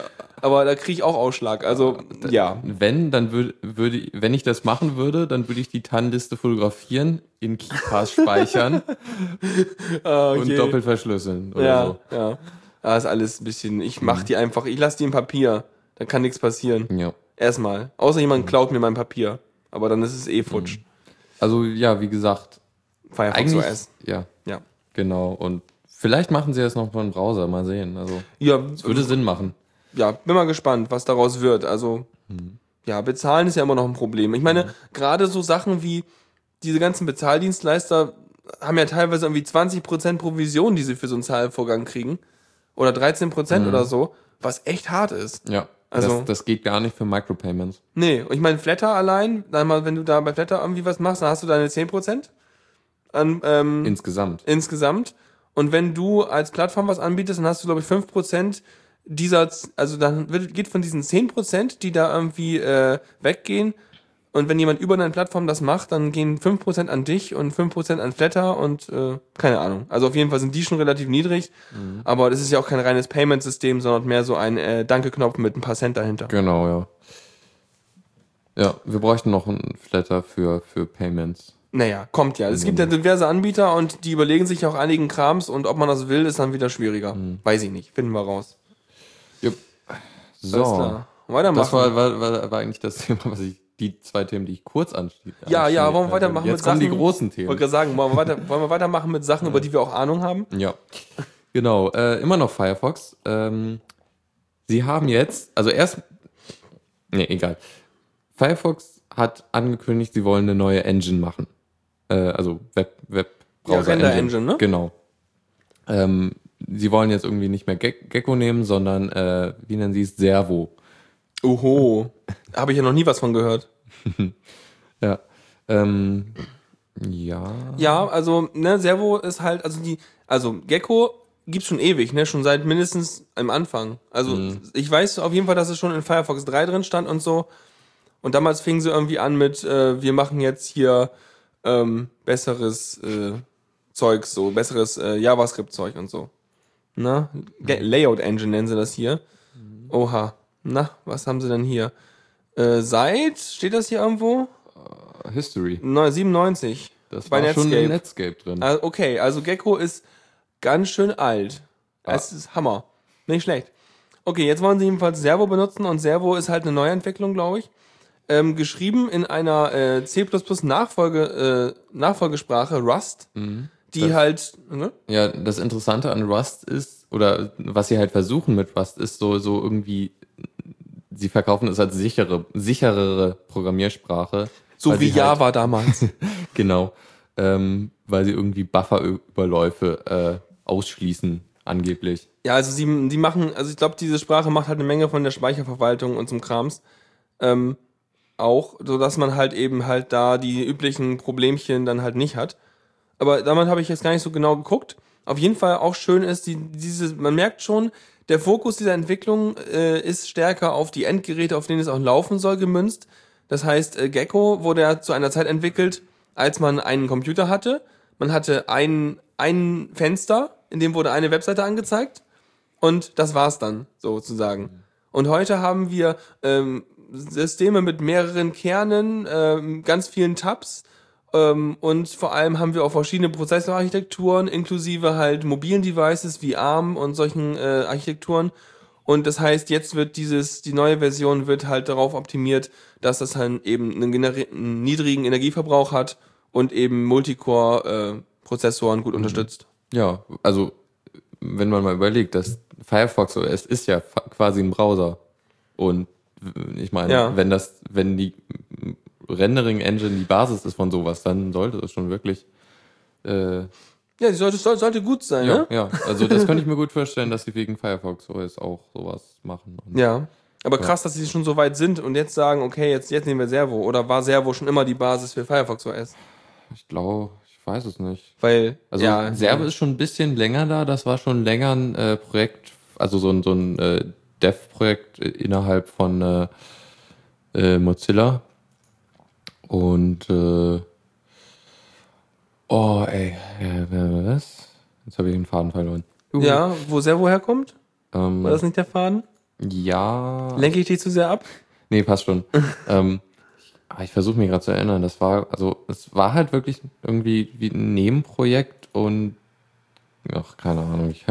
aber 0.41 0.63
da 0.63 0.75
kriege 0.75 0.91
ich 0.91 1.01
auch 1.01 1.15
Ausschlag. 1.15 1.65
Also, 1.65 1.97
ja. 2.29 2.61
Wenn, 2.63 3.09
dann 3.09 3.31
würde, 3.31 3.55
würde, 3.63 3.97
ich- 3.97 4.11
wenn 4.13 4.31
ich 4.35 4.43
das 4.43 4.63
machen 4.63 4.95
würde, 4.95 5.25
dann 5.25 5.47
würde 5.47 5.59
ich 5.59 5.69
die 5.69 5.81
TAN-Liste 5.81 6.37
fotografieren, 6.37 7.23
in 7.39 7.57
KeyPass 7.57 8.11
speichern 8.11 8.83
Oh, 10.03 10.35
und 10.39 10.47
je. 10.49 10.55
doppelt 10.55 10.83
verschlüsseln 10.83 11.51
oder 11.53 11.65
Ja, 11.65 11.85
so. 11.85 12.15
ja. 12.15 12.37
Da 12.83 12.95
ist 12.97 13.07
alles 13.07 13.41
ein 13.41 13.45
bisschen, 13.45 13.81
ich 13.81 14.03
mach 14.03 14.21
die 14.21 14.35
einfach, 14.35 14.67
ich 14.67 14.77
lasse 14.77 14.99
die 14.99 15.05
im 15.05 15.11
Papier. 15.11 15.63
Da 15.95 16.05
kann 16.05 16.21
nichts 16.21 16.37
passieren. 16.37 16.87
Ja. 16.95 17.11
Erstmal. 17.37 17.89
Außer 17.97 18.19
jemand 18.19 18.45
klaut 18.45 18.71
mir 18.71 18.79
mein 18.79 18.93
Papier. 18.93 19.39
Aber 19.71 19.89
dann 19.89 20.03
ist 20.03 20.13
es 20.13 20.27
eh 20.27 20.43
futsch. 20.43 20.77
Also 21.39 21.63
ja, 21.63 21.99
wie 22.01 22.07
gesagt, 22.07 22.61
Firefox 23.09 23.39
eigentlich, 23.39 23.65
OS. 23.65 23.89
ja, 24.05 24.25
Ja. 24.45 24.61
genau. 24.93 25.31
Und 25.31 25.63
vielleicht 25.99 26.29
machen 26.31 26.53
sie 26.53 26.61
das 26.61 26.75
noch 26.75 26.91
von 26.91 27.11
Browser, 27.11 27.47
mal 27.47 27.65
sehen. 27.65 27.97
Also 27.97 28.21
Ja, 28.39 28.59
würde 28.83 29.03
Sinn 29.03 29.23
machen. 29.23 29.53
ja, 29.93 30.11
bin 30.11 30.35
mal 30.35 30.45
gespannt, 30.45 30.91
was 30.91 31.05
daraus 31.05 31.41
wird. 31.41 31.65
Also, 31.65 32.05
ja, 32.85 33.01
bezahlen 33.01 33.47
ist 33.47 33.55
ja 33.55 33.63
immer 33.63 33.75
noch 33.75 33.85
ein 33.85 33.93
Problem. 33.93 34.33
Ich 34.35 34.43
meine, 34.43 34.73
gerade 34.93 35.27
so 35.27 35.41
Sachen 35.41 35.81
wie 35.81 36.03
diese 36.63 36.79
ganzen 36.79 37.05
Bezahldienstleister 37.05 38.13
haben 38.61 38.77
ja 38.77 38.85
teilweise 38.85 39.25
irgendwie 39.25 39.41
20% 39.43 40.17
Provision, 40.17 40.75
die 40.75 40.83
sie 40.83 40.95
für 40.95 41.07
so 41.07 41.15
einen 41.15 41.23
Zahlvorgang 41.23 41.83
kriegen. 41.85 42.19
Oder 42.75 42.91
13% 42.91 43.67
oder 43.67 43.85
so, 43.85 44.13
was 44.39 44.61
echt 44.65 44.91
hart 44.91 45.11
ist. 45.11 45.49
Ja. 45.49 45.67
Also- 45.89 46.17
das, 46.19 46.25
das 46.25 46.45
geht 46.45 46.63
gar 46.63 46.79
nicht 46.79 46.95
für 46.95 47.05
Micropayments. 47.05 47.81
Nee, 47.95 48.21
und 48.21 48.33
ich 48.33 48.39
meine, 48.39 48.59
Flatter 48.59 48.89
allein, 48.93 49.43
dann 49.51 49.65
mal, 49.67 49.83
wenn 49.83 49.95
du 49.95 50.03
da 50.03 50.19
bei 50.21 50.33
Flatter 50.33 50.61
irgendwie 50.61 50.85
was 50.85 50.99
machst, 50.99 51.21
dann 51.23 51.29
hast 51.29 51.41
du 51.43 51.47
deine 51.47 51.67
10% 51.69 52.29
an, 53.13 53.41
ähm, 53.43 53.85
Insgesamt. 53.85 54.43
insgesamt. 54.45 55.15
Und 55.57 55.71
wenn 55.71 55.95
du 55.95 56.21
als 56.21 56.51
Plattform 56.51 56.87
was 56.87 56.99
anbietest, 56.99 57.39
dann 57.39 57.47
hast 57.47 57.63
du, 57.63 57.67
glaube 57.67 57.81
ich, 57.81 57.87
5% 57.87 58.61
dieser, 59.05 59.49
also 59.75 59.97
dann 59.97 60.29
wird, 60.29 60.53
geht 60.53 60.67
von 60.67 60.83
diesen 60.83 61.01
10%, 61.01 61.79
die 61.79 61.91
da 61.91 62.13
irgendwie 62.13 62.59
äh, 62.59 62.99
weggehen. 63.21 63.73
Und 64.33 64.49
wenn 64.49 64.59
jemand 64.59 64.79
über 64.81 64.97
deine 64.97 65.09
Plattform 65.09 65.47
das 65.47 65.61
macht, 65.61 65.91
dann 65.91 66.11
gehen 66.11 66.37
5% 66.37 66.89
an 66.89 67.05
dich 67.05 67.33
und 67.33 67.55
5% 67.55 67.97
an 67.97 68.11
Flatter 68.11 68.55
und 68.55 68.87
äh, 68.89 69.17
keine 69.35 69.57
Ahnung. 69.57 69.87
Also 69.89 70.05
auf 70.05 70.15
jeden 70.15 70.29
Fall 70.29 70.39
sind 70.39 70.53
die 70.53 70.61
schon 70.61 70.77
relativ 70.77 71.07
niedrig. 71.07 71.51
Aber 72.03 72.29
das 72.29 72.39
ist 72.39 72.51
ja 72.51 72.59
auch 72.59 72.67
kein 72.67 72.79
reines 72.79 73.07
Payment-System, 73.07 73.81
sondern 73.81 74.05
mehr 74.05 74.23
so 74.23 74.35
ein 74.35 74.59
äh, 74.59 74.85
Danke-Knopf 74.85 75.39
mit 75.39 75.57
ein 75.57 75.61
paar 75.61 75.73
Cent 75.73 75.97
dahinter. 75.97 76.27
Genau, 76.27 76.67
ja. 76.67 76.87
Ja, 78.55 78.75
wir 78.85 78.99
bräuchten 78.99 79.31
noch 79.31 79.47
einen 79.47 79.75
Flatter 79.75 80.21
für, 80.21 80.61
für 80.61 80.85
Payments. 80.85 81.56
Naja, 81.71 82.07
kommt 82.11 82.39
ja. 82.39 82.49
Es 82.49 82.63
gibt 82.63 82.79
ja 82.79 82.85
diverse 82.85 83.27
Anbieter 83.27 83.75
und 83.75 84.03
die 84.05 84.11
überlegen 84.11 84.45
sich 84.47 84.65
auch 84.65 84.75
einigen 84.75 85.07
Krams 85.07 85.49
und 85.49 85.67
ob 85.67 85.77
man 85.77 85.87
das 85.87 86.07
will, 86.07 86.25
ist 86.25 86.39
dann 86.39 86.53
wieder 86.53 86.69
schwieriger. 86.69 87.15
Weiß 87.43 87.61
ich 87.63 87.71
nicht. 87.71 87.91
Finden 87.93 88.11
wir 88.11 88.21
raus. 88.21 88.57
Jupp. 89.41 89.55
So. 90.39 90.63
Alles 90.63 90.75
klar. 90.75 91.07
Weitermachen. 91.27 91.61
Das 91.61 91.73
war, 91.73 91.95
war, 91.95 92.19
war, 92.21 92.51
war 92.51 92.59
eigentlich 92.59 92.79
das 92.79 92.95
Thema, 93.05 93.19
was 93.25 93.41
ich, 93.41 93.59
die 93.79 93.99
zwei 93.99 94.23
Themen, 94.23 94.45
die 94.45 94.53
ich 94.53 94.63
kurz 94.63 94.93
anschließe. 94.93 95.35
ja, 95.47 95.67
ja, 95.67 95.93
wollen 95.93 96.07
wir 96.07 96.13
weitermachen 96.13 96.45
Jetzt 96.47 96.59
mit 96.59 96.65
Sachen. 96.65 96.79
die 96.79 96.89
großen 96.89 97.27
Wollte 97.27 97.35
Themen. 97.35 97.57
gerade 97.57 97.69
sagen, 97.69 97.97
wollen 97.97 98.13
wir, 98.13 98.17
weiter, 98.17 98.49
wollen 98.49 98.61
wir 98.61 98.69
weitermachen 98.69 99.11
mit 99.11 99.25
Sachen, 99.25 99.47
über 99.47 99.59
die 99.59 99.71
wir 99.71 99.81
auch 99.81 99.93
Ahnung 99.93 100.23
haben? 100.23 100.47
Ja. 100.57 100.73
Genau, 101.53 101.89
äh, 101.91 102.19
immer 102.21 102.37
noch 102.37 102.49
Firefox. 102.49 103.17
Ähm, 103.25 103.81
sie 104.67 104.83
haben 104.83 105.07
jetzt, 105.09 105.51
also 105.55 105.69
erst, 105.69 106.01
nee, 107.11 107.25
egal. 107.25 107.57
Firefox 108.35 109.01
hat 109.15 109.45
angekündigt, 109.51 110.13
sie 110.13 110.23
wollen 110.23 110.45
eine 110.45 110.55
neue 110.55 110.83
Engine 110.83 111.19
machen. 111.19 111.47
Äh, 112.09 112.15
also 112.15 112.59
Web, 112.73 112.97
Web 113.07 113.29
Ja, 113.67 113.75
Browser 113.75 113.91
Render 113.91 114.13
Engine, 114.13 114.41
ne? 114.41 114.55
Genau. 114.57 114.91
Ähm, 115.87 116.31
sie 116.67 116.91
wollen 116.91 117.09
jetzt 117.09 117.23
irgendwie 117.25 117.49
nicht 117.49 117.67
mehr 117.67 117.75
Ge 117.75 117.93
Gecko 118.09 118.35
nehmen, 118.35 118.63
sondern, 118.63 119.09
äh, 119.09 119.53
wie 119.67 119.75
nennen 119.77 119.93
sie 119.93 120.01
es, 120.01 120.15
Servo. 120.17 120.69
Oho. 121.43 122.11
Habe 122.55 122.71
ich 122.71 122.77
ja 122.77 122.83
noch 122.83 122.93
nie 122.93 123.05
was 123.05 123.19
von 123.19 123.33
gehört. 123.33 123.69
Ja. 125.01 125.19
Ähm, 125.67 126.33
Ja. 126.99 127.53
Ja, 127.77 128.07
also, 128.07 128.49
ne, 128.53 128.79
Servo 128.79 129.17
ist 129.17 129.41
halt, 129.41 129.63
also 129.63 129.79
die, 129.81 129.99
also 130.25 130.55
Gecko 130.65 131.11
gibt's 131.45 131.67
schon 131.67 131.79
ewig, 131.79 132.13
ne, 132.13 132.25
schon 132.25 132.43
seit 132.43 132.65
mindestens 132.65 133.23
am 133.35 133.51
Anfang. 133.51 133.99
Also, 134.09 134.35
Mhm. 134.35 134.61
ich 134.73 134.89
weiß 134.89 135.19
auf 135.19 135.33
jeden 135.33 135.45
Fall, 135.45 135.53
dass 135.55 135.69
es 135.69 135.77
schon 135.77 135.93
in 135.93 136.01
Firefox 136.01 136.45
3 136.45 136.65
drin 136.65 136.83
stand 136.83 137.07
und 137.07 137.21
so. 137.21 137.45
Und 138.21 138.33
damals 138.33 138.59
fingen 138.61 138.81
sie 138.81 138.89
irgendwie 138.89 139.19
an 139.19 139.37
mit, 139.37 139.63
äh, 139.63 140.01
wir 140.01 140.13
machen 140.13 140.41
jetzt 140.41 140.65
hier 140.65 141.11
ähm, 141.63 142.09
besseres 142.25 142.97
äh, 142.99 143.33
Zeug, 143.93 144.25
so, 144.25 144.51
besseres 144.51 144.97
äh, 144.97 145.15
JavaScript-Zeug 145.15 145.95
und 145.95 146.09
so. 146.09 146.29
Na, 146.95 147.29
Ga- 147.63 147.79
Layout 147.79 148.19
Engine 148.19 148.51
nennen 148.51 148.67
sie 148.67 148.75
das 148.75 148.93
hier. 148.93 149.19
Oha. 149.89 150.35
Na, 150.63 150.89
was 151.05 151.27
haben 151.27 151.39
sie 151.41 151.47
denn 151.47 151.63
hier? 151.63 151.91
Äh, 152.55 152.81
seit, 152.81 153.37
steht 153.39 153.73
das 153.73 153.87
hier 153.89 153.99
irgendwo? 153.99 154.47
History. 155.33 155.79
Neu- 155.81 156.11
97. 156.11 156.91
Das 157.09 157.29
war 157.31 157.39
schon 157.53 157.69
Netscape. 157.69 157.83
in 157.83 157.89
Netscape 157.89 158.33
drin. 158.43 158.63
Ah, 158.63 158.77
Okay, 158.81 159.19
also 159.19 159.41
Gecko 159.41 159.77
ist 159.77 160.03
ganz 160.61 160.89
schön 160.89 161.11
alt. 161.11 161.61
Es 162.03 162.31
ist 162.31 162.55
Hammer. 162.55 162.85
Nicht 163.27 163.43
schlecht. 163.43 163.71
Okay, 164.25 164.45
jetzt 164.45 164.61
wollen 164.61 164.79
sie 164.79 164.85
jedenfalls 164.85 165.21
Servo 165.21 165.47
benutzen 165.47 165.85
und 165.85 165.99
Servo 165.99 166.35
ist 166.35 166.49
halt 166.49 166.63
eine 166.63 166.71
Neuentwicklung, 166.73 167.33
glaube 167.33 167.59
ich. 167.59 167.69
Ähm, 168.29 168.55
geschrieben 168.55 169.07
in 169.09 169.25
einer 169.25 169.73
äh, 169.73 170.03
C 170.05 170.25
Nachfolge, 170.63 171.73
äh, 171.75 171.79
Nachfolgesprache 171.97 172.77
Rust, 172.79 173.29
die 173.35 174.01
Das- 174.01 174.13
halt, 174.13 174.53
ne? 174.69 174.91
Ja, 175.07 175.29
das 175.29 175.59
Interessante 175.59 176.11
an 176.11 176.23
Rust 176.23 176.65
ist, 176.65 177.07
oder 177.09 177.53
was 177.57 177.87
sie 177.87 177.97
halt 177.97 178.11
versuchen 178.11 178.55
mit 178.55 178.75
Rust, 178.75 178.97
ist 178.97 179.19
so, 179.19 179.39
so 179.39 179.61
irgendwie, 179.61 180.11
sie 181.15 181.29
verkaufen 181.29 181.69
es 181.69 181.79
als 181.79 181.95
sichere, 181.95 182.45
sicherere 182.53 183.37
Programmiersprache. 183.47 184.49
so 184.77 184.99
wie 184.99 185.05
halt- 185.05 185.15
Java 185.15 185.51
damals. 185.51 186.05
Genau. 186.53 186.91
Ähm, 187.37 187.91
weil 188.07 188.25
sie 188.25 188.31
irgendwie 188.31 188.63
Bufferüberläufe 188.63 190.05
äh, 190.05 190.39
ausschließen, 190.65 191.41
angeblich. 191.65 192.29
Ja, 192.45 192.55
also 192.55 192.71
sie, 192.71 193.09
die 193.09 193.17
machen, 193.17 193.53
also 193.55 193.69
ich 193.69 193.77
glaube, 193.77 193.95
diese 193.99 194.17
Sprache 194.19 194.49
macht 194.49 194.67
halt 194.67 194.79
eine 194.79 194.87
Menge 194.87 195.07
von 195.07 195.23
der 195.23 195.31
Speicherverwaltung 195.31 196.17
und 196.17 196.27
zum 196.29 196.41
Krams. 196.41 196.81
Ähm, 197.39 197.77
auch, 198.37 198.75
so 198.83 198.97
dass 198.97 199.17
man 199.17 199.35
halt 199.35 199.53
eben 199.53 199.85
halt 199.85 200.13
da 200.13 200.37
die 200.37 200.65
üblichen 200.65 201.17
Problemchen 201.17 201.85
dann 201.85 202.01
halt 202.01 202.15
nicht 202.15 202.35
hat. 202.35 202.57
Aber 203.19 203.41
damit 203.41 203.67
habe 203.67 203.81
ich 203.81 203.89
jetzt 203.89 204.03
gar 204.03 204.11
nicht 204.11 204.21
so 204.21 204.31
genau 204.31 204.55
geguckt. 204.55 204.95
Auf 205.25 205.39
jeden 205.39 205.55
Fall 205.55 205.77
auch 205.77 205.95
schön 205.95 206.23
ist, 206.23 206.47
die, 206.47 206.55
diese, 206.55 207.15
man 207.15 207.35
merkt 207.35 207.61
schon, 207.61 207.91
der 208.29 208.39
Fokus 208.39 208.77
dieser 208.77 208.93
Entwicklung 208.93 209.55
äh, 209.57 209.99
ist 209.99 210.29
stärker 210.29 210.73
auf 210.73 210.91
die 210.91 211.05
Endgeräte, 211.05 211.57
auf 211.57 211.67
denen 211.67 211.79
es 211.79 211.87
auch 211.87 211.99
laufen 211.99 212.39
soll, 212.39 212.57
gemünzt. 212.57 213.07
Das 213.47 213.63
heißt, 213.63 213.99
äh, 213.99 214.09
Gecko 214.09 214.63
wurde 214.63 214.81
ja 214.81 215.01
zu 215.01 215.13
einer 215.13 215.31
Zeit 215.31 215.47
entwickelt, 215.47 216.01
als 216.35 216.59
man 216.59 216.79
einen 216.79 217.07
Computer 217.07 217.49
hatte. 217.49 217.81
Man 218.19 218.31
hatte 218.31 218.69
ein, 218.69 219.19
ein 219.37 219.89
Fenster, 219.93 220.55
in 220.69 220.79
dem 220.79 220.93
wurde 220.93 221.11
eine 221.11 221.31
Webseite 221.31 221.63
angezeigt 221.63 222.23
und 222.79 223.17
das 223.17 223.33
war's 223.33 223.59
dann 223.59 223.87
sozusagen. 223.97 224.83
Und 225.11 225.27
heute 225.27 225.59
haben 225.59 225.89
wir 225.89 226.17
ähm, 226.43 226.83
Systeme 227.11 227.81
mit 227.81 228.01
mehreren 228.01 228.53
Kernen, 228.53 229.27
ähm, 229.29 229.83
ganz 229.83 230.07
vielen 230.07 230.35
Tabs 230.35 230.83
ähm, 231.33 231.77
und 231.81 232.09
vor 232.09 232.33
allem 232.33 232.59
haben 232.59 232.73
wir 232.73 232.83
auch 232.83 232.91
verschiedene 232.91 233.29
Prozessorarchitekturen 233.29 234.47
inklusive 234.47 235.15
halt 235.15 235.43
mobilen 235.43 235.81
Devices 235.81 236.41
wie 236.41 236.55
ARM 236.55 236.95
und 236.97 237.15
solchen 237.15 237.55
äh, 237.57 237.85
Architekturen. 237.87 238.51
Und 239.03 239.27
das 239.27 239.39
heißt, 239.39 239.69
jetzt 239.69 239.95
wird 239.95 240.17
dieses, 240.17 240.61
die 240.61 240.73
neue 240.73 240.99
Version 240.99 241.47
wird 241.47 241.67
halt 241.67 241.89
darauf 241.89 242.13
optimiert, 242.13 242.69
dass 243.01 243.19
das 243.19 243.35
halt 243.35 243.65
eben 243.65 243.93
einen, 243.93 244.13
einen 244.13 244.83
niedrigen 244.83 245.25
Energieverbrauch 245.25 245.91
hat 245.91 246.17
und 246.51 246.73
eben 246.73 247.05
Multicore-Prozessoren 247.05 249.03
gut 249.03 249.15
unterstützt. 249.15 249.65
Ja, 249.93 250.25
also 250.43 250.73
wenn 251.39 251.69
man 251.69 251.83
mal 251.83 251.93
überlegt, 251.93 252.35
dass 252.35 252.59
Firefox 252.85 253.37
OS 253.37 253.65
ist 253.65 253.87
ja 253.87 254.01
quasi 254.01 254.61
ein 254.61 254.71
Browser. 254.71 255.19
Und 255.77 256.03
äh, 256.03 256.16
ich 256.75 256.91
meine, 256.91 257.11
Ja. 257.13 257.35
wenn 257.35 257.49
das, 257.49 257.79
wenn 257.89 258.17
die 258.17 258.33
Rendering 259.29 259.79
Engine 259.81 260.11
die 260.17 260.23
Basis 260.23 260.65
ist 260.65 260.75
von 260.75 260.91
sowas, 260.91 261.23
dann 261.23 261.51
sollte 261.53 261.79
das 261.81 261.91
schon 261.91 262.09
wirklich 262.09 262.45
äh, 263.25 263.59
Ja, 263.59 263.67
die 264.29 264.33
sollte, 264.33 264.57
sollte, 264.57 264.79
sollte 264.79 265.01
gut 265.01 265.23
sein, 265.23 265.47
ja, 265.47 265.57
ne? 265.59 265.67
ja. 265.69 265.89
Also 266.05 266.27
das 266.27 266.45
könnte 266.45 266.61
ich 266.61 266.67
mir 266.67 266.75
gut 266.75 266.91
vorstellen, 266.91 267.29
dass 267.29 267.43
sie 267.43 267.53
wegen 267.55 267.77
Firefox 267.77 268.29
OS 268.29 268.57
auch 268.57 268.79
sowas 268.93 269.35
machen. 269.43 269.77
Ja. 269.95 270.27
Aber 270.63 270.79
krass, 270.79 271.03
dass 271.03 271.13
sie 271.13 271.25
schon 271.27 271.43
so 271.43 271.55
weit 271.55 271.77
sind 271.77 271.99
und 271.99 272.15
jetzt 272.15 272.33
sagen, 272.33 272.61
okay, 272.61 272.89
jetzt, 272.89 273.11
jetzt 273.11 273.25
nehmen 273.25 273.39
wir 273.39 273.47
Servo. 273.47 273.75
Oder 273.83 274.07
war 274.09 274.23
Servo 274.23 274.53
schon 274.53 274.67
immer 274.67 274.85
die 274.85 274.95
Basis 274.95 275.33
für 275.33 275.45
Firefox 275.45 275.85
OS? 275.85 276.15
Ich 276.73 276.87
glaube, 276.87 277.29
ich 277.47 277.65
weiß 277.65 277.85
es 277.85 277.99
nicht. 277.99 278.35
Weil, 278.41 278.77
Also 278.89 279.05
ja, 279.05 279.33
Servo 279.33 279.65
ist 279.65 279.75
schon 279.75 279.89
ein 279.91 279.97
bisschen 279.97 280.35
länger 280.35 280.65
da. 280.65 280.83
Das 280.83 281.05
war 281.05 281.17
schon 281.19 281.43
länger 281.43 281.73
ein 281.75 281.95
äh, 281.95 282.17
Projekt, 282.17 282.71
also 282.97 283.17
so 283.19 283.29
ein, 283.29 283.43
so 283.43 283.51
ein 283.53 283.77
äh, 283.79 284.03
Dev-Projekt 284.41 285.19
innerhalb 285.19 285.89
von 285.89 286.21
äh, 286.21 286.47
äh, 287.53 287.79
Mozilla. 287.79 288.41
Und 289.67 290.29
äh, 290.29 290.79
oh, 292.67 293.05
ey, 293.07 293.35
äh, 293.59 293.85
was? 293.89 294.69
Jetzt 295.05 295.17
habe 295.17 295.29
ich 295.29 295.35
den 295.35 295.45
Faden 295.45 295.71
verloren. 295.71 296.03
Juhu. 296.33 296.43
ja, 296.43 296.75
wo 296.87 296.99
Servo 296.99 297.27
herkommt? 297.27 297.75
Ähm, 298.13 298.43
War 298.43 298.51
das 298.51 298.61
nicht 298.61 298.77
der 298.77 298.85
Faden? 298.85 299.23
ja. 299.59 300.55
Lenke 300.57 300.79
ich 300.79 300.85
dich 300.87 300.99
zu 300.99 301.09
sehr 301.09 301.29
ab? 301.29 301.43
Nee, 301.89 302.03
passt 302.03 302.25
schon. 302.25 302.43
ähm, 302.87 303.21
aber 303.89 304.03
ich 304.03 304.11
versuche 304.11 304.37
mich 304.37 304.49
gerade 304.49 304.63
zu 304.63 304.71
erinnern. 304.71 305.01
Das 305.01 305.19
war, 305.21 305.47
also, 305.51 305.85
es 305.87 306.13
war 306.13 306.33
halt 306.33 306.51
wirklich 306.51 306.81
irgendwie 307.01 307.51
wie 307.57 307.69
ein 307.69 307.93
Nebenprojekt 307.93 308.89
und 308.91 309.35
ach, 310.31 310.57
keine 310.57 310.81
Ahnung. 310.81 311.09
Ich, 311.09 311.25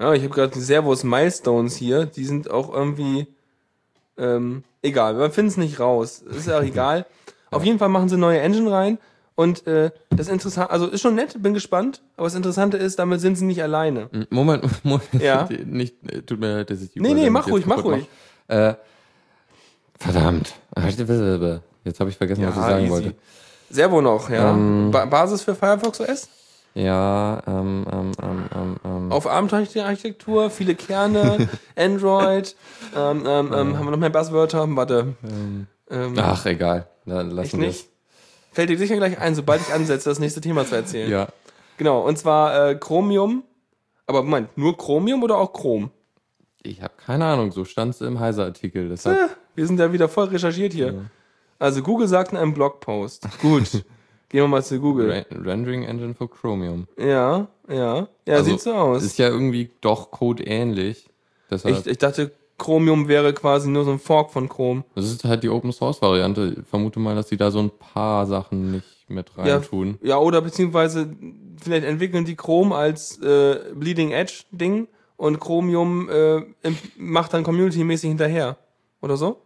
Ja, 0.00 0.14
ich 0.14 0.22
habe 0.22 0.34
gerade 0.34 0.52
die 0.52 0.60
Servos 0.60 1.04
Milestones 1.04 1.76
hier. 1.76 2.06
Die 2.06 2.24
sind 2.24 2.50
auch 2.50 2.72
irgendwie, 2.72 3.26
ähm, 4.16 4.64
egal. 4.80 5.18
Wir 5.18 5.30
finden 5.30 5.50
es 5.50 5.56
nicht 5.58 5.78
raus. 5.78 6.22
Ist 6.22 6.48
ja 6.48 6.58
auch 6.58 6.62
egal. 6.62 7.04
Auf 7.50 7.64
jeden 7.64 7.78
Fall 7.78 7.90
machen 7.90 8.08
sie 8.08 8.16
neue 8.16 8.40
Engine 8.40 8.70
rein. 8.70 8.98
Und 9.34 9.66
äh, 9.66 9.90
das 10.10 10.28
Interessante, 10.28 10.70
also 10.70 10.86
ist 10.86 11.02
schon 11.02 11.14
nett, 11.14 11.42
bin 11.42 11.52
gespannt. 11.52 12.02
Aber 12.16 12.26
das 12.26 12.34
Interessante 12.34 12.76
ist, 12.76 12.98
damit 12.98 13.20
sind 13.20 13.36
sie 13.36 13.44
nicht 13.44 13.62
alleine. 13.62 14.08
Moment, 14.30 14.64
Moment. 14.84 15.12
Ja. 15.18 15.48
Nicht, 15.64 15.96
äh, 16.10 16.22
tut 16.22 16.40
mir 16.40 16.56
leid, 16.56 16.70
dass 16.70 16.80
ich 16.80 16.92
die 16.92 17.00
Nee, 17.00 17.14
nee, 17.14 17.28
mach 17.28 17.48
ruhig, 17.48 17.66
mach 17.66 17.84
ruhig. 17.84 18.06
Äh, 18.48 18.74
verdammt. 19.98 20.54
Jetzt 21.84 22.00
habe 22.00 22.10
ich 22.10 22.16
vergessen, 22.16 22.46
was 22.46 22.54
ich 22.54 22.60
sagen 22.60 22.84
easy. 22.84 22.90
wollte. 22.90 23.14
Servo 23.70 24.00
noch, 24.00 24.30
ja. 24.30 24.50
Ähm. 24.50 24.90
ba 24.90 25.04
Basis 25.04 25.42
für 25.42 25.54
Firefox 25.54 26.00
OS? 26.00 26.28
Ja, 26.74 27.42
ähm, 27.46 27.84
ähm, 27.90 28.12
ähm, 28.22 28.44
ähm, 28.54 28.76
ähm. 28.84 29.12
Auf 29.12 29.26
ARM-Architektur, 29.26 30.50
viele 30.50 30.74
Kerne, 30.74 31.48
Android. 31.76 32.54
Ähm, 32.96 33.24
ähm, 33.26 33.52
ähm, 33.52 33.76
haben 33.76 33.86
wir 33.86 33.90
noch 33.90 33.98
mehr 33.98 34.10
Buzzwörter? 34.10 34.64
Warte. 34.76 35.14
Ähm, 35.90 36.14
Ach, 36.16 36.46
egal. 36.46 36.86
Dann 37.06 37.30
lassen 37.30 37.40
echt 37.40 37.52
wir 37.58 37.66
nicht? 37.66 37.88
Fällt 38.52 38.70
dir 38.70 38.78
sicher 38.78 38.96
gleich 38.96 39.18
ein, 39.18 39.34
sobald 39.34 39.60
ich 39.60 39.72
ansetze, 39.72 40.08
das 40.08 40.18
nächste 40.18 40.40
Thema 40.40 40.64
zu 40.64 40.76
erzählen. 40.76 41.10
Ja. 41.10 41.28
Genau, 41.76 42.00
und 42.06 42.18
zwar 42.18 42.68
äh, 42.70 42.74
Chromium. 42.76 43.42
Aber 44.06 44.22
Moment, 44.22 44.56
nur 44.56 44.76
Chromium 44.76 45.22
oder 45.22 45.38
auch 45.38 45.52
Chrom? 45.52 45.90
Ich 46.62 46.82
habe 46.82 46.92
keine 47.04 47.24
Ahnung, 47.24 47.52
so 47.52 47.64
stand 47.64 47.94
es 47.94 48.00
im 48.00 48.20
Heise-Artikel. 48.20 48.88
Deshalb, 48.88 49.18
Äh, 49.18 49.28
wir 49.54 49.66
sind 49.66 49.80
ja 49.80 49.92
wieder 49.92 50.08
voll 50.08 50.26
recherchiert 50.26 50.72
hier. 50.72 51.06
Also 51.58 51.82
Google 51.82 52.08
sagt 52.08 52.32
in 52.32 52.38
einem 52.38 52.54
Blogpost. 52.54 53.26
Gut. 53.40 53.84
Gehen 54.30 54.42
wir 54.42 54.48
mal 54.48 54.62
zu 54.62 54.78
Google. 54.80 55.10
Re 55.10 55.26
Rendering 55.30 55.82
Engine 55.82 56.14
for 56.14 56.30
Chromium. 56.30 56.86
Ja, 56.96 57.48
ja. 57.68 58.08
Ja, 58.26 58.34
Also, 58.36 58.50
sieht 58.50 58.60
so 58.60 58.72
aus. 58.72 59.02
Ist 59.02 59.18
ja 59.18 59.28
irgendwie 59.28 59.70
doch 59.80 60.10
codeähnlich. 60.12 61.08
Deshalb, 61.50 61.78
Ich, 61.80 61.86
ich 61.86 61.98
dachte, 61.98 62.30
Chromium 62.56 63.08
wäre 63.08 63.32
quasi 63.32 63.68
nur 63.68 63.84
so 63.84 63.90
ein 63.90 63.98
Fork 63.98 64.30
von 64.30 64.48
Chrome. 64.48 64.84
das 64.94 65.06
ist 65.06 65.24
halt 65.24 65.42
die 65.42 65.48
Open 65.48 65.72
Source 65.72 66.00
Variante. 66.00 66.56
Ich 66.60 66.66
vermute 66.68 67.00
mal, 67.00 67.14
dass 67.16 67.26
die 67.26 67.36
da 67.36 67.50
so 67.50 67.58
ein 67.58 67.70
paar 67.70 68.26
Sachen 68.26 68.70
nicht 68.70 68.86
mit 69.08 69.36
reintun. 69.36 69.98
Ja, 70.02 70.18
oder 70.18 70.40
beziehungsweise 70.40 71.12
vielleicht 71.60 71.84
entwickeln 71.84 72.24
die 72.24 72.36
Chrome 72.36 72.74
als 72.76 73.20
äh, 73.22 73.58
Bleeding 73.74 74.12
Edge 74.12 74.44
Ding 74.52 74.86
und 75.16 75.40
Chromium 75.40 76.08
äh, 76.08 76.42
macht 76.96 77.34
dann 77.34 77.42
community-mäßig 77.42 78.08
hinterher. 78.10 78.56
Oder 79.02 79.16
so? 79.16 79.40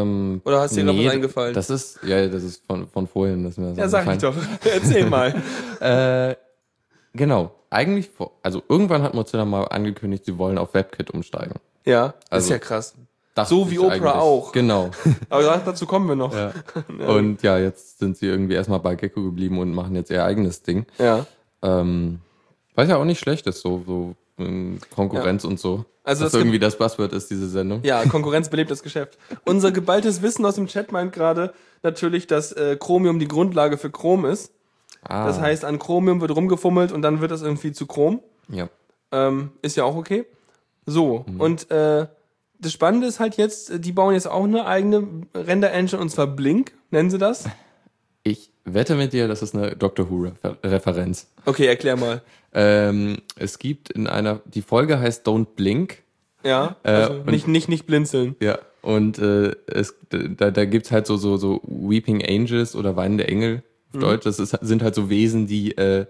Ähm, 0.00 0.40
Oder 0.44 0.60
hast 0.60 0.76
dir 0.76 0.84
gerade 0.84 1.04
was 1.04 1.12
eingefallen? 1.12 1.54
Das 1.54 1.70
ist, 1.70 1.98
ja, 2.04 2.26
das 2.28 2.42
ist 2.44 2.62
von, 2.66 2.86
von 2.88 3.06
vorhin. 3.06 3.44
Das 3.44 3.52
ist 3.52 3.58
mir 3.58 3.72
ja, 3.74 3.88
sag 3.88 4.06
ich 4.12 4.18
doch. 4.18 4.34
Erzähl 4.64 5.06
mal. 5.08 5.34
Äh, 5.80 6.36
genau. 7.12 7.52
Eigentlich, 7.70 8.08
vor, 8.10 8.32
also 8.42 8.62
irgendwann 8.68 9.02
hat 9.02 9.14
Mozilla 9.14 9.44
mal 9.44 9.64
angekündigt, 9.64 10.24
sie 10.26 10.38
wollen 10.38 10.58
auf 10.58 10.74
WebKit 10.74 11.10
umsteigen. 11.10 11.54
Ja, 11.84 12.06
ist 12.06 12.14
Also- 12.30 12.52
ja 12.52 12.58
krass. 12.58 12.94
Dachte 13.34 13.48
So 13.48 13.70
wie 13.70 13.78
Opera 13.78 13.94
eigentlich. 13.94 14.12
auch. 14.12 14.52
Genau. 14.52 14.90
Aber 15.30 15.42
da- 15.42 15.56
dazu 15.64 15.86
kommen 15.86 16.06
wir 16.06 16.16
noch. 16.16 16.34
ja. 16.36 16.52
Und 17.08 17.42
ja, 17.42 17.56
jetzt 17.58 17.98
sind 17.98 18.18
sie 18.18 18.26
irgendwie 18.26 18.52
erstmal 18.54 18.78
bei 18.80 18.94
Gecko 18.94 19.22
geblieben 19.22 19.58
und 19.58 19.72
machen 19.72 19.94
jetzt 19.96 20.10
ihr 20.10 20.22
eigenes 20.22 20.62
Ding. 20.62 20.84
Ja. 20.98 21.24
Ähm, 21.62 22.20
was 22.74 22.88
ja 22.90 22.96
auch 22.98 23.04
nicht 23.06 23.20
schlecht 23.20 23.46
ist, 23.46 23.62
so, 23.62 23.82
so 23.86 24.14
ähm, 24.38 24.78
Konkurrenz 24.94 25.44
und 25.44 25.58
so. 25.58 25.86
Also 26.04 26.24
das 26.24 26.34
irgendwie 26.34 26.58
das 26.58 26.76
Buzzword 26.76 27.12
ist, 27.12 27.30
diese 27.30 27.48
Sendung. 27.48 27.80
Ja, 27.84 28.04
Konkurrenz 28.06 28.48
belebt 28.48 28.70
das 28.70 28.82
Geschäft. 28.82 29.18
Unser 29.44 29.70
geballtes 29.70 30.20
Wissen 30.22 30.44
aus 30.44 30.56
dem 30.56 30.66
Chat 30.66 30.90
meint 30.92 31.12
gerade 31.12 31.52
natürlich, 31.82 32.26
dass 32.26 32.52
äh, 32.52 32.76
Chromium 32.76 33.18
die 33.20 33.28
Grundlage 33.28 33.78
für 33.78 33.90
Chrom 33.90 34.24
ist. 34.24 34.52
Ah, 35.02 35.26
Das 35.26 35.40
heißt, 35.40 35.64
an 35.64 35.78
Chromium 35.78 36.20
wird 36.20 36.34
rumgefummelt 36.34 36.92
und 36.92 37.02
dann 37.02 37.20
wird 37.20 37.30
das 37.30 37.42
irgendwie 37.42 37.72
zu 37.72 37.86
Chrom. 37.86 38.20
ja. 38.48 38.68
Ähm, 39.14 39.50
ist 39.60 39.76
ja 39.76 39.84
auch 39.84 39.94
okay. 39.96 40.24
So, 40.86 41.24
Mhm. 41.28 41.40
und 41.40 41.70
äh, 41.70 42.06
das 42.58 42.72
Spannende 42.72 43.06
ist 43.08 43.20
halt 43.20 43.36
jetzt, 43.36 43.84
die 43.84 43.92
bauen 43.92 44.14
jetzt 44.14 44.26
auch 44.26 44.44
eine 44.44 44.64
eigene 44.66 45.06
Render-Engine 45.34 46.00
und 46.00 46.08
zwar 46.08 46.26
Blink, 46.28 46.72
nennen 46.90 47.10
sie 47.10 47.18
das. 47.18 47.44
Ich 48.22 48.51
wette 48.64 48.94
mit 48.94 49.12
dir, 49.12 49.28
das 49.28 49.42
ist 49.42 49.54
eine 49.54 49.76
Doctor 49.76 50.08
Who-Referenz. 50.10 51.26
Okay, 51.44 51.66
erklär 51.66 51.96
mal. 51.96 52.22
Ähm, 52.54 53.18
es 53.36 53.58
gibt 53.58 53.90
in 53.90 54.06
einer, 54.06 54.40
die 54.46 54.62
Folge 54.62 55.00
heißt 55.00 55.26
Don't 55.26 55.46
Blink. 55.56 55.98
Ja, 56.44 56.76
Äh, 56.82 56.90
also 56.90 57.12
und- 57.14 57.26
nicht, 57.30 57.48
nicht, 57.48 57.68
nicht 57.68 57.86
blinzeln. 57.86 58.36
Ja. 58.40 58.58
Und 58.82 59.18
äh, 59.18 59.52
es, 59.66 59.94
da, 60.10 60.50
da 60.50 60.64
gibt's 60.64 60.90
halt 60.90 61.06
so, 61.06 61.16
so, 61.16 61.36
so 61.36 61.60
Weeping 61.64 62.22
Angels 62.24 62.74
oder 62.74 62.96
weinende 62.96 63.28
Engel 63.28 63.62
auf 63.94 64.00
Deutsch. 64.00 64.24
Das 64.24 64.38
ist, 64.40 64.50
sind 64.60 64.82
halt 64.82 64.94
so 64.96 65.08
Wesen, 65.08 65.46
die, 65.46 65.76
äh, 65.76 66.06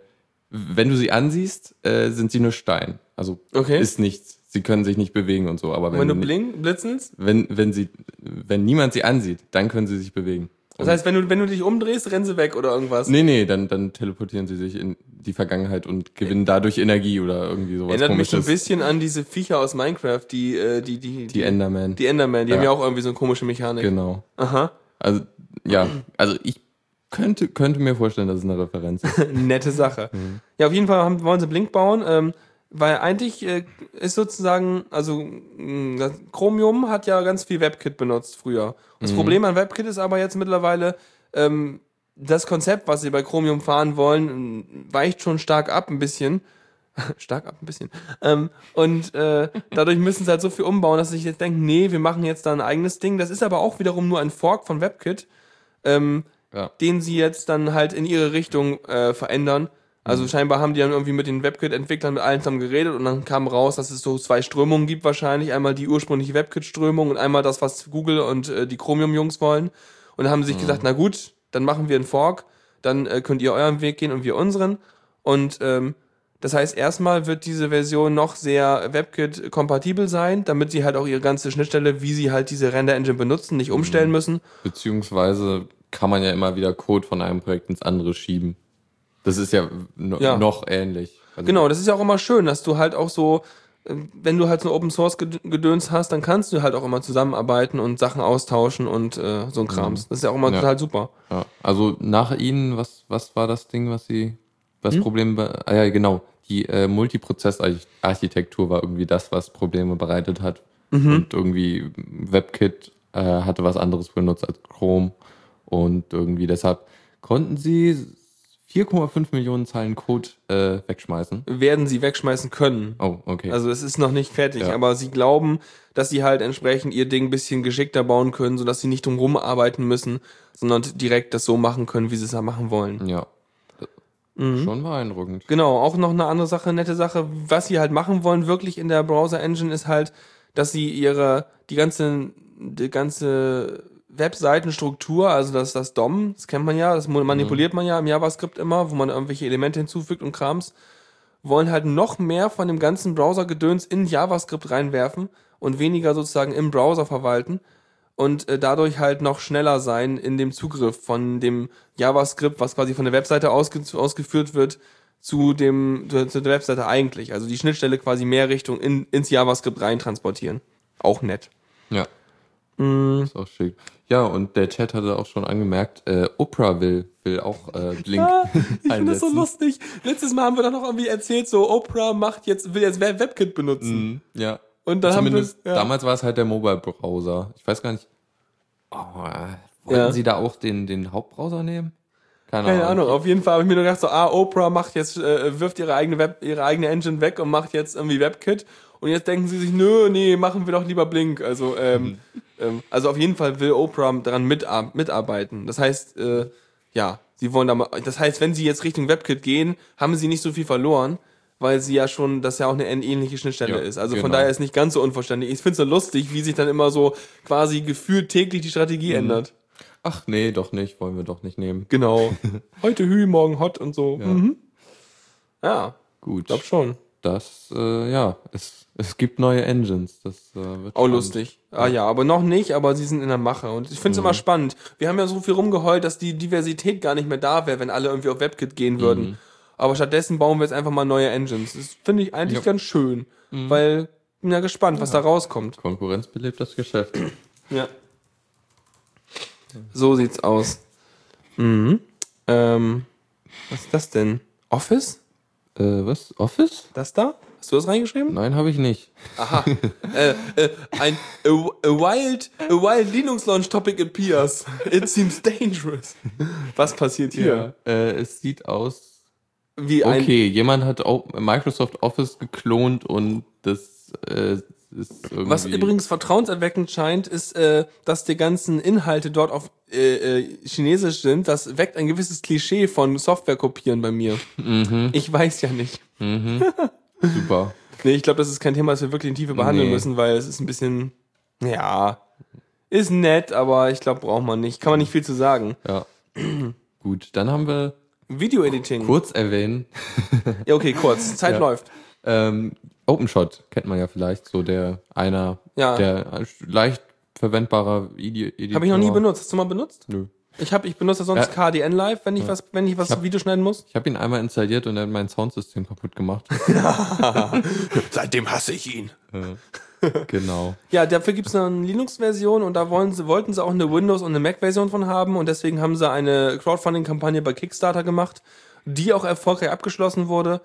wenn 0.49 0.89
du 0.89 0.97
sie 0.97 1.13
ansiehst, 1.13 1.75
äh, 1.83 2.09
sind 2.11 2.33
sie 2.33 2.41
nur 2.41 2.53
Stein. 2.53 2.99
Also 3.15 3.39
Okay. 3.55 3.79
ist 3.81 3.99
nichts. 3.99 4.39
Sie 4.49 4.63
können 4.63 4.85
sich 4.85 4.97
nicht 4.99 5.13
bewegen 5.15 5.49
und 5.49 5.61
so. 5.61 5.73
Aber 5.75 5.93
wenn, 5.93 6.01
Wenn 6.01 6.09
du 6.09 6.15
blink, 6.15 6.61
blitzelst, 6.63 7.15
wenn, 7.19 7.47
wenn 7.51 7.73
sie, 7.73 7.89
wenn 8.19 8.65
niemand 8.65 8.93
sie 8.95 9.05
ansieht, 9.05 9.41
dann 9.51 9.69
können 9.69 9.87
sie 9.87 9.99
sich 9.99 10.13
bewegen. 10.13 10.49
Das 10.85 10.89
heißt, 10.95 11.05
wenn 11.07 11.15
du, 11.15 11.29
wenn 11.29 11.39
du 11.39 11.47
dich 11.47 11.63
umdrehst, 11.63 12.11
rennen 12.11 12.25
sie 12.25 12.37
weg 12.37 12.55
oder 12.57 12.71
irgendwas. 12.73 13.09
Nee, 13.09 13.23
nee, 13.23 13.45
dann, 13.45 13.69
dann 13.69 13.93
teleportieren 13.93 14.47
sie 14.47 14.57
sich 14.57 14.77
in 14.79 14.97
die 15.05 15.33
Vergangenheit 15.33 15.87
und 15.87 16.15
gewinnen 16.15 16.45
dadurch 16.45 16.79
Energie 16.79 17.21
oder 17.21 17.49
irgendwie 17.49 17.77
sowas 17.77 18.01
Erinnert 18.01 18.19
mich 18.19 18.29
so 18.29 18.37
ein 18.37 18.43
komisches. 18.43 18.61
bisschen 18.65 18.83
an 18.83 19.01
diese 19.01 19.25
Viecher 19.25 19.59
aus 19.59 19.75
Minecraft, 19.75 20.21
die, 20.31 20.57
äh, 20.57 20.81
die, 20.83 20.99
die, 20.99 21.27
Die 21.29 21.43
Enderman. 21.43 21.95
die 21.95 22.07
Enderman, 22.07 22.47
die 22.47 22.51
Ja. 22.53 22.57
haben 22.59 22.65
ja 22.65 22.71
auch 22.71 22.81
irgendwie 22.83 23.03
so 23.03 23.09
eine 23.09 23.15
komische 23.17 23.45
Mechanik. 23.45 23.83
Genau. 23.85 24.25
Aha. 24.37 24.73
Also, 24.99 25.21
ja, 25.67 25.87
also 26.17 26.37
ich 26.43 26.61
könnte, 27.11 27.49
könnte 27.49 27.79
mir 27.81 27.95
vorstellen, 27.95 28.27
dass 28.29 28.39
es 28.39 28.45
eine 28.45 28.59
Referenz 28.59 29.05
ist. 29.05 29.19
Nette 29.33 29.71
Sache. 29.71 30.11
Mhm. 30.13 30.41
Ja, 30.59 30.67
auf 30.67 30.73
jeden 30.73 30.87
Fall 30.87 31.03
haben, 31.03 31.23
wollen 31.23 31.41
sie 31.41 31.47
Blink 31.47 31.71
bauen, 31.73 32.03
ähm, 32.07 32.33
weil 32.75 32.99
eigentlich 32.99 33.45
äh, 33.47 33.65
ist 33.93 34.15
sozusagen, 34.15 34.85
also 34.91 35.23
mh, 35.57 35.99
das 35.99 36.13
Chromium 36.33 36.89
hat 36.89 37.07
ja 37.07 37.21
ganz 37.23 37.45
viel 37.45 37.61
WebKit 37.61 37.97
benutzt 37.97 38.37
früher. 38.37 38.75
Das 39.01 39.13
Mhm. 39.13 39.17
Problem 39.17 39.45
an 39.45 39.55
WebKit 39.57 39.87
ist 39.87 39.99
aber 39.99 40.19
jetzt 40.19 40.37
mittlerweile, 40.37 40.97
ähm, 41.35 41.81
das 42.17 42.47
Konzept, 42.47 42.89
was 42.89 43.01
sie 43.03 43.11
bei 43.11 43.23
Chromium 43.23 43.61
fahren 43.61 43.97
wollen, 43.97 44.59
mh, 44.59 44.65
weicht 44.93 45.23
schon 45.23 45.39
stark 45.39 45.71
ab 45.71 45.89
ein 45.91 45.99
bisschen. 45.99 46.41
stark 47.17 47.47
ab 47.47 47.57
ein 47.63 47.67
bisschen. 47.67 47.91
Ähm, 48.21 48.51
und 48.75 49.15
äh, 49.15 49.49
dadurch 49.71 49.99
müssen 49.99 50.25
sie 50.25 50.31
halt 50.31 50.43
so 50.43 50.51
viel 50.51 50.65
umbauen, 50.67 50.99
dass 50.99 51.11
sie 51.11 51.17
sich 51.17 51.25
jetzt 51.25 51.41
denken, 51.41 51.65
nee, 51.65 51.91
wir 51.91 51.99
machen 52.01 52.23
jetzt 52.25 52.45
da 52.47 52.53
ein 52.53 52.61
eigenes 52.61 52.99
Ding. 52.99 53.17
Das 53.19 53.31
ist 53.31 53.43
aber 53.43 53.59
auch 53.61 53.79
wiederum 53.79 54.09
nur 54.09 54.21
ein 54.21 54.31
Fork 54.31 54.67
von 54.67 54.81
WebKit. 54.81 55.27
Ähm, 55.85 56.25
Ja. 56.55 56.71
den 56.83 57.01
sie 57.01 57.17
jetzt 57.17 57.49
dann 57.49 57.73
halt 57.73 57.95
in 57.95 58.05
ihre 58.05 58.33
Richtung 58.33 58.85
äh, 58.85 59.15
verändern. 59.15 59.71
Also 60.05 60.27
scheinbar 60.27 60.59
haben 60.59 60.75
die 60.75 60.81
dann 60.81 60.91
irgendwie 60.91 61.13
mit 61.13 61.29
den 61.29 61.45
WebKit-Entwicklern 61.45 62.15
mit 62.15 62.23
allen 62.23 62.41
zusammen 62.41 62.59
geredet 62.59 62.95
und 62.95 63.05
dann 63.05 63.25
kam 63.25 63.47
raus, 63.47 63.77
dass 63.77 63.91
es 63.91 64.03
so 64.03 64.19
zwei 64.19 64.43
Strömungen 64.43 64.89
gibt 64.89 65.05
wahrscheinlich. 65.05 65.53
Einmal 65.53 65.75
die 65.75 65.87
ursprüngliche 65.87 66.35
WebKit-Strömung 66.35 67.11
und 67.11 67.19
einmal 67.19 67.43
das, 67.43 67.63
was 67.63 67.89
Google 67.89 68.19
und 68.19 68.49
äh, 68.49 68.67
die 68.67 68.77
Chromium-Jungs 68.77 69.41
wollen. 69.41 69.71
Und 70.17 70.25
dann 70.25 70.31
haben 70.31 70.43
sie 70.43 70.53
sich 70.53 70.61
gesagt, 70.61 70.81
na 70.83 70.93
gut, 70.93 71.35
dann 71.53 71.65
machen 71.65 71.89
wir 71.89 71.97
einen 71.97 72.05
Fork, 72.05 72.45
dann 72.83 73.07
äh, 73.07 73.21
könnt 73.21 73.43
ihr 73.43 73.53
euren 73.53 73.81
Weg 73.81 73.99
gehen 73.99 74.11
und 74.11 74.25
wir 74.25 74.35
unseren. 74.35 74.79
Und 75.23 75.59
ähm, 75.61 75.95
das 76.41 76.55
heißt, 76.55 76.77
erstmal 76.77 77.27
wird 77.27 77.47
diese 77.47 77.69
Version 77.69 78.15
noch 78.15 78.35
sehr 78.35 78.93
WebKit-kompatibel 78.93 80.09
sein, 80.09 80.45
damit 80.45 80.73
sie 80.73 80.83
halt 80.83 80.97
auch 80.97 81.07
ihre 81.07 81.21
ganze 81.21 81.53
Schnittstelle, 81.53 82.03
wie 82.03 82.13
sie 82.13 82.33
halt 82.33 82.51
diese 82.51 82.73
Render-Engine 82.73 83.15
benutzen, 83.15 83.57
nicht 83.57 83.71
umstellen 83.71 84.11
müssen. 84.11 84.41
Beziehungsweise 84.65 85.69
kann 85.93 86.11
man 86.11 86.25
ja 86.25 86.33
immer 86.33 86.57
wieder 86.57 86.75
Code 86.75 87.07
von 87.07 87.23
einem 87.23 87.41
Projekt 87.41 87.71
ins 87.71 87.83
andere 87.83 88.13
schieben. 88.13 88.57
Das 89.25 89.37
ist 89.37 89.53
ja, 89.53 89.69
no, 89.97 90.19
Ja. 90.19 90.37
noch 90.37 90.65
ähnlich. 90.67 91.13
Also, 91.37 91.47
Genau, 91.47 91.69
das 91.69 91.79
ist 91.79 91.87
ja 91.87 91.95
auch 91.95 92.01
immer 92.01 92.19
schön, 92.19 92.45
dass 92.47 92.63
du 92.63 92.77
halt 92.77 92.95
auch 92.95 93.09
so, 93.09 93.43
äh, 93.85 93.95
wenn 94.15 94.37
du 94.39 94.49
halt 94.49 94.61
so 94.61 94.69
ein 94.69 94.75
Open 94.75 94.91
Source 94.91 95.19
Ged- 95.19 95.41
Gedöns 95.49 95.91
hast, 95.91 96.11
dann 96.13 96.21
kannst 96.23 96.53
du 96.53 96.63
halt 96.63 96.75
auch 96.75 96.85
immer 96.85 97.01
zusammenarbeiten 97.03 97.79
und 97.81 97.99
Sachen 97.99 98.21
austauschen 98.21 98.87
und 98.87 99.17
äh, 99.17 99.49
so 99.51 99.61
ein 99.61 99.69
Krams. 99.69 100.09
Das 100.09 100.19
ist 100.19 100.25
ja 100.25 100.31
auch 100.31 100.35
immer 100.35 100.51
Ja. 100.51 100.61
total 100.61 100.79
super. 100.79 101.11
Ja. 101.31 101.45
Also 101.63 101.97
nach 102.01 102.37
ihnen, 102.37 102.77
was, 102.77 103.05
was 103.09 103.35
war 103.37 103.47
das 103.47 103.69
Ding, 103.69 103.89
was 103.91 104.07
sie, 104.07 104.37
was 104.83 104.95
Hm? 104.97 105.03
Probleme, 105.03 105.35
be- 105.35 105.61
ah 105.67 105.75
ja, 105.75 105.89
genau. 105.91 106.21
Die 106.49 106.67
äh, 106.69 106.89
Multiprozess-Architektur 106.89 108.69
war 108.71 108.83
irgendwie 108.83 109.07
das, 109.07 109.33
was 109.33 109.51
Probleme 109.51 109.97
bereitet 109.97 110.41
hat. 110.41 110.63
Mhm. 110.91 111.13
Und 111.15 111.35
irgendwie 111.35 111.91
WebKit 111.97 112.93
äh, 113.13 113.21
hatte 113.23 113.65
was 113.65 113.77
anderes 113.77 114.09
benutzt 114.09 114.47
als 114.47 114.59
Chrome. 114.69 115.13
Und 115.65 116.13
irgendwie 116.13 116.47
deshalb 116.47 116.81
konnten 117.21 117.57
sie 117.57 117.97
4,5 118.75 119.27
Millionen 119.33 119.67
Zeilen 119.67 119.95
Code 119.95 120.31
äh, 120.49 120.79
wegschmeißen. 120.87 121.45
Werden 121.47 121.87
sie 121.87 122.01
wegschmeißen 122.01 122.51
können. 122.51 122.95
Oh, 122.99 123.19
okay. 123.27 123.51
Also 123.51 123.71
es 123.71 123.83
ist 123.83 123.99
noch 123.99 124.13
nicht 124.13 124.33
fertig, 124.33 124.63
Ja. 124.63 124.75
aber 124.75 124.95
sie 124.95 125.11
glauben, 125.11 125.59
dass 125.95 126.09
sie 126.11 126.23
halt 126.25 126.41
entsprechend 126.41 126.95
ihr 126.95 127.07
Ding 127.09 127.25
ein 127.27 127.31
bisschen 127.31 127.63
geschickter 127.63 128.03
bauen 128.05 128.33
können, 128.33 128.57
sodass 128.57 128.81
sie 128.81 128.89
nicht 128.89 129.05
drumherum 129.05 129.37
arbeiten 129.37 129.85
müssen, 129.87 130.21
sondern 130.55 130.83
direkt 130.95 131.35
das 131.35 131.45
so 131.45 131.57
machen 131.57 131.87
können, 131.87 132.11
wie 132.11 132.17
sie 132.17 132.25
es 132.25 132.33
ja 132.33 132.43
machen 132.43 132.71
wollen. 132.71 133.07
ja. 133.09 133.27
Mhm. 134.35 134.65
Schon 134.65 134.83
beeindruckend. 134.83 135.47
Genau, 135.47 135.79
auch 135.83 135.95
noch 135.99 136.09
eine 136.09 136.25
andere 136.25 136.47
Sache, 136.47 136.73
nette 136.73 136.95
Sache, 136.95 137.29
was 137.49 137.67
sie 137.67 137.79
halt 137.79 137.93
machen 137.93 138.25
wollen, 138.25 138.47
wirklich 138.47 138.79
in 138.79 138.89
der 138.89 139.03
Browser 139.03 139.41
Engine, 139.43 139.75
ist 139.75 139.87
halt, 139.87 140.11
dass 140.55 140.73
sie 140.73 140.89
ihre, 140.89 141.45
die 141.69 141.75
ganze, 141.75 142.31
die 142.59 142.89
ganze 142.89 143.85
Webseitenstruktur, 144.15 145.31
also 145.31 145.53
das, 145.53 145.73
das 145.73 145.95
DOM, 145.95 146.35
das 146.35 146.47
kennt 146.47 146.65
man 146.65 146.77
ja, 146.77 146.95
das 146.95 147.09
manipuliert 147.09 147.73
man 147.73 147.87
ja 147.87 147.99
im 147.99 148.07
JavaScript 148.07 148.59
immer, 148.59 148.91
wo 148.91 148.95
man 148.95 149.09
irgendwelche 149.09 149.47
Elemente 149.47 149.81
hinzufügt 149.81 150.23
und 150.23 150.33
Krams, 150.33 150.75
wollen 151.43 151.71
halt 151.71 151.87
noch 151.87 152.19
mehr 152.19 152.51
von 152.51 152.69
dem 152.69 152.79
ganzen 152.79 153.15
Browser-Gedöns 153.15 153.87
in 153.87 154.07
JavaScript 154.07 154.71
reinwerfen 154.71 155.29
und 155.59 155.79
weniger 155.79 156.15
sozusagen 156.15 156.53
im 156.53 156.71
Browser 156.71 157.07
verwalten 157.07 157.61
und 158.15 158.49
äh, 158.49 158.59
dadurch 158.59 158.99
halt 158.99 159.23
noch 159.23 159.41
schneller 159.41 159.81
sein 159.81 160.19
in 160.19 160.37
dem 160.37 160.53
Zugriff 160.53 161.03
von 161.03 161.41
dem 161.41 161.71
JavaScript, 161.97 162.61
was 162.61 162.75
quasi 162.75 162.95
von 162.95 163.07
der 163.07 163.13
Webseite 163.13 163.51
ausge 163.51 163.81
ausgeführt 163.95 164.55
wird, 164.55 164.79
zu 165.21 165.55
dem 165.55 166.07
zu, 166.11 166.27
zu 166.27 166.43
der 166.43 166.53
Webseite 166.53 166.87
eigentlich. 166.87 167.33
Also 167.33 167.47
die 167.47 167.57
Schnittstelle 167.57 167.99
quasi 167.99 168.25
mehr 168.25 168.49
Richtung 168.49 168.79
in, 168.81 169.07
ins 169.11 169.31
JavaScript 169.31 169.81
rein 169.81 169.99
transportieren. 169.99 170.61
Auch 170.99 171.23
nett. 171.23 171.49
Ja. 171.91 172.07
Mm. 172.77 173.23
Ist 173.23 173.37
auch 173.37 173.47
schick. 173.47 173.77
Ja, 174.09 174.23
und 174.23 174.57
der 174.57 174.69
Chat 174.69 174.95
hatte 174.95 175.17
auch 175.19 175.27
schon 175.27 175.45
angemerkt, 175.45 176.03
äh, 176.07 176.29
Oprah 176.39 176.81
will, 176.81 177.11
will 177.25 177.41
auch 177.41 177.69
äh, 177.75 177.95
Blink 178.03 178.17
Ja, 178.23 178.43
ich 178.83 178.93
finde 178.93 179.13
das 179.13 179.21
so 179.21 179.29
lustig. 179.33 179.79
Letztes 180.05 180.33
Mal 180.35 180.45
haben 180.45 180.57
wir 180.57 180.63
doch 180.63 180.71
noch 180.73 180.85
irgendwie 180.85 181.09
erzählt, 181.09 181.49
so 181.49 181.71
Oprah 181.71 182.13
macht 182.13 182.47
jetzt, 182.47 182.75
will 182.75 182.83
jetzt 182.83 183.01
Web- 183.01 183.21
WebKit 183.21 183.55
benutzen. 183.55 184.21
Mhm, 184.35 184.41
ja. 184.41 184.59
Und 184.85 185.03
dann 185.03 185.13
Zumindest 185.13 185.57
haben 185.59 185.65
wir, 185.65 185.73
ja. 185.73 185.79
damals 185.79 186.03
war 186.05 186.15
es 186.15 186.23
halt 186.23 186.37
der 186.37 186.45
Mobile-Browser. 186.45 187.53
Ich 187.57 187.67
weiß 187.67 187.83
gar 187.83 187.93
nicht. 187.93 188.09
Oh, 188.91 188.97
wollten 189.85 190.01
Ja. 190.01 190.13
sie 190.13 190.23
da 190.23 190.35
auch 190.37 190.57
den, 190.57 190.87
den 190.87 191.13
Hauptbrowser 191.13 191.63
nehmen? 191.63 191.93
Keine, 192.51 192.69
Keine 192.69 192.87
Ahnung, 192.87 193.09
auf 193.09 193.25
jeden 193.25 193.43
Fall 193.43 193.55
habe 193.55 193.63
ich 193.63 193.69
mir 193.69 193.77
nur 193.77 193.85
gedacht, 193.85 194.01
so, 194.01 194.09
ah, 194.09 194.27
Oprah 194.31 194.69
macht 194.69 194.95
jetzt, 194.95 195.17
äh, 195.17 195.59
wirft 195.59 195.79
ihre 195.79 195.95
eigene 195.95 196.19
Web, 196.19 196.43
ihre 196.43 196.65
eigene 196.65 196.89
Engine 196.89 197.21
weg 197.23 197.39
und 197.39 197.49
macht 197.49 197.73
jetzt 197.73 197.97
irgendwie 197.97 198.21
WebKit. 198.21 198.67
Und 199.03 199.09
jetzt 199.11 199.27
denken 199.27 199.49
sie 199.49 199.59
sich, 199.59 199.73
nö, 199.73 200.09
nee, 200.09 200.37
machen 200.37 200.65
wir 200.65 200.71
doch 200.73 200.87
lieber 200.87 201.07
Blink. 201.07 201.41
Also, 201.41 201.77
ähm, 201.77 202.19
ähm, 202.61 202.85
also 202.89 203.11
auf 203.11 203.17
jeden 203.17 203.35
Fall 203.35 203.59
will 203.59 203.73
Oprah 203.73 204.13
daran 204.23 204.45
mitar 204.45 204.93
mitarbeiten. 204.95 205.67
Das 205.67 205.81
heißt, 205.81 206.17
äh, 206.19 206.49
ja, 206.93 207.19
sie 207.35 207.53
wollen 207.53 207.67
da 207.67 207.75
mal, 207.75 207.89
das 208.05 208.21
heißt, 208.21 208.41
wenn 208.41 208.55
sie 208.55 208.65
jetzt 208.65 208.85
Richtung 208.85 209.09
WebKit 209.09 209.43
gehen, 209.43 209.75
haben 209.97 210.15
sie 210.15 210.29
nicht 210.29 210.41
so 210.41 210.53
viel 210.53 210.65
verloren, 210.65 211.19
weil 211.59 211.81
sie 211.81 211.95
ja 211.95 212.07
schon, 212.07 212.43
das 212.43 212.61
ja 212.61 212.69
auch 212.69 212.75
eine 212.75 212.87
ähnliche 212.87 213.39
Schnittstelle 213.39 213.75
Ja, 213.75 213.81
ist. 213.81 213.99
Also 213.99 214.15
von 214.15 214.27
genau. 214.27 214.35
daher 214.35 214.51
ist 214.51 214.61
nicht 214.61 214.73
ganz 214.73 214.95
so 214.95 215.03
unverständlich. 215.03 215.51
Ich 215.51 215.59
finde 215.59 215.73
es 215.73 215.79
so 215.79 215.85
lustig, 215.85 216.33
wie 216.33 216.43
sich 216.43 216.55
dann 216.55 216.69
immer 216.69 216.93
so 216.93 217.17
quasi 217.45 217.81
gefühlt 217.81 218.29
täglich 218.29 218.63
die 218.63 218.71
Strategie 218.71 219.15
ändert. 219.15 219.53
Ach 220.05 220.29
nee, 220.29 220.53
doch 220.53 220.71
nicht, 220.71 221.01
wollen 221.01 221.17
wir 221.17 221.25
doch 221.25 221.43
nicht 221.43 221.59
nehmen. 221.59 221.87
Genau. 221.89 222.33
Heute 222.83 223.05
Hü, 223.05 223.27
morgen 223.27 223.59
Hot 223.59 223.79
und 223.79 223.97
so. 223.97 224.21
Ja. 224.21 224.27
Mhm. 224.29 224.57
Ja, 225.61 225.97
Gut. 226.21 226.47
glaub 226.47 226.63
schon. 226.63 226.97
Das, 227.23 227.73
äh, 227.75 228.11
ja, 228.11 228.37
es, 228.53 228.87
es 228.97 229.17
gibt 229.17 229.39
neue 229.39 229.65
Engines. 229.65 230.21
Das 230.23 230.51
äh, 230.55 230.57
wird 230.57 230.97
Auch 230.97 231.03
spannend. 231.03 231.15
lustig. 231.15 231.61
Ah 231.71 231.87
ja, 231.87 232.05
aber 232.05 232.25
noch 232.25 232.43
nicht, 232.43 232.73
aber 232.75 232.95
sie 232.97 233.07
sind 233.07 233.23
in 233.23 233.29
der 233.29 233.39
Mache. 233.39 233.71
Und 233.71 233.91
ich 233.91 234.01
finde 234.01 234.13
es 234.13 234.19
immer 234.19 234.35
spannend. 234.35 234.77
Wir 234.99 235.09
haben 235.09 235.19
ja 235.19 235.27
so 235.29 235.41
viel 235.41 235.55
rumgeheult, 235.55 236.03
dass 236.05 236.19
die 236.19 236.35
Diversität 236.35 237.01
gar 237.01 237.15
nicht 237.15 237.29
mehr 237.29 237.39
da 237.39 237.67
wäre, 237.67 237.79
wenn 237.79 237.91
alle 237.91 238.09
irgendwie 238.09 238.29
auf 238.29 238.41
WebKit 238.41 238.75
gehen 238.77 239.01
würden. 239.01 239.39
Aber 239.79 239.95
stattdessen 239.97 240.39
bauen 240.39 240.59
wir 240.59 240.65
jetzt 240.65 240.73
einfach 240.73 240.91
mal 240.91 241.05
neue 241.05 241.29
Engines. 241.31 241.73
Das 241.75 241.97
finde 242.05 242.25
ich 242.25 242.35
eigentlich 242.35 242.59
Ja. 242.59 242.65
ganz 242.65 242.83
schön. 242.83 243.27
Weil, 243.53 244.09
bin 244.41 244.51
ja 244.51 244.61
gespannt, 244.61 245.01
was 245.01 245.11
da 245.13 245.21
rauskommt. 245.21 245.77
Konkurrenz 245.77 246.27
belebt 246.27 246.61
das 246.61 246.77
Geschäft. 246.77 247.17
Ja. 247.71 247.89
So 249.95 250.15
sieht's 250.17 250.41
aus. 250.41 250.81
Mhm. 251.57 252.01
Ähm, 252.47 253.07
was 253.71 253.81
ist 253.81 253.95
das 253.95 254.11
denn? 254.11 254.41
Office? 254.69 255.21
Äh, 255.79 256.07
was? 256.07 256.35
Office? 256.39 256.89
Das 256.95 257.13
da? 257.13 257.35
Hast 257.59 257.71
du 257.71 257.77
das 257.77 257.87
reingeschrieben? 257.87 258.35
Nein, 258.35 258.55
habe 258.55 258.71
ich 258.71 258.79
nicht. 258.79 259.13
Aha. 259.37 259.65
äh, 260.15 260.31
äh, 260.57 260.71
ein 260.99 261.17
a, 261.47 261.49
a 261.49 261.91
wild, 261.91 262.51
a 262.59 262.73
wild 262.73 263.13
Linux 263.13 263.47
Launch 263.47 263.69
Topic 263.69 264.03
appears. 264.03 264.65
It 264.91 265.09
seems 265.09 265.41
dangerous. 265.43 266.17
Was 266.77 266.95
passiert 266.97 267.35
hier? 267.35 267.75
Äh, 267.87 268.21
es 268.21 268.41
sieht 268.41 268.67
aus. 268.67 269.21
Wie 269.77 270.05
ein 270.05 270.23
Okay, 270.23 270.47
jemand 270.49 270.85
hat 270.85 271.03
Microsoft 271.39 272.03
Office 272.03 272.39
geklont 272.39 273.05
und 273.05 273.45
das 273.63 274.13
äh. 274.27 274.59
Was 275.31 275.65
übrigens 275.65 276.07
vertrauenserweckend 276.07 276.91
scheint, 276.91 277.27
ist, 277.27 277.57
äh, 277.57 277.87
dass 278.05 278.25
die 278.25 278.37
ganzen 278.37 278.79
Inhalte 278.81 279.31
dort 279.31 279.51
auf 279.51 279.71
äh, 279.91 280.41
äh, 280.41 280.59
Chinesisch 280.65 281.23
sind. 281.23 281.49
Das 281.49 281.79
weckt 281.79 281.97
ein 281.97 282.07
gewisses 282.07 282.43
Klischee 282.43 282.89
von 282.89 283.17
Software 283.19 283.57
kopieren 283.57 284.03
bei 284.03 284.13
mir. 284.13 284.39
Mhm. 284.59 285.11
Ich 285.13 285.33
weiß 285.33 285.63
ja 285.63 285.71
nicht. 285.71 286.01
super. 287.21 287.75
Nee, 288.05 288.13
ich 288.15 288.23
glaube, 288.23 288.39
das 288.39 288.49
ist 288.49 288.61
kein 288.61 288.75
Thema, 288.75 288.93
das 288.93 289.01
wir 289.03 289.13
wirklich 289.13 289.31
in 289.31 289.35
Tiefe 289.37 289.55
behandeln 289.55 289.89
Nee. 289.89 289.95
müssen, 289.95 290.17
weil 290.17 290.37
es 290.37 290.47
ist 290.47 290.61
ein 290.61 290.67
bisschen, 290.67 291.13
ja, 291.63 292.19
ist 292.91 293.11
nett, 293.11 293.53
aber 293.53 293.91
ich 293.91 294.01
glaube, 294.01 294.21
braucht 294.21 294.45
man 294.45 294.61
nicht. 294.61 294.81
Kann 294.81 294.91
man 294.93 294.99
nicht 294.99 295.13
viel 295.13 295.25
zu 295.25 295.33
sagen. 295.35 295.77
Ja. 295.89 296.05
Gut, 297.01 297.29
dann 297.33 297.51
haben 297.51 297.67
wir 297.67 297.95
Video-Editing. 298.29 299.07
kurz 299.07 299.31
erwähnen. 299.33 299.87
Ja, 300.67 300.75
okay, 300.75 300.93
kurz. 300.93 301.37
Zeit 301.37 301.53
Ja. 301.55 301.59
läuft. 301.59 301.91
Ähm, 302.25 302.73
OpenShot 303.07 303.65
kennt 303.71 303.87
man 303.87 303.99
ja 303.99 304.07
vielleicht, 304.07 304.49
so 304.49 304.63
der 304.63 305.01
einer 305.15 305.59
Ja. 305.77 305.97
der 305.97 306.43
leicht 306.67 307.03
verwendbarer 307.39 308.11
Editor. 308.17 308.75
Habe 308.77 308.87
ich 308.87 308.93
noch 308.93 308.99
nie 308.99 309.11
benutzt. 309.11 309.41
Hast 309.43 309.53
du 309.53 309.57
mal 309.57 309.65
benutzt? 309.65 310.05
Nö. 310.09 310.27
Ich 310.59 310.73
habe, 310.75 310.87
ich 310.87 310.97
benutze 310.97 311.25
sonst 311.25 311.49
Ja. 311.57 311.71
KDN 311.71 311.93
Live, 311.93 312.21
wenn 312.25 312.37
ich 312.37 312.47
was, 312.47 312.63
wenn 312.73 312.87
ich 312.87 312.99
was 312.99 313.11
hab- 313.11 313.23
Video 313.23 313.41
schneiden 313.41 313.65
muss. 313.65 313.87
Ich 313.89 313.97
habe 313.97 314.09
ihn 314.11 314.17
einmal 314.19 314.39
installiert 314.41 314.87
und 314.87 314.97
er 314.99 315.05
hat 315.05 315.09
mein 315.09 315.29
Soundsystem 315.29 315.87
kaputt 315.89 316.15
gemacht. 316.15 316.45
Seitdem 318.11 318.51
hasse 318.51 318.73
ich 318.73 318.95
ihn. 318.95 319.11
genau. 320.27 320.75
Ja, 320.91 321.07
dafür 321.07 321.33
gibt's 321.33 321.55
eine 321.55 321.85
Linux-Version 321.87 322.63
und 322.63 322.75
da 322.75 322.91
wollen 322.91 323.13
sie, 323.13 323.27
wollten 323.27 323.53
sie 323.53 323.63
auch 323.65 323.71
eine 323.71 323.91
Windows- 323.91 324.23
und 324.23 324.29
eine 324.33 324.41
Mac-Version 324.41 324.91
von 324.91 325.07
haben 325.07 325.37
und 325.37 325.47
deswegen 325.47 325.81
haben 325.81 325.97
sie 325.97 326.09
eine 326.09 326.59
Crowdfunding-Kampagne 326.63 327.43
bei 327.43 327.53
Kickstarter 327.53 328.05
gemacht, 328.05 328.43
die 328.85 329.13
auch 329.13 329.25
erfolgreich 329.25 329.71
abgeschlossen 329.71 330.29
wurde. 330.29 330.61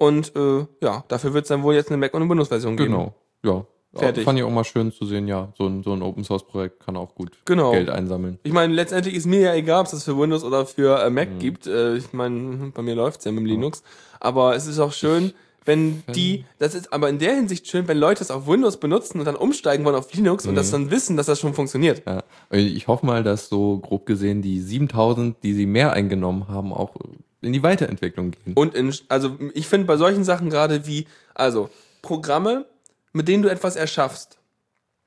Und 0.00 0.34
äh, 0.34 0.66
ja, 0.80 1.04
dafür 1.08 1.34
wird 1.34 1.44
es 1.44 1.48
dann 1.48 1.62
wohl 1.62 1.74
jetzt 1.74 1.90
eine 1.90 1.98
Mac- 1.98 2.14
und 2.14 2.22
eine 2.22 2.30
Windows-Version 2.30 2.74
geben. 2.78 2.90
Genau. 2.90 3.14
Ja. 3.44 3.66
Fertig. 3.92 4.24
Fand 4.24 4.38
ich 4.38 4.44
auch 4.44 4.50
mal 4.50 4.64
schön 4.64 4.92
zu 4.92 5.04
sehen, 5.04 5.28
ja. 5.28 5.52
So 5.58 5.66
ein, 5.66 5.82
so 5.82 5.92
ein 5.92 6.00
Open 6.00 6.24
Source 6.24 6.44
Projekt 6.46 6.80
kann 6.80 6.96
auch 6.96 7.14
gut 7.14 7.32
Genau. 7.44 7.72
Geld 7.72 7.90
einsammeln. 7.90 8.38
Ich 8.44 8.52
meine, 8.54 8.72
letztendlich 8.72 9.14
ist 9.14 9.26
mir 9.26 9.40
ja 9.40 9.54
egal, 9.54 9.80
ob 9.80 9.86
es 9.86 9.92
das 9.92 10.04
für 10.04 10.16
Windows 10.16 10.42
oder 10.42 10.64
für 10.64 11.02
äh, 11.02 11.10
Mac 11.10 11.38
gibt. 11.38 11.66
Äh, 11.66 11.96
ich 11.96 12.14
meine, 12.14 12.72
bei 12.72 12.80
mir 12.80 12.94
läuft's 12.94 13.26
ja 13.26 13.32
mit 13.32 13.40
dem 13.40 13.46
Linux. 13.46 13.82
Aber 14.20 14.56
es 14.56 14.66
ist 14.66 14.78
auch 14.78 14.92
schön, 14.92 15.34
wenn 15.66 16.02
die, 16.14 16.46
das 16.58 16.74
ist 16.74 16.94
aber 16.94 17.10
in 17.10 17.18
der 17.18 17.34
Hinsicht 17.34 17.66
schön, 17.66 17.86
wenn 17.86 17.98
Leute 17.98 18.22
es 18.22 18.30
auf 18.30 18.46
Windows 18.46 18.78
benutzen 18.78 19.18
und 19.18 19.26
dann 19.26 19.36
umsteigen 19.36 19.84
wollen 19.84 19.96
auf 19.96 20.10
Linux 20.14 20.46
und 20.46 20.54
das 20.54 20.70
dann 20.70 20.90
wissen, 20.90 21.18
dass 21.18 21.26
das 21.26 21.38
schon 21.40 21.52
funktioniert. 21.52 22.02
Ja. 22.06 22.22
Ich 22.50 22.88
hoffe 22.88 23.04
mal, 23.04 23.22
dass 23.22 23.50
so 23.50 23.78
grob 23.78 24.06
gesehen 24.06 24.40
die 24.40 24.60
7000, 24.60 25.42
die 25.42 25.52
sie 25.52 25.66
mehr 25.66 25.92
eingenommen 25.92 26.48
haben, 26.48 26.72
auch 26.72 26.94
in 27.42 27.52
die 27.52 27.62
Weiterentwicklung 27.62 28.32
gehen. 28.32 28.54
Und 28.54 28.74
in, 28.74 28.94
also 29.08 29.36
ich 29.54 29.66
finde 29.66 29.86
bei 29.86 29.96
solchen 29.96 30.24
Sachen 30.24 30.50
gerade 30.50 30.86
wie, 30.86 31.06
also 31.34 31.70
Programme, 32.02 32.66
mit 33.12 33.28
denen 33.28 33.42
du 33.42 33.48
etwas 33.48 33.76
erschaffst. 33.76 34.38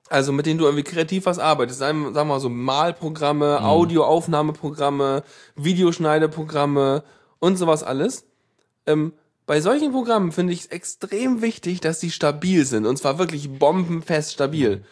Also 0.10 0.32
mit 0.32 0.46
denen 0.46 0.60
du 0.60 0.66
irgendwie 0.66 0.84
kreativ 0.84 1.26
was 1.26 1.40
arbeitest. 1.40 1.80
Sagen, 1.80 2.14
wir 2.14 2.24
mal 2.26 2.40
so 2.40 2.50
Malprogramme, 2.50 3.64
Audioaufnahmeprogramme, 3.64 5.24
Videoschneideprogramme 5.56 7.04
und 7.40 7.58
sowas 7.58 7.84
alles. 7.84 8.26
Ähm, 8.86 9.14
bei 9.46 9.60
solchen 9.62 9.92
Programmen 9.92 10.32
finde 10.32 10.54
ich 10.54 10.62
es 10.62 10.66
extrem 10.68 11.42
wichtig, 11.42 11.82
dass 11.82 12.00
sie 12.00 12.12
stabil 12.12 12.66
sind. 12.66 12.86
Und 12.86 12.98
zwar 12.98 13.18
wirklich 13.20 13.50
bombenfest 13.60 14.34
stabil. 14.34 14.84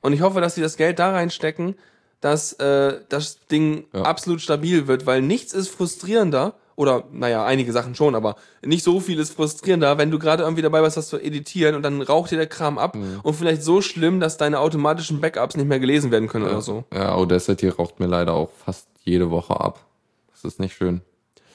Und 0.00 0.12
ich 0.12 0.20
hoffe, 0.20 0.40
dass 0.40 0.54
sie 0.54 0.62
das 0.62 0.76
Geld 0.76 0.98
da 0.98 1.12
reinstecken, 1.12 1.74
dass 2.20 2.52
äh, 2.54 3.00
das 3.08 3.46
Ding 3.46 3.86
Ja. 3.92 4.02
absolut 4.02 4.40
stabil 4.40 4.86
wird, 4.86 5.06
weil 5.06 5.22
nichts 5.22 5.52
ist 5.52 5.68
frustrierender, 5.68 6.54
oder 6.78 7.02
naja, 7.10 7.44
einige 7.44 7.72
Sachen 7.72 7.96
schon, 7.96 8.14
aber 8.14 8.36
nicht 8.64 8.84
so 8.84 9.00
viel 9.00 9.18
ist 9.18 9.34
frustrierender, 9.34 9.98
wenn 9.98 10.12
du 10.12 10.20
gerade 10.20 10.44
irgendwie 10.44 10.62
dabei 10.62 10.80
bist, 10.80 10.96
das 10.96 11.08
zu 11.08 11.18
editieren 11.18 11.74
und 11.74 11.82
dann 11.82 12.00
raucht 12.00 12.30
dir 12.30 12.36
der 12.36 12.46
Kram 12.46 12.78
ab 12.78 12.96
und 13.24 13.34
vielleicht 13.34 13.64
so 13.64 13.80
schlimm, 13.82 14.20
dass 14.20 14.36
deine 14.36 14.60
automatischen 14.60 15.20
Backups 15.20 15.56
nicht 15.56 15.66
mehr 15.66 15.80
gelesen 15.80 16.12
werden 16.12 16.28
können 16.28 16.44
oder 16.44 16.60
so. 16.60 16.84
Ja, 16.94 17.14
Audacity 17.16 17.68
raucht 17.68 17.98
mir 17.98 18.06
leider 18.06 18.32
auch 18.34 18.50
fast 18.64 18.86
jede 19.02 19.28
Woche 19.32 19.58
ab. 19.58 19.80
Das 20.30 20.44
ist 20.44 20.60
nicht 20.60 20.76
schön. 20.76 21.00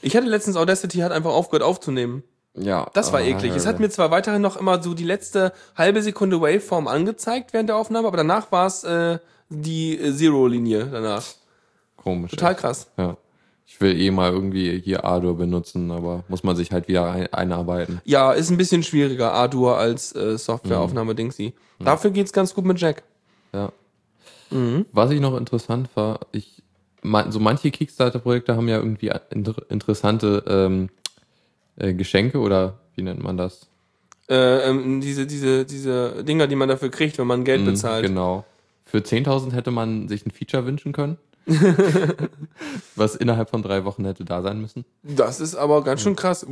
Ich 0.01 0.13
hatte 0.17 0.28
letztens 0.28 0.57
Audacity 0.57 0.97
hat 0.97 1.13
einfach 1.13 1.32
aufgehört 1.32 1.63
aufzunehmen. 1.63 2.24
Ja. 2.55 2.89
Das 2.93 3.13
war 3.13 3.21
ah, 3.21 3.24
eklig. 3.24 3.55
Es 3.55 3.65
hat 3.65 3.80
mir 3.80 3.89
zwar 3.89 4.11
weiterhin 4.11 4.41
noch 4.41 4.57
immer 4.57 4.84
so 4.84 4.93
die 4.93 5.05
letzte 5.05 5.53
halbe 5.78 6.01
Sekunde 6.01 6.41
Waveform 6.41 6.89
angezeigt 6.89 7.53
während 7.53 7.69
der 7.69 7.78
Aufnahme, 7.78 8.09
aber 8.09 8.17
danach 8.17 8.51
war 8.51 8.67
es 8.67 8.84
äh, 8.84 9.19
die 9.47 9.97
äh, 9.97 10.13
Zero-Linie 10.13 10.88
danach. 10.91 11.24
komisch. 11.95 12.32
Total 12.32 12.55
krass. 12.55 12.88
Ja. 12.97 13.15
Ich 13.74 13.82
will 13.82 13.99
eh 13.99 14.11
mal 14.11 14.32
irgendwie 14.32 14.80
hier 14.80 15.03
Ardour 15.03 15.36
benutzen, 15.36 15.89
aber 15.89 16.24
muss 16.28 16.43
man 16.43 16.55
sich 16.55 16.71
halt 16.71 16.88
wieder 16.88 17.11
ein, 17.11 17.34
einarbeiten. 17.34 18.01
Ja, 18.05 18.32
ist 18.32 18.51
ein 18.51 18.57
bisschen 18.57 18.84
schwieriger, 18.84 19.34
Ardour 19.34 19.78
als 19.78 20.15
äh, 20.15 20.38
Softwareaufnahme-Dingsy. 20.38 21.53
Dafür 21.80 22.11
geht's 22.11 22.32
ganz 22.32 22.53
gut 22.53 22.65
mit 22.65 22.80
Jack. 22.80 23.01
Ja. 23.51 23.71
Was 24.91 25.09
ich 25.09 25.19
noch 25.19 25.36
interessant 25.36 25.89
war, 25.95 26.19
ich 26.32 26.61
so 27.30 27.39
manche 27.39 27.71
Kickstarter-Projekte 27.71 28.55
haben 28.55 28.69
ja 28.69 28.78
irgendwie 28.78 29.11
inter 29.32 29.55
interessante 29.69 30.43
ähm, 30.47 30.89
äh, 31.76 31.95
Geschenke 31.95 32.38
oder 32.38 32.78
wie 32.95 33.01
nennt 33.01 33.24
man 33.24 33.38
das? 33.38 33.67
Äh, 34.30 34.69
ähm, 34.69 35.01
diese, 35.01 35.26
diese, 35.26 35.65
diese 35.65 36.24
Dinger, 36.24 36.45
die 36.45 36.55
man 36.55 36.69
dafür 36.69 36.89
kriegt, 36.91 37.17
wenn 37.17 37.28
man 37.28 37.43
Geld 37.43 37.61
Mhm, 37.61 37.65
bezahlt. 37.65 38.05
Genau. 38.05 38.45
Für 38.86 38.99
10.000 38.99 39.53
hätte 39.53 39.71
man 39.71 40.07
sich 40.07 40.28
ein 40.28 40.32
Feature 40.32 40.67
wünschen 40.67 40.93
können. 40.93 41.17
was 42.95 43.15
innerhalb 43.15 43.49
von 43.49 43.61
drei 43.63 43.85
Wochen 43.85 44.05
hätte 44.05 44.25
da 44.25 44.41
sein 44.41 44.61
müssen. 44.61 44.85
Das 45.03 45.39
ist 45.39 45.55
aber 45.55 45.83
ganz 45.83 46.01
schön 46.01 46.15
krass. 46.15 46.45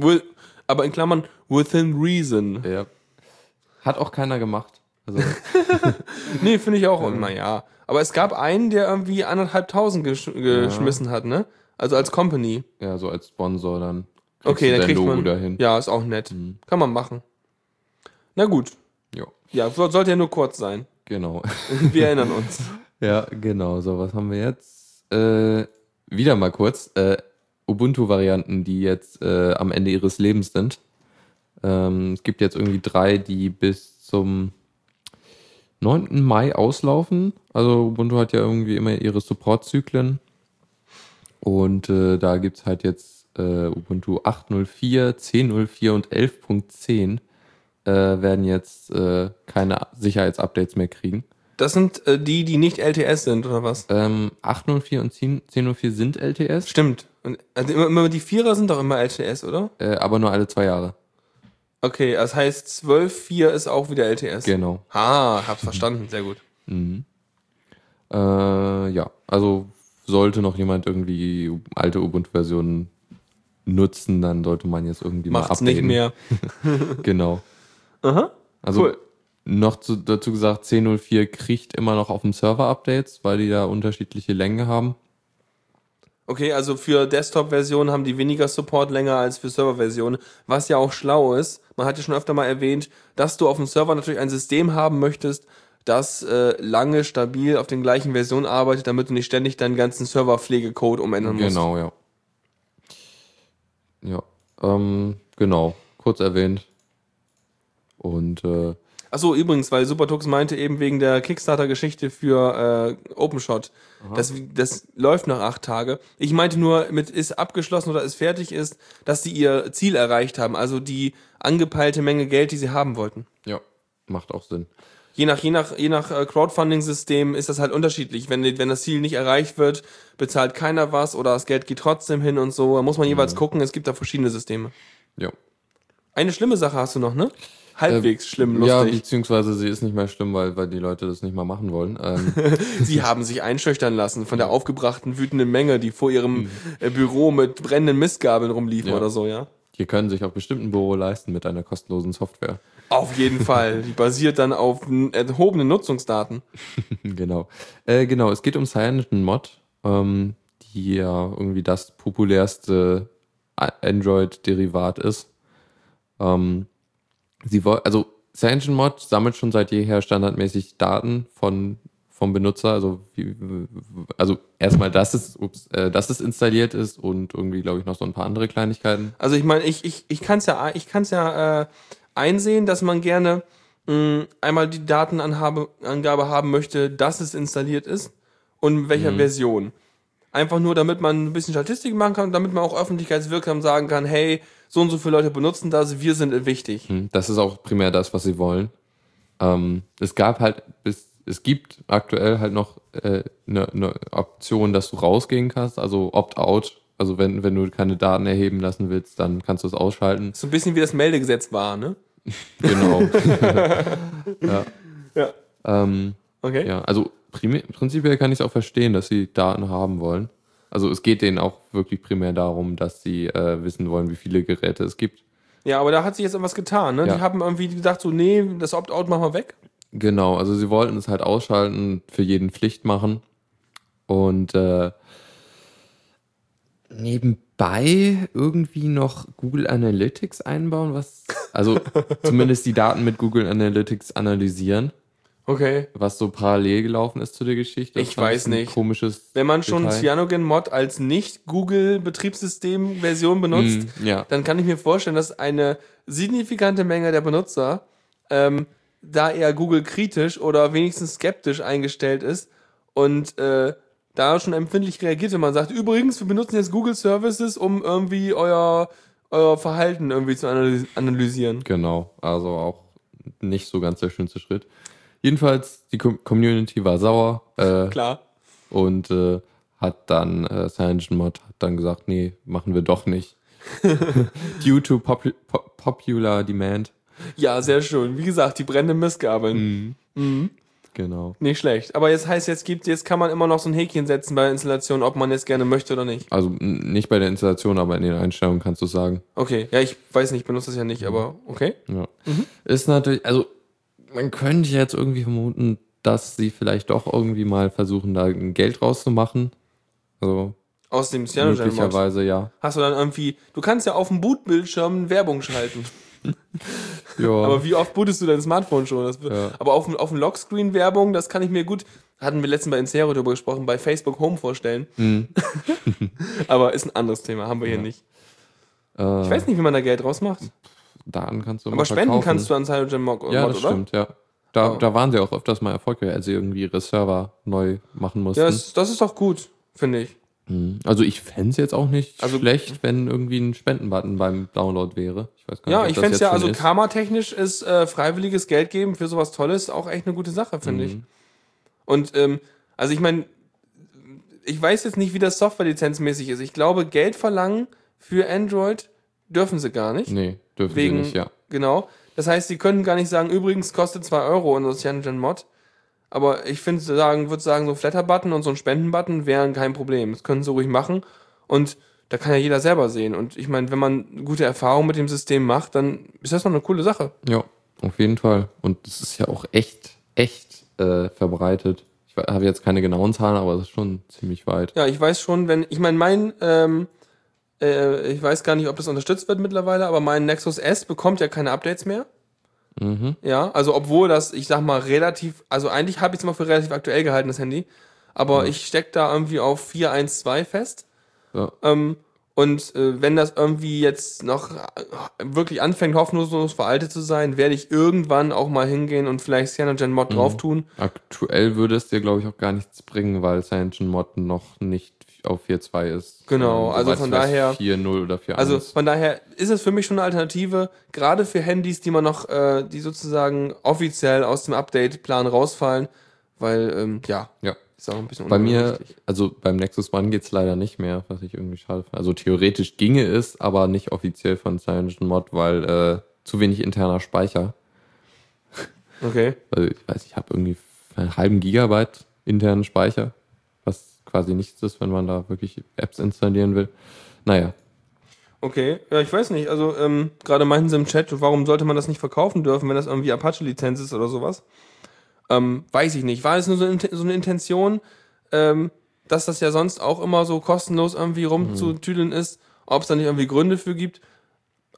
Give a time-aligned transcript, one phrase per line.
[0.67, 2.63] Aber in Klammern, within reason.
[2.63, 2.85] Ja.
[3.81, 4.81] Hat auch keiner gemacht.
[5.05, 5.19] Also,
[6.41, 7.09] Nee, finde ich auch.
[7.11, 7.63] Naja.
[7.87, 11.45] Aber es gab einen, der irgendwie anderthalbtausend gesch geschmissen hat, ne?
[11.77, 12.63] Also als Company.
[12.79, 14.05] ja, so als Sponsor dann.
[14.43, 15.25] Okay, dann kriegt Logo man.
[15.25, 15.57] dahin.
[15.59, 16.33] Ja, ist auch nett.
[16.67, 17.21] Kann man machen.
[18.35, 18.71] Na gut.
[19.15, 20.85] Ja, Ja, so- sollte ja nur kurz sein.
[21.05, 21.41] genau.
[21.91, 22.59] Wir erinnern uns.
[23.03, 23.81] Ja, genau.
[23.81, 24.80] So, was haben wir jetzt?
[25.11, 25.67] Äh,
[26.07, 26.91] wieder mal kurz.
[26.95, 27.17] Äh,
[27.67, 30.79] Ubuntu-Varianten, die jetzt äh, am Ende ihres Lebens sind.
[31.63, 34.51] Ähm, es gibt jetzt irgendwie drei, die bis zum
[35.79, 36.21] 9.
[36.21, 37.33] Mai auslaufen.
[37.53, 40.19] Also Ubuntu hat ja irgendwie immer ihre Support-Zyklen.
[41.39, 47.19] Und äh, da gibt's halt jetzt äh, Ubuntu 8.04, 10.04 und 11.10
[47.85, 48.91] äh, werden jetzt
[49.47, 51.23] keine Sicherheitsupdates mehr kriegen.
[51.61, 53.85] Das sind äh, die, die nicht LTS sind, oder was?
[53.89, 57.05] Ähm, 804 und 10, 1004 sind LTS, Stimmt.
[57.23, 59.69] Und, also immer, immer die Vierer sind doch immer LTS, oder?
[59.77, 60.95] äh, aber nur alle zwei Jahre.
[61.81, 64.45] Okay, das heißt 12.4 ist auch wieder LTS.
[64.45, 64.83] Genau.
[64.89, 66.07] Ah, hab's verstanden.
[66.09, 66.37] Sehr gut.
[68.11, 69.67] Äh, ja, also
[70.05, 72.89] sollte noch jemand irgendwie alte Ubuntu-Versionen
[73.65, 75.87] nutzen, dann sollte man jetzt irgendwie Macht's mal nicht updaten.
[75.87, 76.13] mehr.
[77.03, 77.41] Genau.
[78.01, 78.31] Aha.
[78.61, 78.97] Also Cool.
[79.43, 83.65] Noch zu, dazu gesagt, 10.04 kriegt immer noch auf dem Server Updates, weil die da
[83.65, 84.95] unterschiedliche Längen haben.
[86.27, 90.17] Okay, also für Desktop-Versionen haben die weniger Support länger als für Server-Versionen,
[90.47, 91.61] was ja auch schlau ist.
[91.75, 94.73] Man hat ja schon öfter mal erwähnt, dass du auf dem Server natürlich ein System
[94.73, 95.45] haben möchtest,
[95.83, 100.05] das äh, lange stabil auf den gleichen Versionen arbeitet, damit du nicht ständig deinen ganzen
[100.05, 101.47] Serverpflegecode umändern musst.
[101.47, 101.91] Genau, ja.
[104.03, 104.23] Ja,
[104.61, 105.75] ähm, genau.
[105.97, 106.65] Kurz erwähnt.
[107.97, 108.75] Und äh,
[109.11, 113.69] Achso, übrigens, weil Supertux meinte eben wegen der Kickstarter-Geschichte für äh, OpenShot,
[114.15, 115.99] das, das läuft nach acht Tage.
[116.17, 120.39] Ich meinte nur, mit ist abgeschlossen oder ist fertig ist, dass sie ihr Ziel erreicht
[120.39, 123.27] haben, also die angepeilte Menge Geld, die sie haben wollten.
[123.45, 123.59] ja,
[124.07, 124.65] macht auch Sinn.
[125.13, 128.29] Je nach, je nach, je nach äh, Crowdfunding-System ist das halt unterschiedlich.
[128.29, 129.83] Wenn, wenn das Ziel nicht erreicht wird,
[130.17, 132.77] bezahlt keiner was oder das Geld geht trotzdem hin und so.
[132.77, 134.71] Da muss man jeweils gucken, es gibt da verschiedene Systeme.
[135.17, 135.31] Ja.
[136.13, 137.29] Eine schlimme Sache hast du noch, ne?
[137.81, 139.01] Halbwegs schlimm, Äh, Ja, lustig.
[139.01, 141.97] beziehungsweise sie ist nicht mehr schlimm, weil, weil die Leute das nicht mal machen wollen.
[142.01, 142.33] Ähm,
[142.83, 147.31] Sie haben sich einschüchtern lassen von der aufgebrachten, wütenden Menge, die vor ihrem äh, Büro
[147.31, 148.97] mit brennenden Mistgabeln rumliefen Ja.
[148.97, 149.47] oder so, ja?
[149.77, 152.59] die können sich auch bestimmt ein Büro leisten mit einer kostenlosen Software.
[152.89, 153.81] Auf jeden Fall.
[153.81, 154.81] Die basiert dann auf
[155.13, 156.43] erhobenen Nutzungsdaten.
[157.03, 157.47] genau.
[157.85, 160.35] Äh, genau, es geht um Cyanogen Mod, ähm,
[160.73, 163.09] die ja irgendwie das populärste
[163.55, 165.29] Android-Derivat ist.
[166.19, 166.67] Ähm,
[167.45, 171.77] sie woll- also Cyanogen Mod sammelt schon seit jeher standardmäßig Daten von
[172.09, 173.35] vom Benutzer, also wie,
[174.15, 177.95] also erstmal, dass es, ups, äh, dass es installiert ist und irgendwie, glaube ich, noch
[177.95, 179.15] so ein paar andere Kleinigkeiten.
[179.17, 181.65] Also ich meine, ich, ich, ich kann es ja, ich kann's ja äh,
[182.13, 183.41] einsehen, dass man gerne
[183.87, 188.13] mh, einmal die Datenangabe Angabe haben möchte, dass es installiert ist
[188.59, 189.71] und in welcher Version.
[190.31, 193.87] Einfach nur, damit man ein bisschen Statistik machen kann und damit man auch öffentlichkeitswirksam sagen
[193.87, 194.41] kann, hey,
[194.73, 196.87] so und so viele Leute benutzen das, wir sind wichtig.
[196.87, 198.69] Hm, Das ist auch primär das, was sie wollen.
[199.41, 204.71] Ähm, es gab halt bis es gibt aktuell halt noch eine äh, ne ne Option,
[204.73, 206.77] dass du rausgehen kannst, also Opt-out.
[206.97, 210.31] Also wenn, wenn du keine Daten erheben lassen willst, dann kannst du es ausschalten.
[210.35, 211.95] So ein bisschen wie das Meldegesetz war, ne?
[212.61, 213.01] Genau.
[215.15, 215.33] Ja.
[215.65, 216.13] ähm,
[216.43, 216.67] Okay.
[216.67, 220.29] ja, also prinzipiell kann ich es auch verstehen, dass sie Daten haben wollen.
[220.71, 224.43] Also es geht denen auch wirklich primär darum, dass sie äh, wissen wollen, wie viele
[224.43, 225.23] Geräte es gibt.
[225.63, 227.05] Ja, aber da hat sich jetzt irgendwas getan, ne?
[227.05, 227.15] Ja.
[227.15, 229.55] Die haben irgendwie gedacht, so, nee, das Opt-out machen wir weg.
[229.91, 233.21] Genau, also sie wollten es halt ausschalten, für jeden Pflicht machen.
[234.07, 234.91] Und äh,
[236.89, 241.79] nebenbei irgendwie noch Google Analytics einbauen, was also
[242.23, 244.91] zumindest die Daten mit Google Analytics analysieren,
[245.47, 245.87] Okay.
[245.93, 247.99] was so parallel gelaufen ist zu der Geschichte.
[247.99, 248.73] Ich weiß ein nicht.
[248.73, 249.31] Komisches.
[249.33, 249.99] Wenn man schon Detail.
[249.99, 254.25] Cyanogen-Mod als Nicht-Google-Betriebssystem-Version benutzt, Mm, ja.
[254.29, 255.77] dann kann ich mir vorstellen, dass eine
[256.07, 257.85] signifikante Menge der Benutzer
[258.29, 258.65] ähm,
[259.01, 262.49] da eher Google kritisch oder wenigstens skeptisch eingestellt ist
[262.93, 263.73] und äh,
[264.15, 268.33] da schon empfindlich reagiert, wenn man sagt, übrigens, wir benutzen jetzt Google Services, um irgendwie
[268.33, 268.89] euer,
[269.31, 271.63] euer Verhalten irgendwie zu analy- analysieren.
[271.63, 272.81] Genau, also auch
[273.39, 274.67] nicht so ganz der schönste Schritt.
[275.21, 277.43] Jedenfalls, die Com Community war sauer.
[277.57, 278.21] Äh, Klar.
[278.69, 279.39] und äh,
[279.77, 283.35] hat dann äh, CyanogenMod hat dann gesagt, nee, machen wir doch nicht.
[284.63, 286.91] Due to popu po popular demand.
[287.35, 288.17] Ja, sehr schön.
[288.17, 289.95] Wie gesagt, die brennenden Missgabeln.
[290.93, 291.35] Genau.
[291.39, 291.95] Nicht schlecht.
[291.95, 294.43] Aber jetzt heißt, jetzt gibt, jetzt kann man immer noch so ein Häkchen setzen bei
[294.43, 296.31] der Installation, ob man jetzt gerne möchte oder nicht.
[296.31, 299.21] Also nicht bei der Installation, aber in den Einstellungen kannst du sagen.
[299.35, 301.75] Okay, ja, ich weiß nicht, ich benutze das ja nicht, aber okay.
[301.87, 302.07] Ja.
[302.65, 303.45] Ist natürlich, also
[304.13, 308.81] man könnte jetzt irgendwie vermuten, dass sie vielleicht doch irgendwie mal versuchen, da ein Geld
[308.81, 309.51] rauszumachen.
[310.19, 310.53] Also
[310.89, 311.65] Aus dem Cyanogen-Mod.
[311.65, 312.51] möglicherweise ja.
[312.59, 315.85] Hast du dann irgendwie, du kannst ja auf dem Bootbildschirm Werbung schalten.
[317.17, 317.29] Ja.
[317.29, 319.05] Aber wie oft bootest du dein Smartphone schon?
[319.05, 319.51] Das, Ja.
[319.59, 321.83] Aber auf, dem- auf dem Lockscreen Werbung, das kann ich mir gut,
[322.19, 324.87] hatten wir letztens bei Insero darüber gesprochen, bei Facebook Home vorstellen.
[324.97, 325.27] Mhm.
[326.47, 328.03] aber ist ein anderes Thema, haben wir hier nicht.
[328.97, 330.41] äh, Ich weiß nicht, wie man da Geld rausmacht.
[331.05, 332.23] Daten kannst du Aber immer spenden verkaufen.
[332.25, 333.69] kannst du an Cyanogen Mod, Ja, das oder?
[333.69, 334.07] stimmt, ja.
[334.53, 334.75] Da, Oh.
[334.77, 338.41] da waren sie auch öfters mal erfolgreich, als sie irgendwie ihre Server neu machen mussten.
[338.41, 340.15] Ja, das, das ist doch gut, finde ich.
[340.47, 340.79] Mhm.
[340.85, 344.95] also ich fände es jetzt auch nicht Also- schlecht, wenn irgendwie ein Spendenbutton beim Download
[344.95, 345.29] wäre.
[345.37, 348.47] Ich weiß gar Ja, nicht, ob ich fände es ja, also karmatechnisch ist äh, freiwilliges
[348.47, 350.89] Geld geben für sowas Tolles auch echt eine gute Sache, finde Mhm.
[350.89, 350.97] ich.
[351.85, 352.39] Und ähm,
[352.75, 353.25] also ich meine,
[354.43, 356.39] ich weiß jetzt nicht, wie das Softwarelizenzmäßig ist.
[356.39, 357.67] Ich glaube, Geld verlangen
[357.99, 358.89] für Android
[359.29, 360.09] dürfen sie gar nicht.
[360.11, 361.29] Nee, dürfen wegen, sie nicht, ja.
[361.49, 361.89] genau.
[362.15, 365.45] Das heißt, sie können gar nicht sagen, übrigens kostet 2 Euro unser CyanogenMod.
[366.09, 369.71] Aber ich finde, sagen, würde sagen, so ein Flatter-Button und so ein Spenden-Button wären kein
[369.71, 370.11] Problem.
[370.11, 371.03] Das können sie ruhig machen.
[371.47, 371.77] Und
[372.09, 373.15] da kann ja jeder selber sehen.
[373.15, 376.51] Und ich meine, wenn man gute Erfahrungen mit dem System macht, dann ist das noch
[376.51, 377.11] eine coole Sache.
[377.27, 377.45] Ja,
[377.81, 378.49] auf jeden Fall.
[378.61, 381.85] Und es ist ja auch echt, echt äh, verbreitet.
[382.09, 384.73] Ich habe jetzt keine genauen Zahlen, aber es ist schon ziemlich weit.
[384.75, 386.87] Ja, ich weiß schon, wenn, ich meine, mein, ähm,
[387.61, 391.19] äh, ich weiß gar nicht, ob das unterstützt wird mittlerweile, aber mein Nexus S bekommt
[391.19, 392.05] ja keine Updates mehr.
[392.79, 393.15] Mhm.
[393.21, 396.47] Ja, also obwohl das, ich sag mal, relativ, also eigentlich habe ich es mal für
[396.47, 397.65] relativ aktuell gehalten, das Handy.
[398.13, 400.85] Aber ich steck da irgendwie auf 4.1.2 fest.
[401.33, 401.51] Ja.
[401.63, 401.97] Ähm,
[402.33, 404.83] Und äh, wenn das irgendwie jetzt noch äh,
[405.23, 409.91] wirklich anfängt, hoffnungslos veraltet zu sein, werde ich irgendwann auch mal hingehen und vielleicht Cyanogen
[409.91, 410.65] Mod drauf tun.
[410.77, 414.95] Aktuell würde es dir, glaube ich, auch gar nichts bringen, weil Cyanogen Mod noch nicht
[415.25, 416.27] auf 4.2 ist.
[416.27, 418.35] Genau, Ähm, also von daher- 4.0 oder 4.1.
[418.37, 422.03] Also von daher ist es für mich schon eine Alternative, gerade für Handys, die man
[422.03, 425.87] noch, äh, die sozusagen offiziell aus dem Update-Plan rausfallen,
[426.39, 427.55] weil, ähm, ja, ja.
[427.77, 431.21] ist auch ein bisschen Bei mir, also beim Nexus One geht's leider nicht mehr, was
[431.21, 431.97] ich irgendwie schade finde.
[431.97, 436.99] Also theoretisch ginge es, aber nicht offiziell von Cyanogen Mod, weil äh, zu wenig interner
[436.99, 437.53] Speicher.
[439.03, 439.33] Okay.
[439.49, 440.57] Also ich weiß, ich habe irgendwie
[440.95, 443.13] einen halben Gigabyte internen Speicher,
[444.11, 446.69] quasi nichts ist, wenn man da wirklich Apps installieren will.
[447.25, 447.53] Naja,
[448.43, 449.49] Okay, ja, ich weiß nicht.
[449.49, 452.75] Also, ähm, gerade meinten sie im Chat, warum sollte man das nicht verkaufen dürfen, wenn
[452.75, 454.41] das irgendwie Apache-Lizenz ist oder sowas?
[455.29, 456.23] Ähm, weiß ich nicht.
[456.23, 457.81] War es nur so, so eine Intention,
[458.31, 458.71] ähm,
[459.07, 463.05] dass das ja sonst auch immer so kostenlos irgendwie rumzutüdeln ist, ob es da nicht
[463.05, 464.01] irgendwie Gründe für gibt?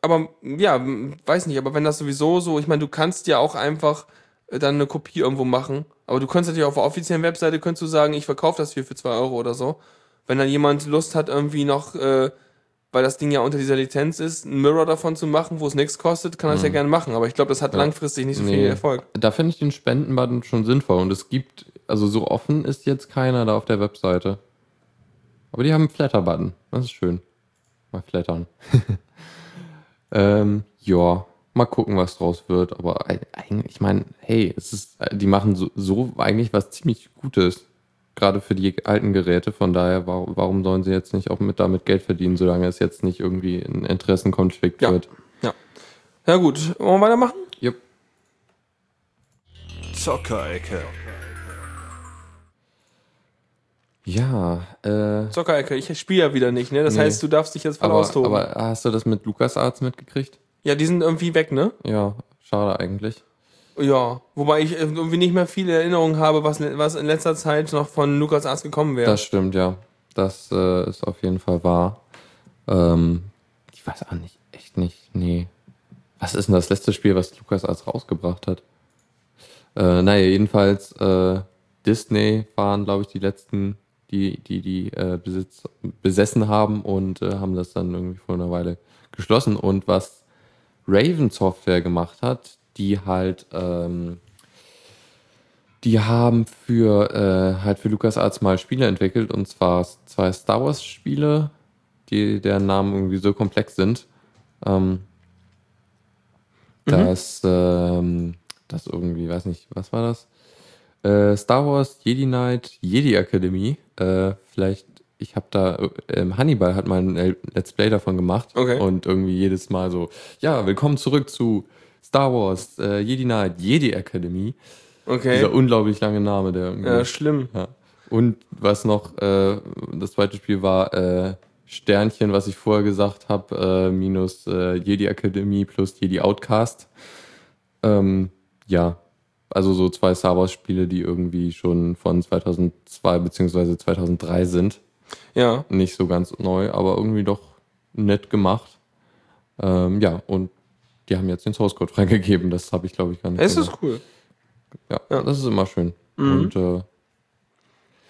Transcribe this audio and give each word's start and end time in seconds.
Aber 0.02 0.28
ja, 0.42 0.86
weiß 1.26 1.48
nicht, 1.48 1.58
aber 1.58 1.74
wenn 1.74 1.86
das 1.86 1.98
sowieso 1.98 2.42
so, 2.42 2.60
ich 2.60 2.68
meine, 2.68 2.82
du 2.82 2.90
kannst 2.90 3.28
ja 3.28 3.38
auch 3.38 3.56
einfach 3.56 4.08
dann 4.52 4.76
eine 4.76 4.88
Kopie 4.88 5.20
irgendwo 5.20 5.46
machen, 5.46 5.86
aber 6.06 6.20
du 6.20 6.28
könntest 6.28 6.50
natürlich 6.52 6.68
auf 6.68 6.76
der 6.76 6.84
offiziellen 6.84 7.24
Webseite 7.24 7.60
könntest 7.60 7.82
du 7.82 7.88
sagen, 7.88 8.14
ich 8.14 8.26
verkaufe 8.26 8.62
das 8.62 8.74
hier 8.74 8.84
für 8.84 8.96
2 8.96 9.10
Euro 9.10 9.36
oder 9.36 9.54
so. 9.54 9.80
Wenn 10.28 10.38
dann 10.38 10.48
jemand 10.48 10.86
Lust 10.86 11.16
hat, 11.16 11.28
irgendwie 11.30 11.66
noch, 11.66 11.96
äh, 11.96 12.30
weil 12.92 13.04
das 13.04 13.18
Ding 13.18 13.32
ja 13.32 13.40
unter 13.42 13.58
dieser 13.58 13.76
Lizenz 13.76 14.20
ist, 14.20 14.46
einen 14.46 14.62
Mirror 14.62 14.86
davon 14.86 15.16
zu 15.16 15.26
machen, 15.26 15.60
wo 15.60 15.68
es 15.68 15.74
nichts 15.76 15.98
kostet, 15.98 16.38
kann 16.38 16.52
er 16.52 16.54
das 16.54 16.64
ja 16.64 16.70
gerne 16.70 16.88
machen. 16.88 17.16
Aber 17.16 17.26
ich 17.28 17.34
glaube, 17.34 17.50
das 17.50 17.62
hat 17.64 17.74
Ja. 17.74 17.80
langfristig 17.80 18.26
nicht 18.28 18.38
so 18.38 18.44
Nee. 18.44 18.54
viel 18.56 18.66
Erfolg. 18.68 19.04
da 19.14 19.32
finde 19.32 19.50
ich 19.50 19.60
den 19.60 19.72
Spendenbutton 19.72 20.44
schon 20.44 20.64
sinnvoll. 20.66 21.02
Und 21.02 21.12
es 21.12 21.28
gibt, 21.30 21.66
also 21.88 22.06
so 22.08 22.28
offen 22.28 22.64
ist 22.66 22.86
jetzt 22.86 23.10
keiner 23.10 23.46
da 23.46 23.58
auf 23.58 23.66
der 23.66 23.80
Webseite. 23.80 24.38
Aber 25.52 25.64
die 25.64 25.74
haben 25.74 25.82
einen 25.82 25.90
Flatter-Button. 25.90 26.54
Das 26.72 26.86
ist 26.86 26.92
schön. 26.92 27.22
Mal 27.92 28.04
flattern. 28.04 28.46
ähm, 30.12 30.64
ja, 30.80 31.26
mal 31.54 31.66
gucken, 31.66 31.98
was 31.98 32.18
draus 32.18 32.44
wird. 32.48 32.78
Aber 32.80 33.10
ei- 33.10 33.20
eigentlich, 33.32 33.72
ich 33.76 33.82
meine, 33.82 34.06
hey, 34.20 34.54
es 34.58 34.74
ist, 34.74 34.98
die 35.12 35.28
machen 35.28 35.56
so, 35.56 35.70
so 35.76 36.14
eigentlich 36.18 36.54
was 36.54 36.72
ziemlich 36.72 37.10
Gutes. 37.16 37.66
Gerade 38.16 38.42
für 38.42 38.54
die 38.54 38.86
alten 38.86 39.12
Geräte. 39.14 39.52
Von 39.52 39.74
daher, 39.74 40.06
warum, 40.06 40.36
warum 40.38 40.64
sollen 40.64 40.84
sie 40.84 40.92
jetzt 40.92 41.14
nicht 41.16 41.32
auch 41.32 41.40
mit 41.40 41.60
damit 41.60 41.86
Geld 41.86 42.04
verdienen, 42.04 42.38
solange 42.38 42.68
es 42.68 42.78
jetzt 42.80 43.04
nicht 43.04 43.20
irgendwie 43.20 43.60
ein 43.62 43.86
Interessenkonflikt 43.86 44.82
Ja. 44.82 44.92
wird? 44.92 45.10
Ja 46.26 46.38
gut, 46.38 46.80
wollen 46.80 47.02
wir 47.02 47.08
weitermachen? 47.08 47.34
Jupp. 47.60 47.76
Zockerecke. 49.94 50.82
Ja, 54.06 54.68
äh, 54.84 55.30
Zockerecke, 55.32 55.76
ich 55.76 55.98
spiele 55.98 56.20
ja 56.24 56.34
wieder 56.34 56.52
nicht, 56.52 56.72
ne? 56.72 56.84
Das 56.84 56.96
Nee. 56.96 57.02
heißt, 57.02 57.24
du 57.24 57.28
darfst 57.28 57.56
dich 57.56 57.64
jetzt 57.64 57.78
voll 57.80 57.90
aber, 57.90 58.00
austoben. 58.00 58.34
aber 58.34 58.54
hast 58.56 58.84
du 58.86 58.92
das 58.92 59.06
mit 59.06 59.26
LucasArts 59.26 59.82
mitgekriegt? 59.82 60.40
Ja, 60.64 60.76
die 60.76 60.86
sind 60.86 61.02
irgendwie 61.02 61.34
weg, 61.34 61.52
ne? 61.52 61.72
Ja, 61.86 62.16
schade 62.42 62.80
eigentlich. 62.80 63.24
Ja, 63.78 64.22
wobei 64.36 64.62
ich 64.62 64.74
irgendwie 64.74 65.18
nicht 65.18 65.34
mehr 65.34 65.48
viele 65.48 65.74
Erinnerungen 65.74 66.18
habe, 66.18 66.44
was, 66.44 66.60
was 66.60 66.96
in 66.96 67.06
letzter 67.06 67.36
Zeit 67.36 67.74
noch 67.74 67.88
von 67.88 68.20
Lukas 68.20 68.46
Arzt 68.46 68.64
gekommen 68.64 68.96
wäre. 68.96 69.10
Das 69.10 69.22
stimmt, 69.24 69.56
ja. 69.56 69.78
Das 70.14 70.52
äh, 70.52 70.88
ist 70.88 71.06
auf 71.06 71.22
jeden 71.24 71.40
Fall 71.40 71.64
wahr. 71.64 72.02
Ähm, 72.68 73.24
ich 73.74 73.86
weiß 73.86 74.08
auch 74.08 74.12
nicht, 74.12 74.38
echt 74.52 74.78
nicht, 74.78 75.10
nee. 75.14 75.48
Was 76.20 76.36
ist 76.36 76.48
denn 76.48 76.56
das 76.56 76.70
letzte 76.70 76.94
Spiel, 76.94 77.16
was 77.16 77.38
LucasArts 77.38 77.88
rausgebracht 77.88 78.48
hat? 78.48 78.62
Äh, 79.76 80.02
naja, 80.04 80.26
jedenfalls 80.26 80.92
äh, 80.94 81.42
Disney 81.86 82.46
waren, 82.56 82.86
glaube 82.86 83.02
ich, 83.02 83.08
die 83.08 83.20
letzten, 83.20 83.78
die 84.12 84.40
die, 84.40 84.62
die 84.62 84.94
äh, 84.94 85.20
Besitz, 85.22 85.64
besessen 86.02 86.48
haben 86.48 86.82
und 86.82 87.22
äh, 87.22 87.36
haben 87.40 87.56
das 87.56 87.74
dann 87.74 87.94
irgendwie 87.94 88.20
vor 88.20 88.36
einer 88.36 88.52
Weile 88.52 88.78
geschlossen. 89.12 89.56
Und 89.56 89.88
was 89.88 90.23
Raven 90.88 91.30
Software 91.30 91.82
gemacht 91.82 92.22
hat, 92.22 92.58
die 92.78 93.00
halt 93.00 93.46
ähm, 93.52 94.20
die 95.84 96.00
haben 96.00 96.46
für 96.46 97.14
äh, 97.14 97.64
halt 97.64 97.80
für 97.80 97.90
LucasArts 97.90 98.42
mal 98.42 98.58
Spiele 98.58 98.88
entwickelt 98.88 99.32
und 99.32 99.48
zwar 99.48 99.86
zwei 100.06 100.32
Star 100.32 100.64
Wars 100.64 100.84
Spiele, 100.84 101.52
die 102.10 102.40
deren 102.40 102.66
Namen 102.66 102.94
irgendwie 102.94 103.18
so 103.18 103.34
komplex 103.34 103.76
sind, 103.76 104.06
ähm, 104.66 105.02
dass 106.86 107.42
ähm, 107.44 108.36
das 108.68 108.88
irgendwie, 108.88 109.30
weiß 109.30 109.46
nicht, 109.46 109.68
was 109.70 109.94
war 109.94 110.08
das? 110.08 110.28
Äh, 111.04 111.36
Star 111.38 111.66
Wars 111.66 112.00
Jedi 112.04 112.26
Knight 112.26 112.78
Jedi 112.82 113.16
Academy. 113.16 113.78
Äh, 113.98 114.34
vielleicht, 114.52 114.88
ich 115.24 115.36
habe 115.36 115.48
da, 115.50 115.76
äh, 115.76 115.90
ähm, 116.20 116.38
Hannibal 116.38 116.76
hat 116.76 116.88
mal 116.88 117.00
ein 117.02 117.36
Let's 117.54 117.72
Play 117.74 117.90
davon 117.90 118.18
gemacht 118.18 118.50
Okay. 118.56 118.80
und 118.80 119.06
irgendwie 119.06 119.36
jedes 119.38 119.70
Mal 119.70 119.90
so, 119.90 120.10
ja, 120.40 120.66
willkommen 120.66 120.98
zurück 120.98 121.30
zu 121.30 121.66
Star 122.04 122.32
Wars 122.34 122.78
äh, 122.78 123.00
Jedi 123.00 123.24
Knight 123.24 123.60
Jedi 123.60 123.92
Academy. 123.94 124.54
okay. 125.06 125.36
Dieser 125.38 125.54
unglaublich 125.54 126.00
lange 126.02 126.20
Name, 126.20 126.52
der 126.52 126.66
irgendwie. 126.66 126.90
Ja, 126.90 127.06
schlimm. 127.06 127.48
Ja. 127.54 127.70
Und 128.10 128.36
was 128.52 128.84
noch, 128.86 129.18
äh, 129.20 129.58
das 129.94 130.12
zweite 130.12 130.36
Spiel 130.38 130.62
war 130.62 130.94
äh, 130.94 131.36
Sternchen, 131.66 132.34
was 132.34 132.48
ich 132.48 132.56
vorher 132.58 132.84
gesagt 132.84 133.30
habe, 133.30 133.88
äh, 133.88 133.92
minus 133.92 134.46
äh, 134.46 134.76
Jedi 134.76 135.08
Academy 135.08 135.64
plus 135.66 136.00
Jedi 136.00 136.20
Outcast. 136.20 136.90
Ähm, 137.82 138.30
ja, 138.68 138.98
also 139.50 139.74
so 139.74 139.90
zwei 139.90 140.14
Star 140.14 140.38
Wars 140.38 140.52
Spiele, 140.52 140.88
die 140.88 141.02
irgendwie 141.02 141.52
schon 141.54 141.96
von 141.96 142.22
2002 142.22 143.20
beziehungsweise 143.20 143.78
2003 143.78 144.46
sind. 144.46 144.82
Ja. 145.36 145.66
Nicht 145.70 145.96
so 145.96 146.08
ganz 146.08 146.38
neu, 146.40 146.72
aber 146.72 146.98
irgendwie 146.98 147.24
doch 147.24 147.42
nett 147.94 148.30
gemacht. 148.30 148.80
Ähm, 149.62 150.02
ja, 150.02 150.22
und 150.28 150.50
die 151.10 151.18
haben 151.18 151.30
jetzt 151.30 151.46
den 151.46 151.54
Source 151.54 151.76
Code 151.76 151.92
freigegeben. 151.94 152.50
Das 152.50 152.72
habe 152.72 152.86
ich, 152.86 152.94
glaube 152.94 153.14
ich, 153.14 153.22
gar 153.22 153.30
nicht. 153.32 153.42
Es 153.42 153.58
ist 153.58 153.72
cool. 153.82 154.00
ja, 154.90 155.00
ja. 155.10 155.22
Mhm. 155.22 155.26
das 155.26 155.40
ist 155.40 155.46
immer 155.46 155.66
schön. 155.66 155.94
Und 156.18 156.56
äh, 156.56 156.82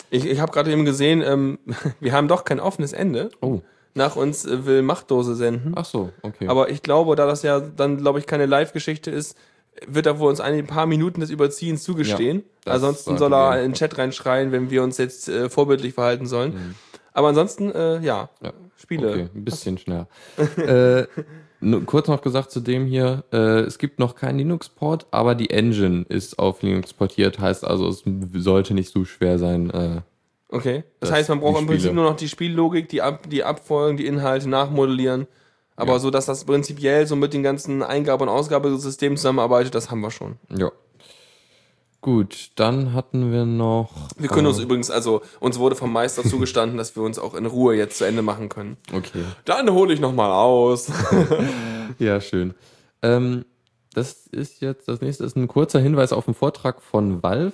Ich, 0.09 0.25
ich 0.25 0.39
habe 0.39 0.51
gerade 0.51 0.71
eben 0.71 0.85
gesehen, 0.85 1.21
ähm, 1.25 1.59
wir 1.99 2.13
haben 2.13 2.27
doch 2.27 2.43
kein 2.43 2.59
offenes 2.59 2.93
Ende. 2.93 3.29
oh, 3.41 3.61
Nach 3.93 4.15
uns 4.15 4.45
äh, 4.45 4.65
will 4.65 4.81
Machtdose 4.81 5.35
senden. 5.35 5.73
ach 5.75 5.85
so, 5.85 6.11
okay. 6.21 6.47
Aber 6.47 6.69
ich 6.69 6.83
glaube, 6.83 7.15
da 7.15 7.25
das 7.25 7.43
ja 7.43 7.59
dann, 7.59 7.97
glaube 7.97 8.19
ich, 8.19 8.27
keine 8.27 8.45
Live-Geschichte 8.45 9.09
ist, 9.11 9.37
wird 9.87 10.05
er 10.05 10.19
wohl 10.19 10.29
uns 10.29 10.39
ein 10.39 10.67
paar 10.67 10.85
Minuten 10.85 11.21
des 11.21 11.31
Überziehens 11.31 11.81
zugestehen. 11.83 12.43
Ja, 12.65 12.73
ansonsten 12.73 13.17
soll 13.17 13.33
er 13.33 13.57
in 13.63 13.71
den 13.71 13.73
Chat 13.73 13.97
reinschreien, 13.97 14.51
wenn 14.51 14.69
wir 14.69 14.83
uns 14.83 14.97
jetzt 14.99 15.29
äh, 15.29 15.49
vorbildlich 15.49 15.95
verhalten 15.95 16.27
sollen. 16.27 16.75
Aber 17.13 17.27
ansonsten, 17.29 17.71
äh, 17.71 17.99
ja. 17.99 18.29
Ja. 18.41 18.53
Spiele. 18.75 19.09
Okay, 19.11 19.29
ein 19.33 19.45
bisschen 19.45 19.77
schneller. 19.77 20.07
äh, 20.57 21.05
nur 21.61 21.85
kurz 21.85 22.07
noch 22.07 22.21
gesagt 22.21 22.51
zu 22.51 22.59
dem 22.59 22.85
hier, 22.85 23.23
äh, 23.31 23.61
es 23.61 23.77
gibt 23.77 23.99
noch 23.99 24.15
keinen 24.15 24.39
Linux-Port, 24.39 25.05
aber 25.11 25.35
die 25.35 25.49
Engine 25.51 26.05
ist 26.09 26.37
auf 26.39 26.61
Linux 26.61 26.91
portiert, 26.93 27.39
heißt 27.39 27.63
also, 27.65 27.87
es 27.87 28.03
sollte 28.35 28.73
nicht 28.73 28.91
so 28.91 29.05
schwer 29.05 29.37
sein. 29.39 29.69
Äh, 29.69 30.01
Okay. 30.49 30.83
Das, 30.99 31.11
heißt, 31.11 31.29
man 31.29 31.39
braucht 31.39 31.59
im 31.61 31.65
Prinzip 31.65 31.85
Spiele. 31.85 31.95
nur 31.95 32.03
noch 32.11 32.15
die 32.15 32.27
Spiellogik, 32.27 32.87
die, 32.89 33.01
Ab 33.01 33.27
die 33.27 33.43
Abfolgen, 33.43 33.97
die 33.97 34.05
Inhalte 34.05 34.47
nachmodellieren. 34.47 35.25
Aber 35.75 35.93
Ja. 35.93 35.99
so, 35.99 36.11
dass 36.11 36.27
das 36.27 36.45
prinzipiell 36.45 37.07
so 37.07 37.15
mit 37.15 37.33
den 37.33 37.41
ganzen 37.41 37.81
Eingabe- 37.81 38.21
und 38.21 38.29
Ausgabesystemen 38.29 39.17
zusammenarbeitet, 39.17 39.73
das 39.73 39.89
haben 39.89 40.01
wir 40.01 40.11
schon. 40.11 40.35
ja. 40.55 40.71
Gut, 42.03 42.51
dann 42.55 42.91
hatten 42.91 43.31
wir 43.31 43.45
noch. 43.45 43.89
Wir 44.17 44.27
können 44.27 44.47
uns 44.47 44.59
äh, 44.59 44.63
übrigens, 44.63 44.91
also 44.91 45.21
uns 45.39 45.57
wurde 45.57 45.77
vom 45.77 45.93
Meister 45.93 46.21
zugestanden, 46.29 46.77
dass 46.77 46.97
wir 46.97 47.03
uns 47.03 47.17
auch 47.17 47.33
in 47.33 47.45
Ruhe 47.45 47.75
jetzt 47.77 47.97
zu 47.97 48.03
Ende 48.03 48.21
machen 48.21 48.49
können. 48.49 48.75
Okay. 48.93 49.23
Dann 49.45 49.71
hole 49.71 49.93
ich 49.93 50.01
nochmal 50.01 50.31
aus. 50.31 50.91
Ja, 51.99 52.19
schön. 52.21 52.55
Ähm, 53.03 53.45
das 53.93 54.25
ist 54.27 54.61
jetzt, 54.61 54.87
das 54.87 55.01
nächste 55.01 55.25
ist 55.25 55.35
ein 55.35 55.47
kurzer 55.47 55.79
Hinweis 55.79 56.11
auf 56.11 56.27
einen 56.27 56.33
Vortrag 56.33 56.81
von 56.81 57.21
Valve, 57.21 57.53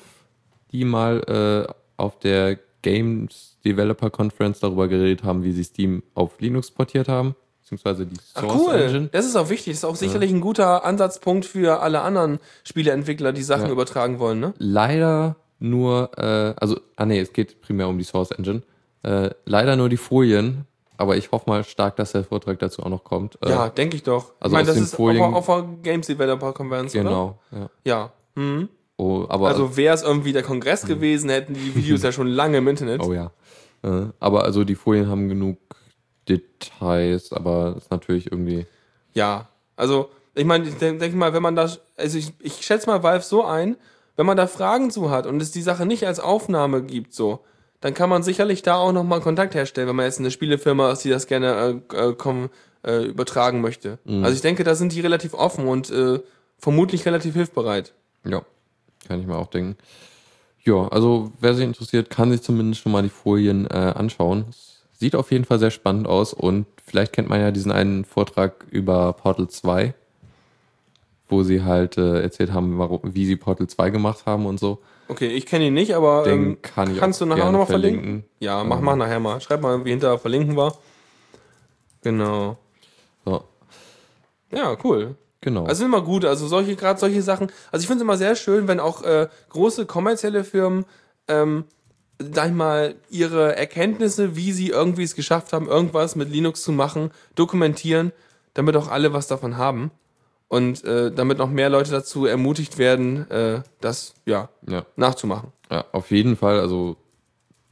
die 0.72 0.86
mal 0.86 1.68
äh, 1.68 1.74
auf 1.98 2.20
der 2.20 2.58
Games 2.82 3.58
Developer 3.66 4.10
Conference 4.10 4.60
darüber 4.60 4.88
geredet 4.88 5.24
haben, 5.24 5.44
wie 5.44 5.52
sie 5.52 5.64
Steam 5.64 6.04
auf 6.14 6.40
Linux 6.40 6.72
portiert 6.72 7.10
haben, 7.10 7.36
beziehungsweise 7.70 8.06
die 8.06 8.16
Ach, 8.36 8.42
Source 8.42 8.62
cool. 8.68 8.76
Engine. 8.76 9.10
Das 9.12 9.26
ist 9.26 9.36
auch 9.36 9.50
wichtig. 9.50 9.74
Das 9.74 9.80
ist 9.80 9.86
auch 9.86 9.96
sicherlich 9.96 10.32
ein 10.32 10.42
guter 10.42 10.84
Ansatzpunkt 10.86 11.46
für 11.46 11.82
alle 11.82 12.02
anderen 12.02 12.40
Spieleentwickler, 12.64 13.32
die 13.34 13.44
Sachen 13.44 13.68
Ja. 13.68 13.72
übertragen 13.72 14.20
wollen, 14.20 14.40
ne? 14.40 14.54
Leider 14.58 15.36
nur, 15.60 16.12
äh, 16.18 16.54
also, 16.60 16.80
ah 16.96 17.06
nee, 17.06 17.20
es 17.20 17.34
geht 17.34 17.62
primär 17.62 17.88
um 17.88 17.98
die 17.98 18.04
Source 18.04 18.32
Engine. 18.32 18.62
Äh, 19.04 19.30
leider 19.46 19.76
nur 19.76 19.90
die 19.90 19.98
Folien 19.98 20.66
aber 20.98 21.16
ich 21.16 21.32
hoffe 21.32 21.50
mal 21.50 21.64
stark, 21.64 21.96
dass 21.96 22.12
der 22.12 22.26
Vortrag 22.26 22.60
dazu 22.60 22.84
auch 22.84 22.90
noch 22.90 23.06
kommt. 23.06 23.38
Äh, 23.42 23.52
Ja, 23.52 23.70
denke 23.70 23.96
ich 23.96 24.04
doch. 24.04 24.34
also 24.42 24.48
ich 24.48 24.52
meine, 24.52 24.68
das 24.68 24.76
ist 24.76 24.96
Folien- 24.96 25.24
auf, 25.34 25.46
der- 25.46 25.66
Games 25.82 26.08
Developer 26.08 26.52
Conference, 26.52 26.94
oder? 26.94 27.04
genau. 27.06 27.40
Ja. 27.54 27.70
Ja. 27.86 28.12
Mhm. 28.36 28.68
Oh, 28.98 29.24
Also 29.30 29.78
wäre 29.78 29.96
es 29.96 30.04
irgendwie 30.04 30.34
der 30.34 30.44
Kongress 30.44 30.86
gewesen, 30.86 31.30
hätten 31.30 31.54
die 31.54 31.74
Videos 31.74 32.04
ja 32.04 32.12
schon 32.12 32.28
lange 32.28 32.58
im 32.58 32.68
Internet. 32.68 33.02
oh 33.02 33.14
ja. 33.14 33.32
Äh, 33.82 34.08
aber 34.20 34.44
also 34.44 34.66
die 34.66 34.76
Folien 34.76 35.08
haben 35.08 35.30
genug 35.30 35.58
Details, 36.30 37.34
aber 37.34 37.76
ist 37.78 37.92
natürlich 37.92 38.32
irgendwie. 38.32 38.66
Ja, 39.14 39.50
also 39.76 40.10
ich 40.36 40.46
meine, 40.46 40.68
ich 40.68 40.76
denke 40.76 41.00
denk 41.00 41.16
mal, 41.16 41.34
wenn 41.34 41.44
man 41.44 41.56
da, 41.56 41.70
also 41.98 42.18
ich, 42.18 42.34
ich 42.40 42.66
schätze 42.66 42.88
mal 42.88 43.04
Valve 43.04 43.24
so 43.24 43.44
ein, 43.44 43.76
wenn 44.16 44.26
man 44.26 44.38
da 44.38 44.48
Fragen 44.48 44.92
zu 44.92 45.10
hat 45.10 45.26
und 45.26 45.42
es 45.42 45.52
die 45.52 45.62
Sache 45.62 45.86
nicht 45.86 46.06
als 46.06 46.20
Aufnahme 46.20 46.84
gibt, 46.84 47.14
so, 47.14 47.40
dann 47.82 47.94
kann 47.94 48.10
man 48.10 48.24
sicherlich 48.24 48.62
da 48.62 48.76
auch 48.76 48.92
nochmal 48.92 49.22
Kontakt 49.22 49.56
herstellen, 49.56 49.88
wenn 49.88 49.96
man 49.96 50.06
jetzt 50.06 50.20
eine 50.20 50.32
Spielefirma 50.32 50.92
ist, 50.92 51.04
die 51.04 51.10
das 51.10 51.28
gerne 51.28 51.82
äh, 51.92 51.96
äh, 51.96 52.16
komm, 52.18 52.50
äh, 52.86 53.06
übertragen 53.06 53.62
möchte. 53.62 54.00
Also 54.06 54.36
ich 54.36 54.42
denke, 54.42 54.64
da 54.64 54.76
sind 54.76 54.94
die 54.94 55.02
relativ 55.02 55.34
offen 55.34 55.68
und 55.68 55.90
äh, 55.90 56.20
vermutlich 56.58 57.06
relativ 57.06 57.34
hilfbereit. 57.34 57.94
Ja, 58.26 58.44
kann 59.08 59.22
ich 59.22 59.28
mir 59.28 59.38
auch 59.38 59.48
denken. 59.48 59.78
Ja, 60.64 60.88
also 60.90 61.32
wer 61.40 61.54
sich 61.54 61.66
interessiert, 61.66 62.10
kann 62.10 62.32
sich 62.32 62.42
zumindest 62.42 62.82
schon 62.82 62.92
mal 62.92 63.02
die 63.02 63.10
Folien 63.10 63.66
äh, 63.68 63.94
anschauen. 63.96 64.46
Es 64.50 64.69
sieht 65.00 65.16
auf 65.16 65.32
jeden 65.32 65.46
Fall 65.46 65.60
sehr 65.60 65.72
spannend 65.72 66.08
aus 66.08 66.34
und 66.34 66.66
vielleicht 66.86 67.14
kennt 67.14 67.30
man 67.30 67.40
ja 67.40 67.52
diesen 67.52 67.72
einen 67.72 68.04
Vortrag 68.06 68.66
über 68.70 69.14
Portal 69.14 69.48
2, 69.48 69.94
wo 71.30 71.44
sie 71.44 71.64
halt 71.64 71.98
äh, 71.98 72.22
erzählt 72.22 72.52
haben, 72.52 72.78
warum, 72.78 73.00
wie 73.04 73.26
sie 73.26 73.36
Portal 73.38 73.68
2 73.68 73.90
gemacht 73.92 74.26
haben 74.26 74.46
und 74.46 74.60
so. 74.60 74.80
Okay, 75.08 75.28
ich 75.28 75.46
kenne 75.46 75.68
ihn 75.68 75.74
nicht, 75.74 75.96
aber 75.96 76.24
Den 76.24 76.44
ähm, 76.44 76.62
kann 76.62 76.92
ich 76.92 77.00
kannst 77.00 77.22
du 77.22 77.26
nachher 77.26 77.46
nochmal 77.52 77.66
verlinken? 77.66 78.02
verlinken. 78.04 78.30
Ja, 78.40 78.64
mach 78.64 78.82
mal 78.82 78.96
nachher 78.96 79.20
mal. 79.20 79.40
Schreib 79.42 79.62
mal, 79.62 79.84
wie 79.86 79.90
hinterher 79.92 80.20
verlinken 80.20 80.56
war. 80.56 80.76
Genau. 82.04 82.58
So, 83.26 83.44
Ja, 84.52 84.76
cool. 84.84 85.16
genau. 85.42 85.66
Also 85.66 85.86
immer 85.86 86.02
gut, 86.02 86.26
also 86.26 86.48
solche, 86.48 86.76
gerade 86.76 87.00
solche 87.00 87.22
Sachen. 87.22 87.52
Also 87.72 87.84
ich 87.84 87.88
finde 87.88 88.02
es 88.02 88.04
immer 88.04 88.18
sehr 88.18 88.36
schön, 88.36 88.68
wenn 88.68 88.80
auch 88.80 89.02
äh, 89.04 89.28
große 89.50 89.86
kommerzielle 89.86 90.44
Firmen, 90.44 90.86
ähm, 91.28 91.66
sag 92.20 92.48
ich 92.50 92.54
mal, 92.54 92.96
ihre 93.10 93.56
Erkenntnisse, 93.56 94.36
wie 94.36 94.52
sie 94.52 94.70
irgendwie 94.70 95.04
es 95.04 95.16
geschafft 95.16 95.54
haben, 95.54 95.68
irgendwas 95.68 96.16
mit 96.16 96.30
Linux 96.30 96.62
zu 96.62 96.72
machen, 96.72 97.12
dokumentieren, 97.36 98.12
damit 98.54 98.76
auch 98.76 98.90
alle 98.90 99.14
was 99.14 99.28
davon 99.28 99.58
haben. 99.58 99.92
Und 100.50 100.84
äh, 100.84 101.12
damit 101.12 101.38
noch 101.38 101.50
mehr 101.50 101.70
Leute 101.70 101.92
dazu 101.92 102.26
ermutigt 102.26 102.80
werden, 102.80 103.30
äh, 103.30 103.62
das 103.82 104.16
ja 104.26 104.50
ja. 104.68 104.84
nachzumachen. 104.96 105.52
ja, 105.70 105.86
auf 105.92 106.10
jeden 106.10 106.36
Fall, 106.36 106.60
also 106.60 106.98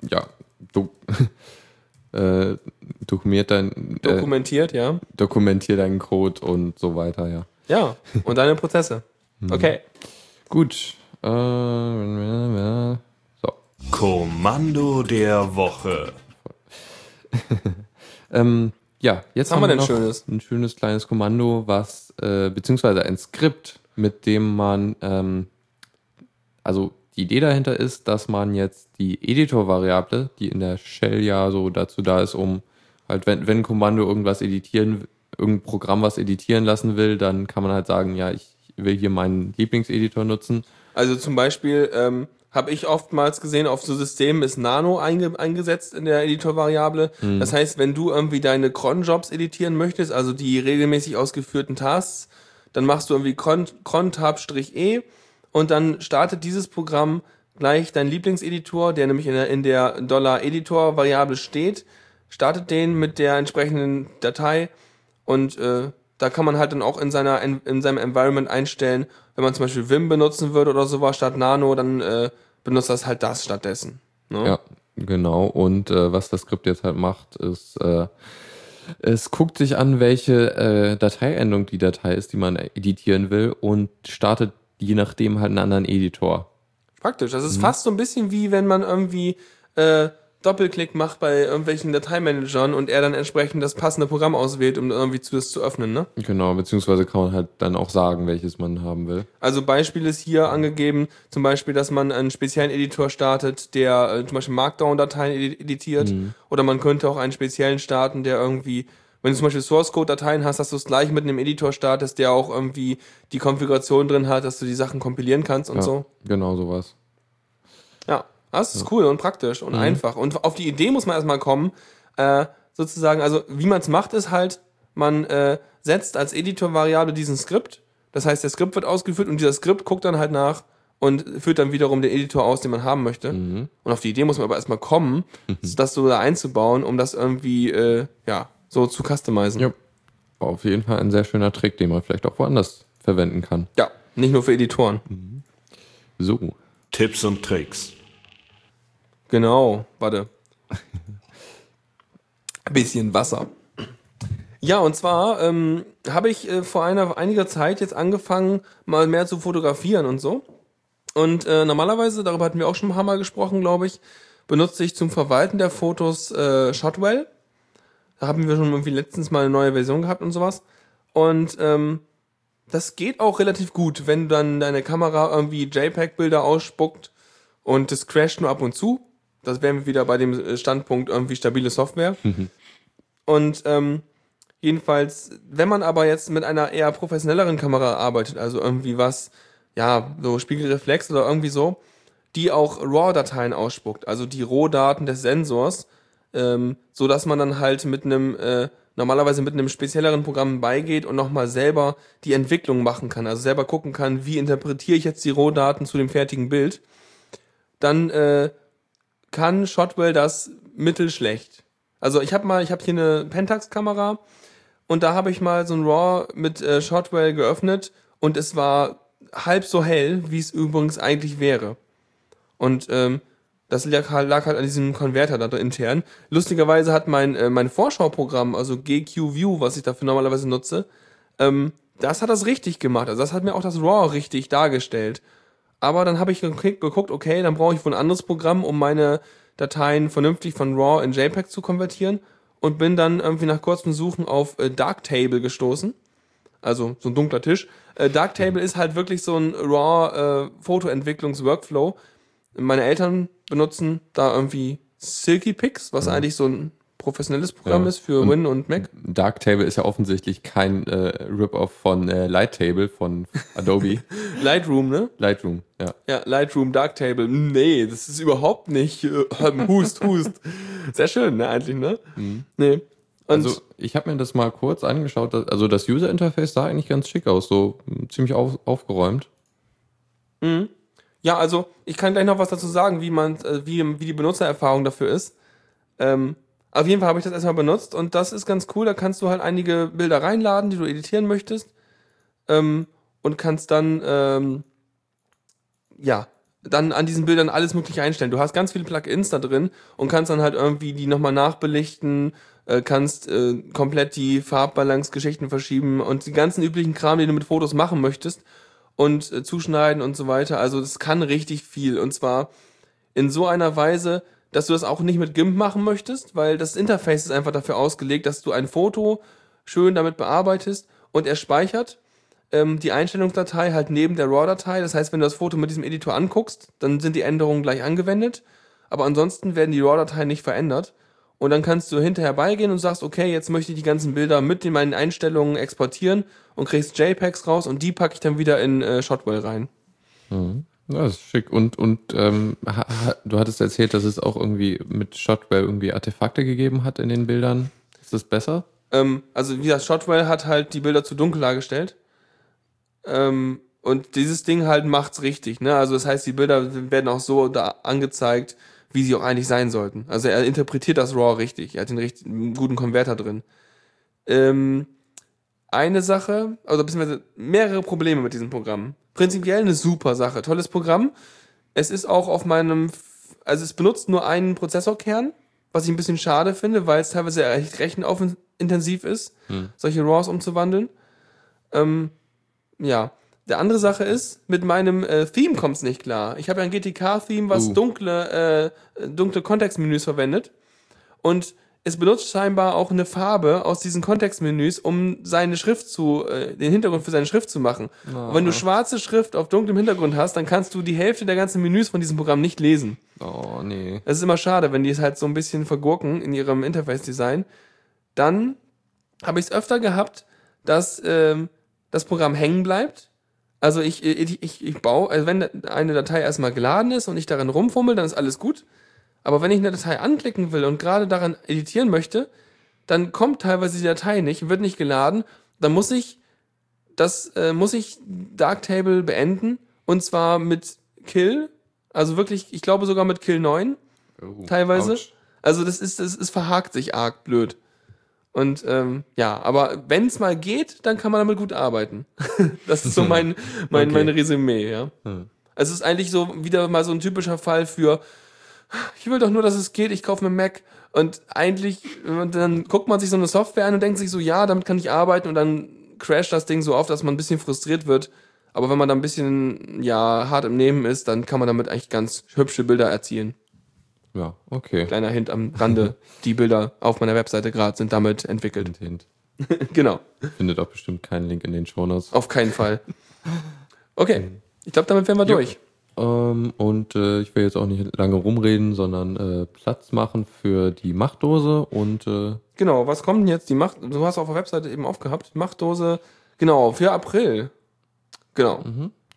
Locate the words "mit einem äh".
197.86-198.70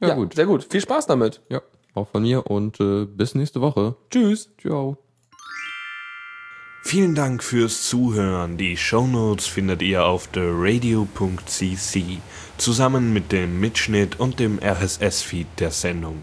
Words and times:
ja, 0.01 0.14
gut. 0.14 0.35
Sehr 0.35 0.47
gut. 0.47 0.66
Viel 0.70 0.81
Spaß 0.81 1.07
damit. 1.07 1.43
Ja, 1.51 1.61
auch 1.95 2.09
von 2.09 2.22
mir 2.22 2.47
und 2.47 2.81
äh, 2.81 3.05
bis 3.05 3.35
nächste 3.35 3.61
Woche. 3.61 3.97
Tschüss. 4.11 4.51
Ciao. 4.61 4.97
Vielen 6.83 7.14
Dank 7.14 7.43
fürs 7.43 7.89
Zuhören. 7.89 8.57
Die 8.57 8.76
Shownotes 8.76 9.47
findet 9.47 9.83
ihr 9.83 10.05
auf 10.05 10.28
theradio.cc 10.28 12.03
zusammen 12.57 13.12
mit 13.12 13.33
dem 13.33 13.61
Mitschnitt 13.61 14.18
und 14.18 14.41
dem 14.41 14.59
RSS-Feed 14.59 15.47
der 15.59 15.70
Sendung. 15.70 16.22